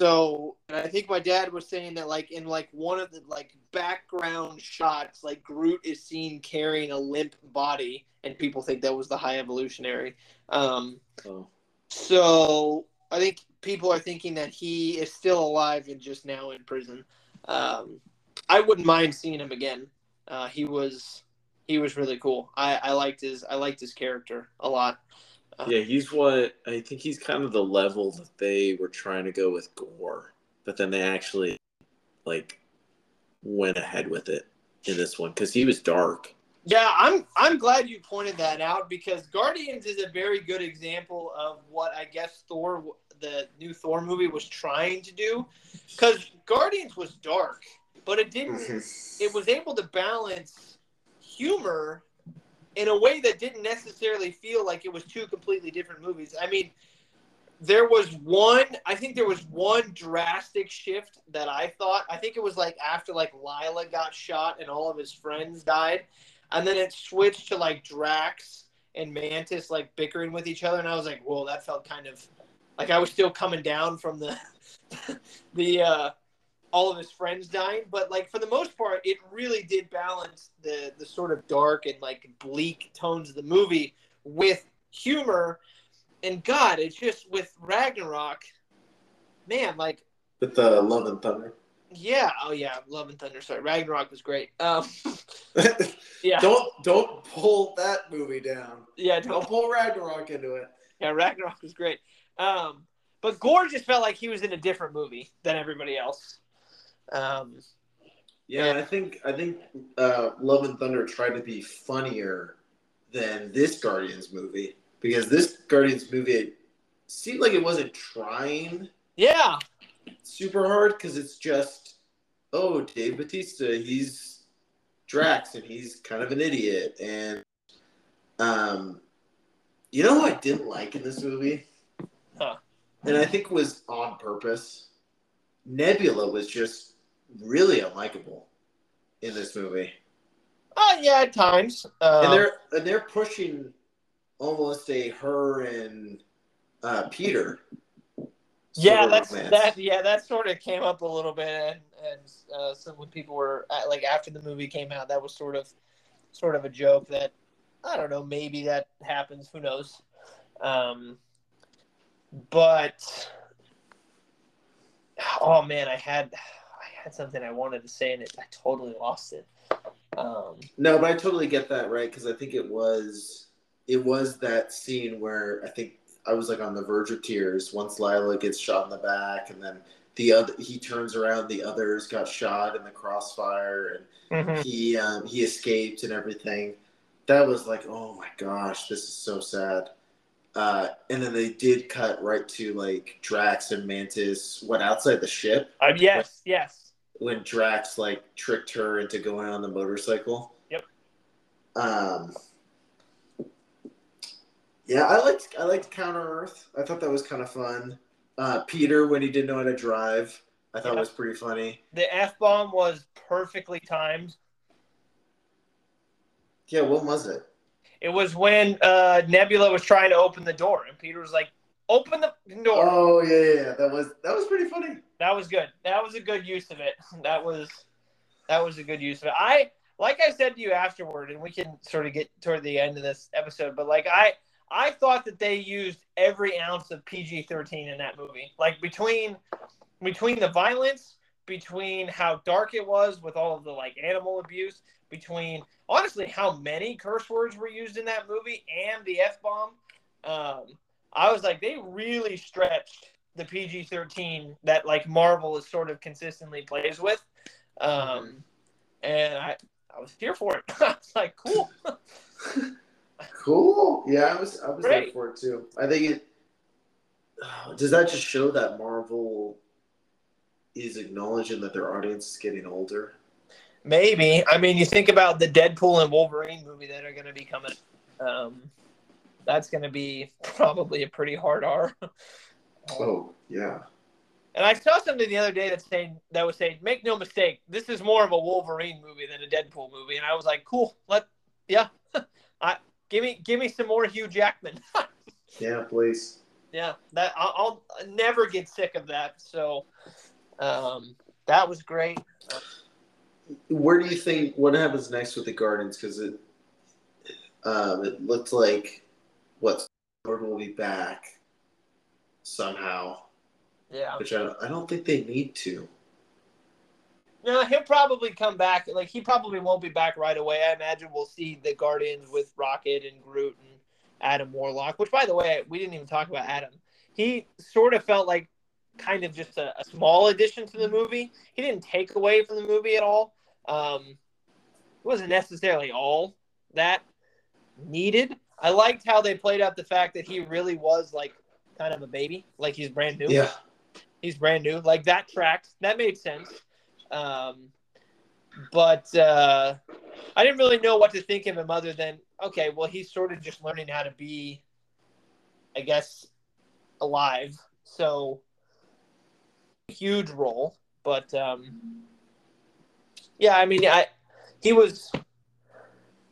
so 0.00 0.56
and 0.68 0.76
I 0.78 0.88
think 0.88 1.08
my 1.08 1.20
dad 1.20 1.52
was 1.52 1.68
saying 1.68 1.94
that 1.94 2.08
like 2.08 2.30
in 2.30 2.46
like 2.46 2.68
one 2.72 3.00
of 3.00 3.10
the 3.10 3.22
like 3.28 3.52
background 3.72 4.60
shots, 4.60 5.24
like 5.24 5.42
Groot 5.42 5.80
is 5.84 6.02
seen 6.02 6.40
carrying 6.40 6.92
a 6.92 6.98
limp 6.98 7.34
body, 7.52 8.06
and 8.24 8.38
people 8.38 8.62
think 8.62 8.82
that 8.82 8.96
was 8.96 9.08
the 9.08 9.16
High 9.16 9.38
Evolutionary. 9.38 10.16
Um, 10.48 11.00
Oh, 11.24 11.46
so 11.88 12.86
I 13.10 13.18
think 13.18 13.40
people 13.60 13.92
are 13.92 13.98
thinking 13.98 14.34
that 14.34 14.50
he 14.50 14.98
is 14.98 15.12
still 15.12 15.40
alive 15.40 15.88
and 15.88 16.00
just 16.00 16.24
now 16.24 16.50
in 16.50 16.64
prison. 16.64 17.04
Um, 17.46 18.00
I 18.48 18.60
wouldn't 18.60 18.86
mind 18.86 19.14
seeing 19.14 19.40
him 19.40 19.52
again. 19.52 19.86
Uh, 20.28 20.48
he 20.48 20.64
was 20.64 21.22
he 21.66 21.78
was 21.78 21.96
really 21.96 22.18
cool. 22.18 22.50
I, 22.56 22.76
I 22.76 22.92
liked 22.92 23.20
his 23.20 23.44
I 23.44 23.54
liked 23.56 23.80
his 23.80 23.92
character 23.92 24.48
a 24.60 24.68
lot. 24.68 25.00
Yeah. 25.66 25.80
He's 25.80 26.12
what 26.12 26.56
I 26.66 26.80
think. 26.80 27.00
He's 27.00 27.18
kind 27.18 27.42
of 27.42 27.52
the 27.52 27.64
level 27.64 28.12
that 28.12 28.36
they 28.38 28.74
were 28.74 28.88
trying 28.88 29.24
to 29.24 29.32
go 29.32 29.50
with 29.50 29.74
Gorr, 29.74 30.34
but 30.64 30.76
then 30.76 30.90
they 30.90 31.02
actually 31.02 31.56
like 32.24 32.60
went 33.42 33.78
ahead 33.78 34.08
with 34.08 34.28
it 34.28 34.46
in 34.84 34.96
this 34.96 35.18
one 35.18 35.30
because 35.30 35.52
he 35.52 35.64
was 35.64 35.80
dark. 35.80 36.34
Yeah, 36.64 36.92
I'm 36.96 37.24
I'm 37.36 37.58
glad 37.58 37.88
you 37.88 38.00
pointed 38.00 38.36
that 38.38 38.60
out 38.60 38.90
because 38.90 39.26
Guardians 39.28 39.86
is 39.86 40.02
a 40.02 40.08
very 40.08 40.40
good 40.40 40.60
example 40.60 41.32
of 41.36 41.60
what 41.70 41.94
I 41.94 42.04
guess 42.04 42.42
Thor 42.48 42.84
the 43.20 43.48
new 43.58 43.72
Thor 43.72 44.00
movie 44.02 44.26
was 44.26 44.46
trying 44.46 45.00
to 45.02 45.12
do 45.12 45.46
cuz 45.96 46.32
Guardians 46.44 46.96
was 46.96 47.14
dark, 47.14 47.64
but 48.04 48.18
it 48.18 48.32
didn't 48.32 48.56
mm-hmm. 48.56 49.22
it 49.24 49.32
was 49.32 49.48
able 49.48 49.74
to 49.76 49.84
balance 49.84 50.78
humor 51.20 52.02
in 52.76 52.88
a 52.88 52.98
way 52.98 53.20
that 53.20 53.38
didn't 53.38 53.62
necessarily 53.62 54.30
feel 54.30 54.64
like 54.64 54.84
it 54.84 54.92
was 54.92 55.02
two 55.04 55.26
completely 55.26 55.70
different 55.70 56.02
movies. 56.02 56.34
I 56.40 56.46
mean, 56.46 56.70
there 57.60 57.88
was 57.88 58.12
one, 58.16 58.66
I 58.84 58.94
think 58.94 59.16
there 59.16 59.26
was 59.26 59.44
one 59.46 59.92
drastic 59.94 60.70
shift 60.70 61.18
that 61.32 61.48
I 61.48 61.72
thought. 61.78 62.04
I 62.10 62.18
think 62.18 62.36
it 62.36 62.42
was 62.42 62.56
like 62.56 62.76
after 62.78 63.12
like 63.12 63.32
Lylla 63.34 63.86
got 63.86 64.14
shot 64.14 64.60
and 64.60 64.68
all 64.68 64.90
of 64.90 64.98
his 64.98 65.10
friends 65.10 65.62
died, 65.62 66.04
and 66.52 66.66
then 66.66 66.76
it 66.76 66.92
switched 66.92 67.48
to 67.48 67.56
like 67.56 67.82
Drax 67.82 68.64
and 68.94 69.12
Mantis 69.12 69.70
like 69.70 69.94
bickering 69.96 70.32
with 70.32 70.46
each 70.46 70.64
other, 70.64 70.78
and 70.78 70.86
I 70.88 70.96
was 70.96 71.06
like, 71.06 71.22
whoa, 71.24 71.46
that 71.46 71.64
felt 71.64 71.88
kind 71.88 72.06
of 72.06 72.22
like 72.78 72.90
I 72.90 72.98
was 72.98 73.10
still 73.10 73.30
coming 73.30 73.62
down 73.62 73.96
from 73.96 74.18
the 74.18 74.38
the 75.54 75.82
uh 75.82 76.10
all 76.76 76.92
of 76.92 76.98
his 76.98 77.10
friends 77.10 77.48
dying, 77.48 77.84
but 77.90 78.10
like 78.10 78.30
for 78.30 78.38
the 78.38 78.46
most 78.48 78.76
part, 78.76 79.00
it 79.02 79.16
really 79.32 79.62
did 79.62 79.88
balance 79.88 80.50
the 80.62 80.92
the 80.98 81.06
sort 81.06 81.32
of 81.32 81.46
dark 81.46 81.86
and 81.86 81.94
like 82.02 82.28
bleak 82.38 82.90
tones 82.92 83.30
of 83.30 83.34
the 83.34 83.42
movie 83.42 83.94
with 84.24 84.62
humor. 84.90 85.58
And 86.22 86.44
God, 86.44 86.78
it's 86.78 86.94
just 86.96 87.30
with 87.30 87.50
Ragnarok, 87.62 88.42
man, 89.48 89.78
like 89.78 90.04
With 90.40 90.54
the 90.54 90.82
Love 90.82 91.06
and 91.06 91.22
Thunder. 91.22 91.54
yeah, 91.94 92.30
oh 92.44 92.52
yeah, 92.52 92.76
Love 92.88 93.08
and 93.08 93.18
Thunder. 93.18 93.40
Sorry, 93.40 93.62
Ragnarok 93.62 94.10
was 94.10 94.20
great. 94.20 94.50
Um, 94.60 94.84
yeah, 96.22 96.40
don't 96.40 96.68
don't 96.82 97.24
pull 97.24 97.72
that 97.78 98.12
movie 98.12 98.40
down. 98.40 98.82
yeah, 98.98 99.18
Don't 99.20 99.32
don't, 99.32 99.46
pull 99.48 99.70
Ragnarok 99.70 100.28
into 100.28 100.56
it. 100.56 100.68
yeah, 101.00 101.08
Ragnarok 101.10 101.62
was 101.62 101.72
great. 101.72 102.00
Um, 102.38 102.82
but 103.22 103.40
Gorr 103.40 103.66
just 103.66 103.86
felt 103.86 104.02
like 104.02 104.16
he 104.16 104.28
was 104.28 104.42
in 104.42 104.52
a 104.52 104.56
different 104.58 104.92
movie 104.92 105.32
than 105.42 105.56
everybody 105.56 105.96
else. 105.96 106.38
Um, 107.12 107.58
Yeah, 108.48 108.74
I 108.76 108.82
think 108.82 109.20
I 109.24 109.32
think 109.32 109.58
uh, 109.98 110.30
Love 110.40 110.64
and 110.64 110.78
Thunder 110.78 111.04
tried 111.06 111.34
to 111.34 111.40
be 111.40 111.60
funnier 111.60 112.56
than 113.12 113.52
this 113.52 113.78
Guardians 113.78 114.32
movie 114.32 114.76
because 115.00 115.28
this 115.28 115.58
Guardians 115.68 116.10
movie 116.12 116.52
seemed 117.06 117.40
like 117.40 117.52
it 117.52 117.62
wasn't 117.62 117.92
trying 117.94 118.88
yeah, 119.16 119.58
super 120.22 120.66
hard 120.66 120.92
because 120.92 121.16
it's 121.16 121.38
just 121.38 121.96
oh 122.52 122.82
Dave 122.82 123.16
Bautista 123.16 123.76
he's 123.76 124.44
Drax 125.06 125.54
and 125.54 125.64
he's 125.64 125.96
kind 125.96 126.22
of 126.22 126.32
an 126.32 126.40
idiot 126.40 126.96
and 127.00 127.42
um 128.38 129.00
you 129.92 130.02
know 130.02 130.20
who 130.20 130.26
I 130.26 130.34
didn't 130.34 130.68
like 130.68 130.94
in 130.94 131.02
this 131.02 131.22
movie? 131.22 131.66
Huh. 132.38 132.56
and 133.04 133.16
I 133.16 133.24
think 133.24 133.44
it 133.44 133.52
was 133.52 133.82
on 133.88 134.18
purpose. 134.18 134.88
Nebula 135.64 136.30
was 136.30 136.46
just 136.48 136.95
really 137.42 137.80
unlikable 137.80 138.42
in 139.22 139.34
this 139.34 139.56
movie 139.56 139.92
oh 140.76 140.98
yeah, 141.00 141.22
at 141.22 141.32
times. 141.32 141.86
Um, 142.00 142.24
and 142.24 142.32
they're 142.32 142.52
and 142.72 142.86
they're 142.86 143.06
pushing 143.12 143.72
almost 144.38 144.88
a 144.90 145.08
her 145.10 145.62
and 145.62 146.22
uh, 146.82 147.08
Peter 147.10 147.60
yeah, 148.78 149.06
that's 149.06 149.32
romance. 149.32 149.50
that. 149.50 149.78
Yeah, 149.78 150.02
that 150.02 150.26
sort 150.26 150.48
of 150.48 150.60
came 150.60 150.82
up 150.82 151.00
a 151.00 151.06
little 151.06 151.32
bit, 151.32 151.48
and 151.48 151.80
and 152.04 152.20
uh, 152.54 152.74
some 152.74 152.96
when 152.96 153.08
people 153.08 153.34
were 153.34 153.66
uh, 153.70 153.82
like 153.88 154.04
after 154.04 154.30
the 154.30 154.42
movie 154.42 154.68
came 154.68 154.92
out, 154.92 155.08
that 155.08 155.22
was 155.22 155.34
sort 155.34 155.56
of 155.56 155.68
sort 156.32 156.54
of 156.54 156.64
a 156.66 156.68
joke 156.68 157.08
that 157.08 157.32
I 157.82 157.96
don't 157.96 158.10
know, 158.10 158.22
maybe 158.22 158.64
that 158.64 158.88
happens. 159.02 159.48
Who 159.52 159.60
knows? 159.60 160.02
Um, 160.60 161.16
but 162.50 163.30
oh 165.40 165.62
man, 165.62 165.88
I 165.88 165.96
had 165.96 166.34
had 167.06 167.14
something 167.14 167.42
I 167.42 167.52
wanted 167.52 167.82
to 167.82 167.88
say, 167.88 168.12
and 168.12 168.22
it 168.22 168.34
I 168.36 168.42
totally 168.50 168.94
lost 169.00 169.32
it. 169.32 169.46
Um, 170.16 170.56
No, 170.76 170.98
but 170.98 171.10
I 171.10 171.14
totally 171.14 171.46
get 171.46 171.68
that 171.68 171.88
right 171.88 172.10
because 172.10 172.26
I 172.26 172.32
think 172.32 172.52
it 172.52 172.68
was 172.68 173.46
it 173.86 174.04
was 174.04 174.38
that 174.38 174.72
scene 174.72 175.20
where 175.20 175.62
I 175.64 175.68
think 175.68 175.92
I 176.26 176.32
was 176.32 176.48
like 176.48 176.60
on 176.60 176.74
the 176.74 176.82
verge 176.82 177.12
of 177.12 177.22
tears 177.22 177.72
once 177.72 178.00
Lylla 178.00 178.36
gets 178.36 178.58
shot 178.58 178.84
in 178.84 178.90
the 178.90 178.98
back 178.98 179.50
and 179.50 179.62
then 179.62 179.78
the 180.16 180.32
other 180.32 180.54
he 180.58 180.78
turns 180.78 181.14
around 181.14 181.46
the 181.46 181.62
others 181.62 182.08
got 182.08 182.26
shot 182.26 182.74
in 182.74 182.82
the 182.82 182.90
crossfire 182.90 184.00
and 184.30 184.58
he 184.58 184.96
um, 184.96 185.24
he 185.26 185.44
escaped 185.44 186.02
and 186.02 186.12
everything. 186.12 186.74
That 187.26 187.46
was 187.46 187.68
like 187.68 187.86
oh 187.86 188.14
my 188.14 188.28
gosh 188.36 188.88
this 188.88 189.04
is 189.04 189.14
so 189.14 189.38
sad. 189.38 189.90
Uh, 190.56 190.88
and 191.10 191.22
then 191.22 191.34
they 191.34 191.50
did 191.50 191.88
cut 191.88 192.20
right 192.20 192.48
to 192.48 192.72
like 192.74 193.18
Drax 193.22 193.70
and 193.70 193.86
Mantis 193.86 194.64
went 194.66 194.82
outside 194.82 195.20
the 195.20 195.26
ship 195.28 195.70
Uh, 195.80 195.92
yes, 195.96 196.40
yes. 196.44 196.85
When 197.18 197.42
Drax 197.42 197.98
like 197.98 198.22
tricked 198.34 198.72
her 198.74 199.00
into 199.00 199.18
going 199.18 199.48
on 199.48 199.62
the 199.62 199.68
motorcycle. 199.68 200.54
Yep. 200.70 200.84
Um. 201.76 202.34
Yeah, 204.86 205.04
I 205.06 205.18
liked 205.18 205.54
I 205.58 205.64
liked 205.64 205.90
Counter 205.90 206.20
Earth. 206.26 206.68
I 206.78 206.82
thought 206.82 207.00
that 207.00 207.10
was 207.10 207.22
kind 207.22 207.42
of 207.42 207.50
fun. 207.50 207.98
Uh, 208.38 208.60
Peter 208.64 209.06
when 209.06 209.22
he 209.22 209.30
didn't 209.30 209.46
know 209.46 209.56
how 209.56 209.62
to 209.64 209.74
drive, 209.74 210.40
I 210.74 210.80
thought 210.80 210.94
Yeah. 210.94 211.00
was 211.00 211.08
pretty 211.08 211.34
funny. 211.34 211.82
The 211.92 212.12
F 212.14 212.38
bomb 212.38 212.70
was 212.70 213.06
perfectly 213.28 213.80
timed. 213.80 214.36
Yeah, 216.68 216.82
what 216.82 217.04
was 217.04 217.26
it? 217.26 217.42
It 218.00 218.08
was 218.10 218.36
when 218.36 218.76
uh, 218.82 219.22
Nebula 219.28 219.72
was 219.72 219.82
trying 219.82 220.10
to 220.10 220.16
open 220.16 220.44
the 220.44 220.52
door, 220.52 220.84
and 220.88 220.98
Peter 220.98 221.20
was 221.20 221.32
like, 221.32 221.48
"Open 221.88 222.20
the 222.20 222.32
door." 222.62 222.88
Oh 222.90 223.22
yeah, 223.22 223.62
yeah, 223.62 223.74
that 223.78 223.90
was 223.90 224.08
that 224.22 224.34
was 224.34 224.46
pretty 224.46 224.68
funny. 224.68 224.98
That 225.18 225.34
was 225.34 225.48
good. 225.48 225.68
That 225.84 226.02
was 226.02 226.14
a 226.14 226.20
good 226.20 226.46
use 226.46 226.70
of 226.70 226.80
it. 226.80 226.94
That 227.22 227.44
was 227.44 227.68
that 228.48 228.64
was 228.64 228.78
a 228.78 228.82
good 228.82 229.00
use 229.00 229.22
of 229.22 229.28
it. 229.28 229.34
I 229.36 229.70
like 229.98 230.20
I 230.20 230.30
said 230.30 230.54
to 230.56 230.60
you 230.60 230.72
afterward, 230.72 231.30
and 231.30 231.40
we 231.40 231.50
can 231.50 231.78
sort 231.82 232.06
of 232.06 232.12
get 232.12 232.30
toward 232.40 232.62
the 232.62 232.78
end 232.78 232.96
of 232.96 233.02
this 233.02 233.28
episode, 233.34 233.76
but 233.76 233.86
like 233.86 234.06
I 234.06 234.34
I 234.70 234.90
thought 234.90 235.24
that 235.24 235.38
they 235.38 235.56
used 235.56 236.00
every 236.16 236.58
ounce 236.58 236.90
of 236.90 237.04
PG 237.04 237.42
thirteen 237.48 237.88
in 237.88 237.98
that 237.98 238.16
movie. 238.16 238.52
Like 238.58 238.80
between 238.80 239.36
between 240.02 240.38
the 240.38 240.48
violence, 240.48 241.16
between 241.46 242.08
how 242.08 242.42
dark 242.44 242.74
it 242.74 242.86
was 242.86 243.22
with 243.22 243.36
all 243.36 243.56
of 243.56 243.64
the 243.64 243.70
like 243.70 243.96
animal 244.02 244.40
abuse, 244.40 244.82
between 245.10 245.62
honestly 245.88 246.26
how 246.26 246.56
many 246.56 246.96
curse 246.96 247.28
words 247.30 247.56
were 247.56 247.68
used 247.68 247.96
in 247.96 248.04
that 248.06 248.28
movie 248.28 248.64
and 248.92 249.04
the 249.04 249.20
F 249.20 249.40
bomb. 249.40 249.70
Um, 250.24 250.64
I 251.16 251.32
was 251.32 251.42
like, 251.42 251.60
they 251.60 251.78
really 251.82 252.36
stretched 252.36 253.06
the 253.34 253.44
PG 253.44 253.84
thirteen 253.84 254.56
that 254.64 254.86
like 254.86 255.08
Marvel 255.08 255.56
is 255.56 255.66
sort 255.66 255.90
of 255.90 256.00
consistently 256.00 256.62
plays 256.62 257.00
with, 257.00 257.24
um, 257.80 258.44
and 259.02 259.34
I 259.38 259.56
I 259.96 260.00
was 260.00 260.14
here 260.18 260.34
for 260.34 260.56
it. 260.56 260.64
I 260.80 260.88
was 260.88 261.12
like, 261.14 261.36
cool. 261.36 261.70
Cool. 263.42 264.04
Yeah, 264.06 264.24
I 264.24 264.40
was 264.40 264.60
I 264.60 264.70
was 264.70 264.84
there 264.84 265.06
for 265.12 265.30
it 265.30 265.36
too. 265.36 265.66
I 265.78 265.86
think 265.86 266.10
it 266.10 266.26
does 267.76 267.90
that 267.90 268.08
just 268.08 268.22
show 268.22 268.50
that 268.50 268.78
Marvel 268.78 269.56
is 270.74 270.96
acknowledging 270.96 271.60
that 271.62 271.72
their 271.72 271.96
audience 271.96 272.32
is 272.32 272.36
getting 272.36 272.66
older. 272.66 273.14
Maybe. 273.84 274.44
I 274.48 274.58
mean, 274.58 274.76
you 274.76 274.84
think 274.84 275.08
about 275.08 275.38
the 275.38 275.48
Deadpool 275.48 276.02
and 276.02 276.12
Wolverine 276.12 276.64
movie 276.66 276.86
that 276.88 277.04
are 277.04 277.12
going 277.12 277.26
to 277.26 277.32
be 277.32 277.44
coming. 277.44 277.72
Um, 278.20 278.60
that's 279.46 279.70
going 279.70 279.82
to 279.82 279.90
be 279.90 280.32
probably 280.42 281.02
a 281.02 281.08
pretty 281.08 281.34
hard 281.34 281.64
R. 281.64 281.94
Oh 283.00 283.34
yeah. 283.48 283.80
And 284.54 284.64
I 284.64 284.72
saw 284.72 284.98
something 285.00 285.28
the 285.28 285.36
other 285.36 285.50
day 285.50 285.68
that 285.70 285.82
saying 285.82 286.20
that 286.30 286.46
was 286.46 286.54
saying, 286.54 286.78
make 286.80 287.04
no 287.04 287.18
mistake, 287.18 287.60
this 287.68 287.88
is 287.88 288.00
more 288.00 288.24
of 288.24 288.30
a 288.30 288.38
Wolverine 288.38 289.02
movie 289.04 289.26
than 289.26 289.42
a 289.42 289.48
Deadpool 289.48 289.90
movie. 289.90 290.16
And 290.16 290.24
I 290.24 290.34
was 290.36 290.44
like, 290.44 290.64
cool, 290.64 290.96
let 291.08 291.26
yeah, 291.66 291.88
I 292.60 292.76
give 293.08 293.24
me 293.24 293.40
give 293.44 293.58
me 293.58 293.68
some 293.68 293.88
more 293.88 294.04
Hugh 294.04 294.28
Jackman. 294.28 294.78
Yeah, 295.58 295.84
please. 295.88 296.40
yeah, 296.72 296.94
that 297.14 297.32
I'll, 297.36 297.82
I'll 297.98 298.06
never 298.08 298.46
get 298.46 298.68
sick 298.68 298.94
of 298.94 299.06
that. 299.06 299.40
So, 299.40 299.86
um, 300.58 301.16
that 301.46 301.66
was 301.66 301.82
great. 301.82 302.18
Where 303.68 303.98
do 303.98 304.06
you 304.06 304.16
think 304.16 304.54
what 304.56 304.74
happens 304.74 305.10
next 305.10 305.34
with 305.34 305.46
the 305.46 305.52
Guardians? 305.52 305.96
Because 305.96 306.18
it 306.18 306.38
um, 307.64 308.04
it 308.04 308.22
looked 308.22 308.52
like 308.52 309.05
what 309.60 309.86
Lord 310.24 310.42
will 310.42 310.58
be 310.58 310.72
back 310.72 311.24
somehow, 312.42 313.18
Yeah. 313.90 314.16
which 314.18 314.32
I, 314.32 314.52
I 314.60 314.68
don't 314.68 314.88
think 314.88 315.04
they 315.04 315.22
need 315.24 315.54
to. 315.56 315.88
No, 317.44 317.64
he'll 317.64 317.82
probably 317.82 318.30
come 318.30 318.56
back. 318.56 318.88
Like 318.92 319.08
he 319.08 319.20
probably 319.20 319.60
won't 319.60 319.80
be 319.82 319.88
back 319.88 320.16
right 320.16 320.36
away. 320.36 320.64
I 320.68 320.72
imagine 320.74 321.08
we'll 321.12 321.26
see 321.26 321.60
the 321.62 321.74
Guardians 321.74 322.28
with 322.28 322.52
Rocket 322.56 323.04
and 323.04 323.22
Groot 323.22 323.56
and 323.62 323.78
Adam 324.20 324.52
Warlock. 324.52 324.98
Which, 324.98 325.12
by 325.12 325.26
the 325.26 325.34
way, 325.34 325.62
we 325.68 325.78
didn't 325.78 325.94
even 325.94 326.06
talk 326.08 326.28
about 326.28 326.46
Adam. 326.48 326.70
He 327.14 327.46
sort 327.58 327.94
of 327.94 328.02
felt 328.02 328.26
like 328.26 328.48
kind 328.98 329.22
of 329.24 329.32
just 329.32 329.58
a, 329.58 329.78
a 329.78 329.84
small 329.84 330.28
addition 330.28 330.66
to 330.66 330.76
the 330.76 330.88
movie. 330.88 331.32
He 331.54 331.62
didn't 331.62 331.84
take 331.84 332.16
away 332.16 332.44
from 332.44 332.56
the 332.56 332.62
movie 332.66 332.96
at 332.96 333.02
all. 333.04 333.36
Um, 333.68 334.02
it 334.08 335.04
wasn't 335.04 335.28
necessarily 335.28 335.92
all 335.92 336.34
that 336.74 337.02
needed. 337.86 338.36
I 338.58 338.70
liked 338.70 339.02
how 339.06 339.20
they 339.20 339.34
played 339.34 339.60
out 339.60 339.76
the 339.76 339.84
fact 339.84 340.14
that 340.14 340.26
he 340.26 340.40
really 340.40 340.76
was 340.76 341.12
like 341.12 341.34
kind 341.78 341.92
of 341.92 342.02
a 342.02 342.06
baby, 342.06 342.46
like 342.58 342.74
he's 342.74 342.88
brand 342.88 343.18
new 343.18 343.28
Yeah. 343.28 343.50
he's 344.22 344.36
brand 344.36 344.64
new. 344.64 344.80
Like 344.80 345.04
that 345.04 345.28
tracked. 345.28 345.70
That 345.80 345.98
made 345.98 346.16
sense. 346.16 346.48
Um, 347.10 347.68
but 348.72 349.14
uh, 349.14 349.74
I 350.34 350.44
didn't 350.44 350.58
really 350.58 350.78
know 350.78 350.96
what 350.96 351.12
to 351.12 351.20
think 351.20 351.46
of 351.46 351.56
him 351.56 351.70
other 351.70 351.92
than 351.92 352.18
okay, 352.42 352.70
well, 352.74 352.88
he's 352.88 353.12
sort 353.12 353.32
of 353.32 353.40
just 353.40 353.62
learning 353.62 353.88
how 353.88 354.02
to 354.02 354.10
be, 354.10 354.62
I 355.76 355.80
guess, 355.80 356.26
alive. 357.00 357.56
So 357.84 358.40
huge 359.88 360.30
role, 360.30 360.76
but 361.04 361.32
um, 361.34 362.02
yeah, 363.38 363.56
I 363.56 363.66
mean, 363.66 363.86
I 363.86 364.06
he 364.62 364.72
was. 364.72 365.10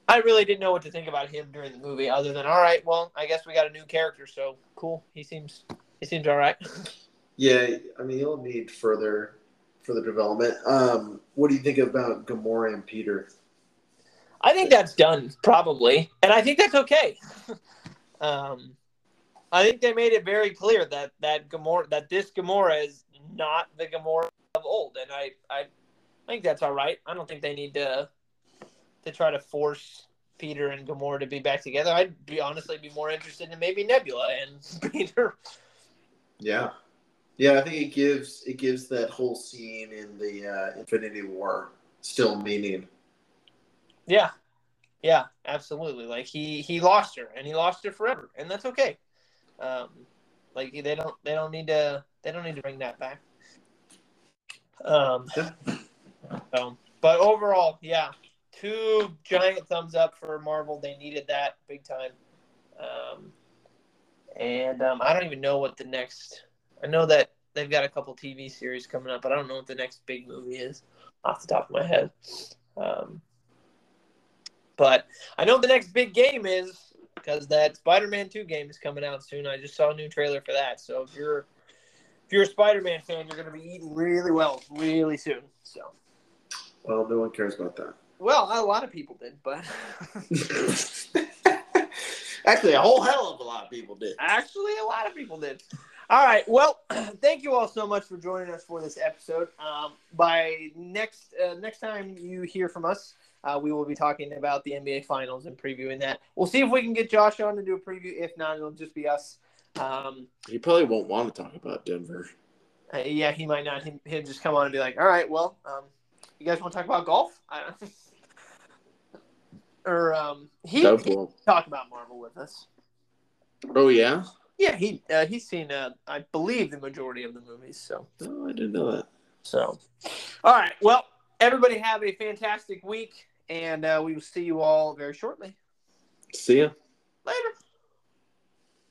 I 0.08 0.18
really 0.18 0.44
didn't 0.44 0.60
know 0.60 0.72
what 0.72 0.82
to 0.82 0.90
think 0.90 1.08
about 1.08 1.28
him 1.28 1.48
during 1.52 1.72
the 1.72 1.78
movie, 1.78 2.10
other 2.10 2.32
than 2.32 2.46
all 2.46 2.60
right. 2.60 2.84
Well, 2.84 3.12
I 3.16 3.26
guess 3.26 3.46
we 3.46 3.54
got 3.54 3.66
a 3.66 3.70
new 3.70 3.84
character, 3.84 4.26
so 4.26 4.56
cool. 4.76 5.04
He 5.14 5.22
seems 5.22 5.64
he 6.00 6.06
seems 6.06 6.26
all 6.26 6.36
right. 6.36 6.56
Yeah, 7.36 7.78
I 7.98 8.04
mean 8.04 8.18
you'll 8.18 8.36
need 8.36 8.70
further 8.70 9.38
further 9.82 10.04
development. 10.04 10.54
Um, 10.66 11.20
what 11.34 11.48
do 11.48 11.56
you 11.56 11.62
think 11.62 11.78
about 11.78 12.26
Gamora 12.26 12.72
and 12.72 12.86
Peter? 12.86 13.28
I 14.40 14.52
think 14.52 14.70
that's 14.70 14.94
done 14.94 15.32
probably, 15.42 16.10
and 16.22 16.32
I 16.32 16.42
think 16.42 16.58
that's 16.58 16.76
okay. 16.76 17.18
um, 18.20 18.76
I 19.50 19.64
think 19.64 19.80
they 19.80 19.92
made 19.92 20.12
it 20.12 20.24
very 20.24 20.50
clear 20.50 20.84
that 20.84 21.10
that 21.20 21.48
Gamora 21.48 21.90
that 21.90 22.08
this 22.08 22.30
Gamora 22.30 22.86
is 22.86 23.04
not 23.34 23.68
the 23.78 23.86
Gamora 23.86 24.28
of 24.54 24.64
old, 24.64 24.96
and 25.00 25.10
I 25.10 25.32
I 25.50 25.60
I 25.60 25.66
think 26.28 26.44
that's 26.44 26.62
all 26.62 26.72
right. 26.72 26.98
I 27.06 27.14
don't 27.14 27.28
think 27.28 27.42
they 27.42 27.54
need 27.54 27.74
to 27.74 28.08
to 29.04 29.12
try 29.12 29.30
to 29.30 29.38
force 29.38 30.06
Peter 30.38 30.68
and 30.68 30.86
Gamora 30.86 31.20
to 31.20 31.26
be 31.26 31.38
back 31.38 31.62
together. 31.62 31.90
I'd 31.90 32.26
be 32.26 32.40
honestly 32.40 32.78
be 32.78 32.90
more 32.90 33.10
interested 33.10 33.50
in 33.50 33.58
maybe 33.58 33.84
Nebula 33.84 34.28
and 34.42 34.92
Peter. 34.92 35.36
Yeah, 36.40 36.70
yeah. 37.36 37.58
I 37.58 37.62
think 37.62 37.74
it 37.74 37.94
gives 37.94 38.42
it 38.46 38.56
gives 38.56 38.88
that 38.88 39.10
whole 39.10 39.34
scene 39.34 39.92
in 39.92 40.18
the 40.18 40.48
uh, 40.48 40.78
Infinity 40.78 41.22
War 41.22 41.70
still 42.00 42.40
meaning. 42.40 42.88
Yeah, 44.06 44.30
yeah, 45.02 45.24
absolutely. 45.46 46.06
Like 46.06 46.26
he 46.26 46.60
he 46.60 46.80
lost 46.80 47.16
her, 47.16 47.30
and 47.36 47.46
he 47.46 47.54
lost 47.54 47.84
her 47.84 47.92
forever, 47.92 48.28
and 48.36 48.50
that's 48.50 48.64
okay. 48.64 48.98
Um, 49.60 49.88
like 50.54 50.72
they 50.72 50.94
don't 50.94 51.14
they 51.22 51.32
don't 51.32 51.50
need 51.50 51.68
to 51.68 52.04
they 52.22 52.32
don't 52.32 52.44
need 52.44 52.56
to 52.56 52.62
bring 52.62 52.78
that 52.78 52.98
back. 52.98 53.20
Um, 54.84 55.26
Yeah. 55.36 55.50
so, 56.54 56.76
but 57.00 57.20
overall, 57.20 57.78
yeah, 57.80 58.10
two 58.60 59.16
giant 59.22 59.66
thumbs 59.68 59.94
up 59.94 60.14
for 60.18 60.38
Marvel. 60.40 60.80
They 60.80 60.96
needed 60.96 61.26
that 61.28 61.56
big 61.68 61.84
time. 61.84 62.10
Um, 62.78 63.32
and 64.36 64.82
um, 64.82 65.00
I 65.02 65.12
don't 65.12 65.24
even 65.24 65.40
know 65.40 65.58
what 65.58 65.76
the 65.76 65.84
next. 65.84 66.44
I 66.82 66.86
know 66.86 67.06
that 67.06 67.32
they've 67.54 67.70
got 67.70 67.84
a 67.84 67.88
couple 67.88 68.14
TV 68.14 68.50
series 68.50 68.86
coming 68.86 69.12
up, 69.12 69.22
but 69.22 69.32
I 69.32 69.36
don't 69.36 69.48
know 69.48 69.56
what 69.56 69.66
the 69.66 69.74
next 69.74 70.04
big 70.06 70.26
movie 70.26 70.56
is 70.56 70.82
off 71.24 71.40
the 71.40 71.46
top 71.46 71.70
of 71.70 71.76
my 71.76 71.86
head. 71.86 72.10
Um, 72.76 73.20
but 74.76 75.06
I 75.38 75.44
know 75.44 75.58
the 75.58 75.68
next 75.68 75.92
big 75.92 76.12
game 76.12 76.46
is 76.46 76.92
because 77.14 77.46
that 77.48 77.76
Spider-Man 77.76 78.28
2 78.28 78.44
game 78.44 78.68
is 78.68 78.76
coming 78.76 79.04
out 79.04 79.24
soon. 79.24 79.46
I 79.46 79.56
just 79.56 79.76
saw 79.76 79.90
a 79.90 79.94
new 79.94 80.08
trailer 80.08 80.40
for 80.40 80.52
that. 80.52 80.80
So 80.80 81.02
if 81.02 81.14
you're 81.14 81.46
if 82.26 82.32
you're 82.32 82.42
a 82.42 82.46
Spider-Man 82.46 83.02
fan, 83.02 83.26
you're 83.26 83.36
going 83.36 83.46
to 83.46 83.52
be 83.52 83.74
eating 83.74 83.94
really 83.94 84.30
well 84.30 84.62
really 84.70 85.16
soon. 85.16 85.42
So 85.62 85.92
Well, 86.82 87.06
no 87.08 87.20
one 87.20 87.30
cares 87.30 87.54
about 87.54 87.76
that. 87.76 87.94
Well, 88.24 88.48
a 88.52 88.64
lot 88.64 88.82
of 88.84 88.90
people 88.90 89.16
did, 89.20 89.34
but 89.42 89.64
Actually, 92.46 92.74
a 92.74 92.80
whole 92.80 93.00
hell 93.00 93.32
of 93.32 93.40
a 93.40 93.42
lot 93.42 93.64
of 93.64 93.70
people 93.70 93.94
did. 93.94 94.14
actually 94.18 94.72
a 94.82 94.84
lot 94.84 95.06
of 95.06 95.14
people 95.14 95.38
did. 95.38 95.62
All 96.10 96.24
right. 96.26 96.46
Well, 96.46 96.80
thank 97.22 97.42
you 97.42 97.54
all 97.54 97.66
so 97.66 97.86
much 97.86 98.04
for 98.04 98.18
joining 98.18 98.52
us 98.52 98.62
for 98.64 98.82
this 98.82 98.98
episode. 99.02 99.48
Um, 99.58 99.92
by 100.14 100.68
next 100.76 101.32
uh, 101.42 101.54
next 101.54 101.78
time 101.78 102.16
you 102.18 102.42
hear 102.42 102.68
from 102.68 102.84
us, 102.84 103.14
uh, 103.44 103.58
we 103.62 103.72
will 103.72 103.86
be 103.86 103.94
talking 103.94 104.34
about 104.34 104.62
the 104.64 104.72
NBA 104.72 105.06
Finals 105.06 105.46
and 105.46 105.56
previewing 105.56 105.98
that. 106.00 106.20
We'll 106.36 106.46
see 106.46 106.60
if 106.60 106.70
we 106.70 106.82
can 106.82 106.92
get 106.92 107.08
Josh 107.10 107.40
on 107.40 107.56
to 107.56 107.62
do 107.62 107.74
a 107.74 107.80
preview. 107.80 108.12
If 108.14 108.36
not, 108.36 108.56
it'll 108.56 108.70
just 108.72 108.94
be 108.94 109.08
us. 109.08 109.38
Um, 109.80 110.26
You 110.48 110.60
probably 110.60 110.84
won't 110.84 111.08
want 111.08 111.34
to 111.34 111.42
talk 111.42 111.54
about 111.54 111.86
Denver. 111.86 112.28
uh, 112.92 112.98
yeah, 112.98 113.32
he 113.32 113.46
might 113.46 113.64
not. 113.64 113.82
He, 113.84 113.94
he'll 114.04 114.22
just 114.22 114.42
come 114.42 114.54
on 114.54 114.66
and 114.66 114.72
be 114.72 114.78
like, 114.80 114.98
"All 115.00 115.06
right, 115.06 115.28
well, 115.28 115.56
um, 115.64 115.84
you 116.38 116.44
guys 116.44 116.60
want 116.60 116.72
to 116.74 116.76
talk 116.76 116.84
about 116.86 117.06
golf?" 117.06 117.40
Or 119.86 120.14
um, 120.14 120.48
he 120.64 120.82
will. 120.84 121.34
talk 121.44 121.66
about 121.66 121.90
Marvel 121.90 122.18
with 122.18 122.36
us. 122.38 122.66
Oh 123.74 123.88
yeah. 123.88 124.24
Yeah, 124.58 124.76
he 124.76 125.02
uh, 125.12 125.26
he's 125.26 125.46
seen 125.48 125.70
uh, 125.72 125.90
I 126.06 126.24
believe 126.32 126.70
the 126.70 126.78
majority 126.78 127.24
of 127.24 127.34
the 127.34 127.40
movies. 127.40 127.78
So 127.78 128.06
Oh, 128.22 128.48
I 128.48 128.52
didn't 128.52 128.72
know 128.72 128.92
that. 128.92 129.06
so, 129.42 129.78
all 130.44 130.52
right. 130.54 130.72
Well, 130.80 131.04
everybody 131.40 131.78
have 131.78 132.02
a 132.04 132.12
fantastic 132.12 132.84
week, 132.84 133.12
and 133.48 133.84
uh, 133.84 134.00
we 134.04 134.14
will 134.14 134.20
see 134.20 134.44
you 134.44 134.60
all 134.60 134.94
very 134.94 135.12
shortly. 135.12 135.56
See 136.34 136.60
ya. 136.60 136.68
Later. 137.26 137.38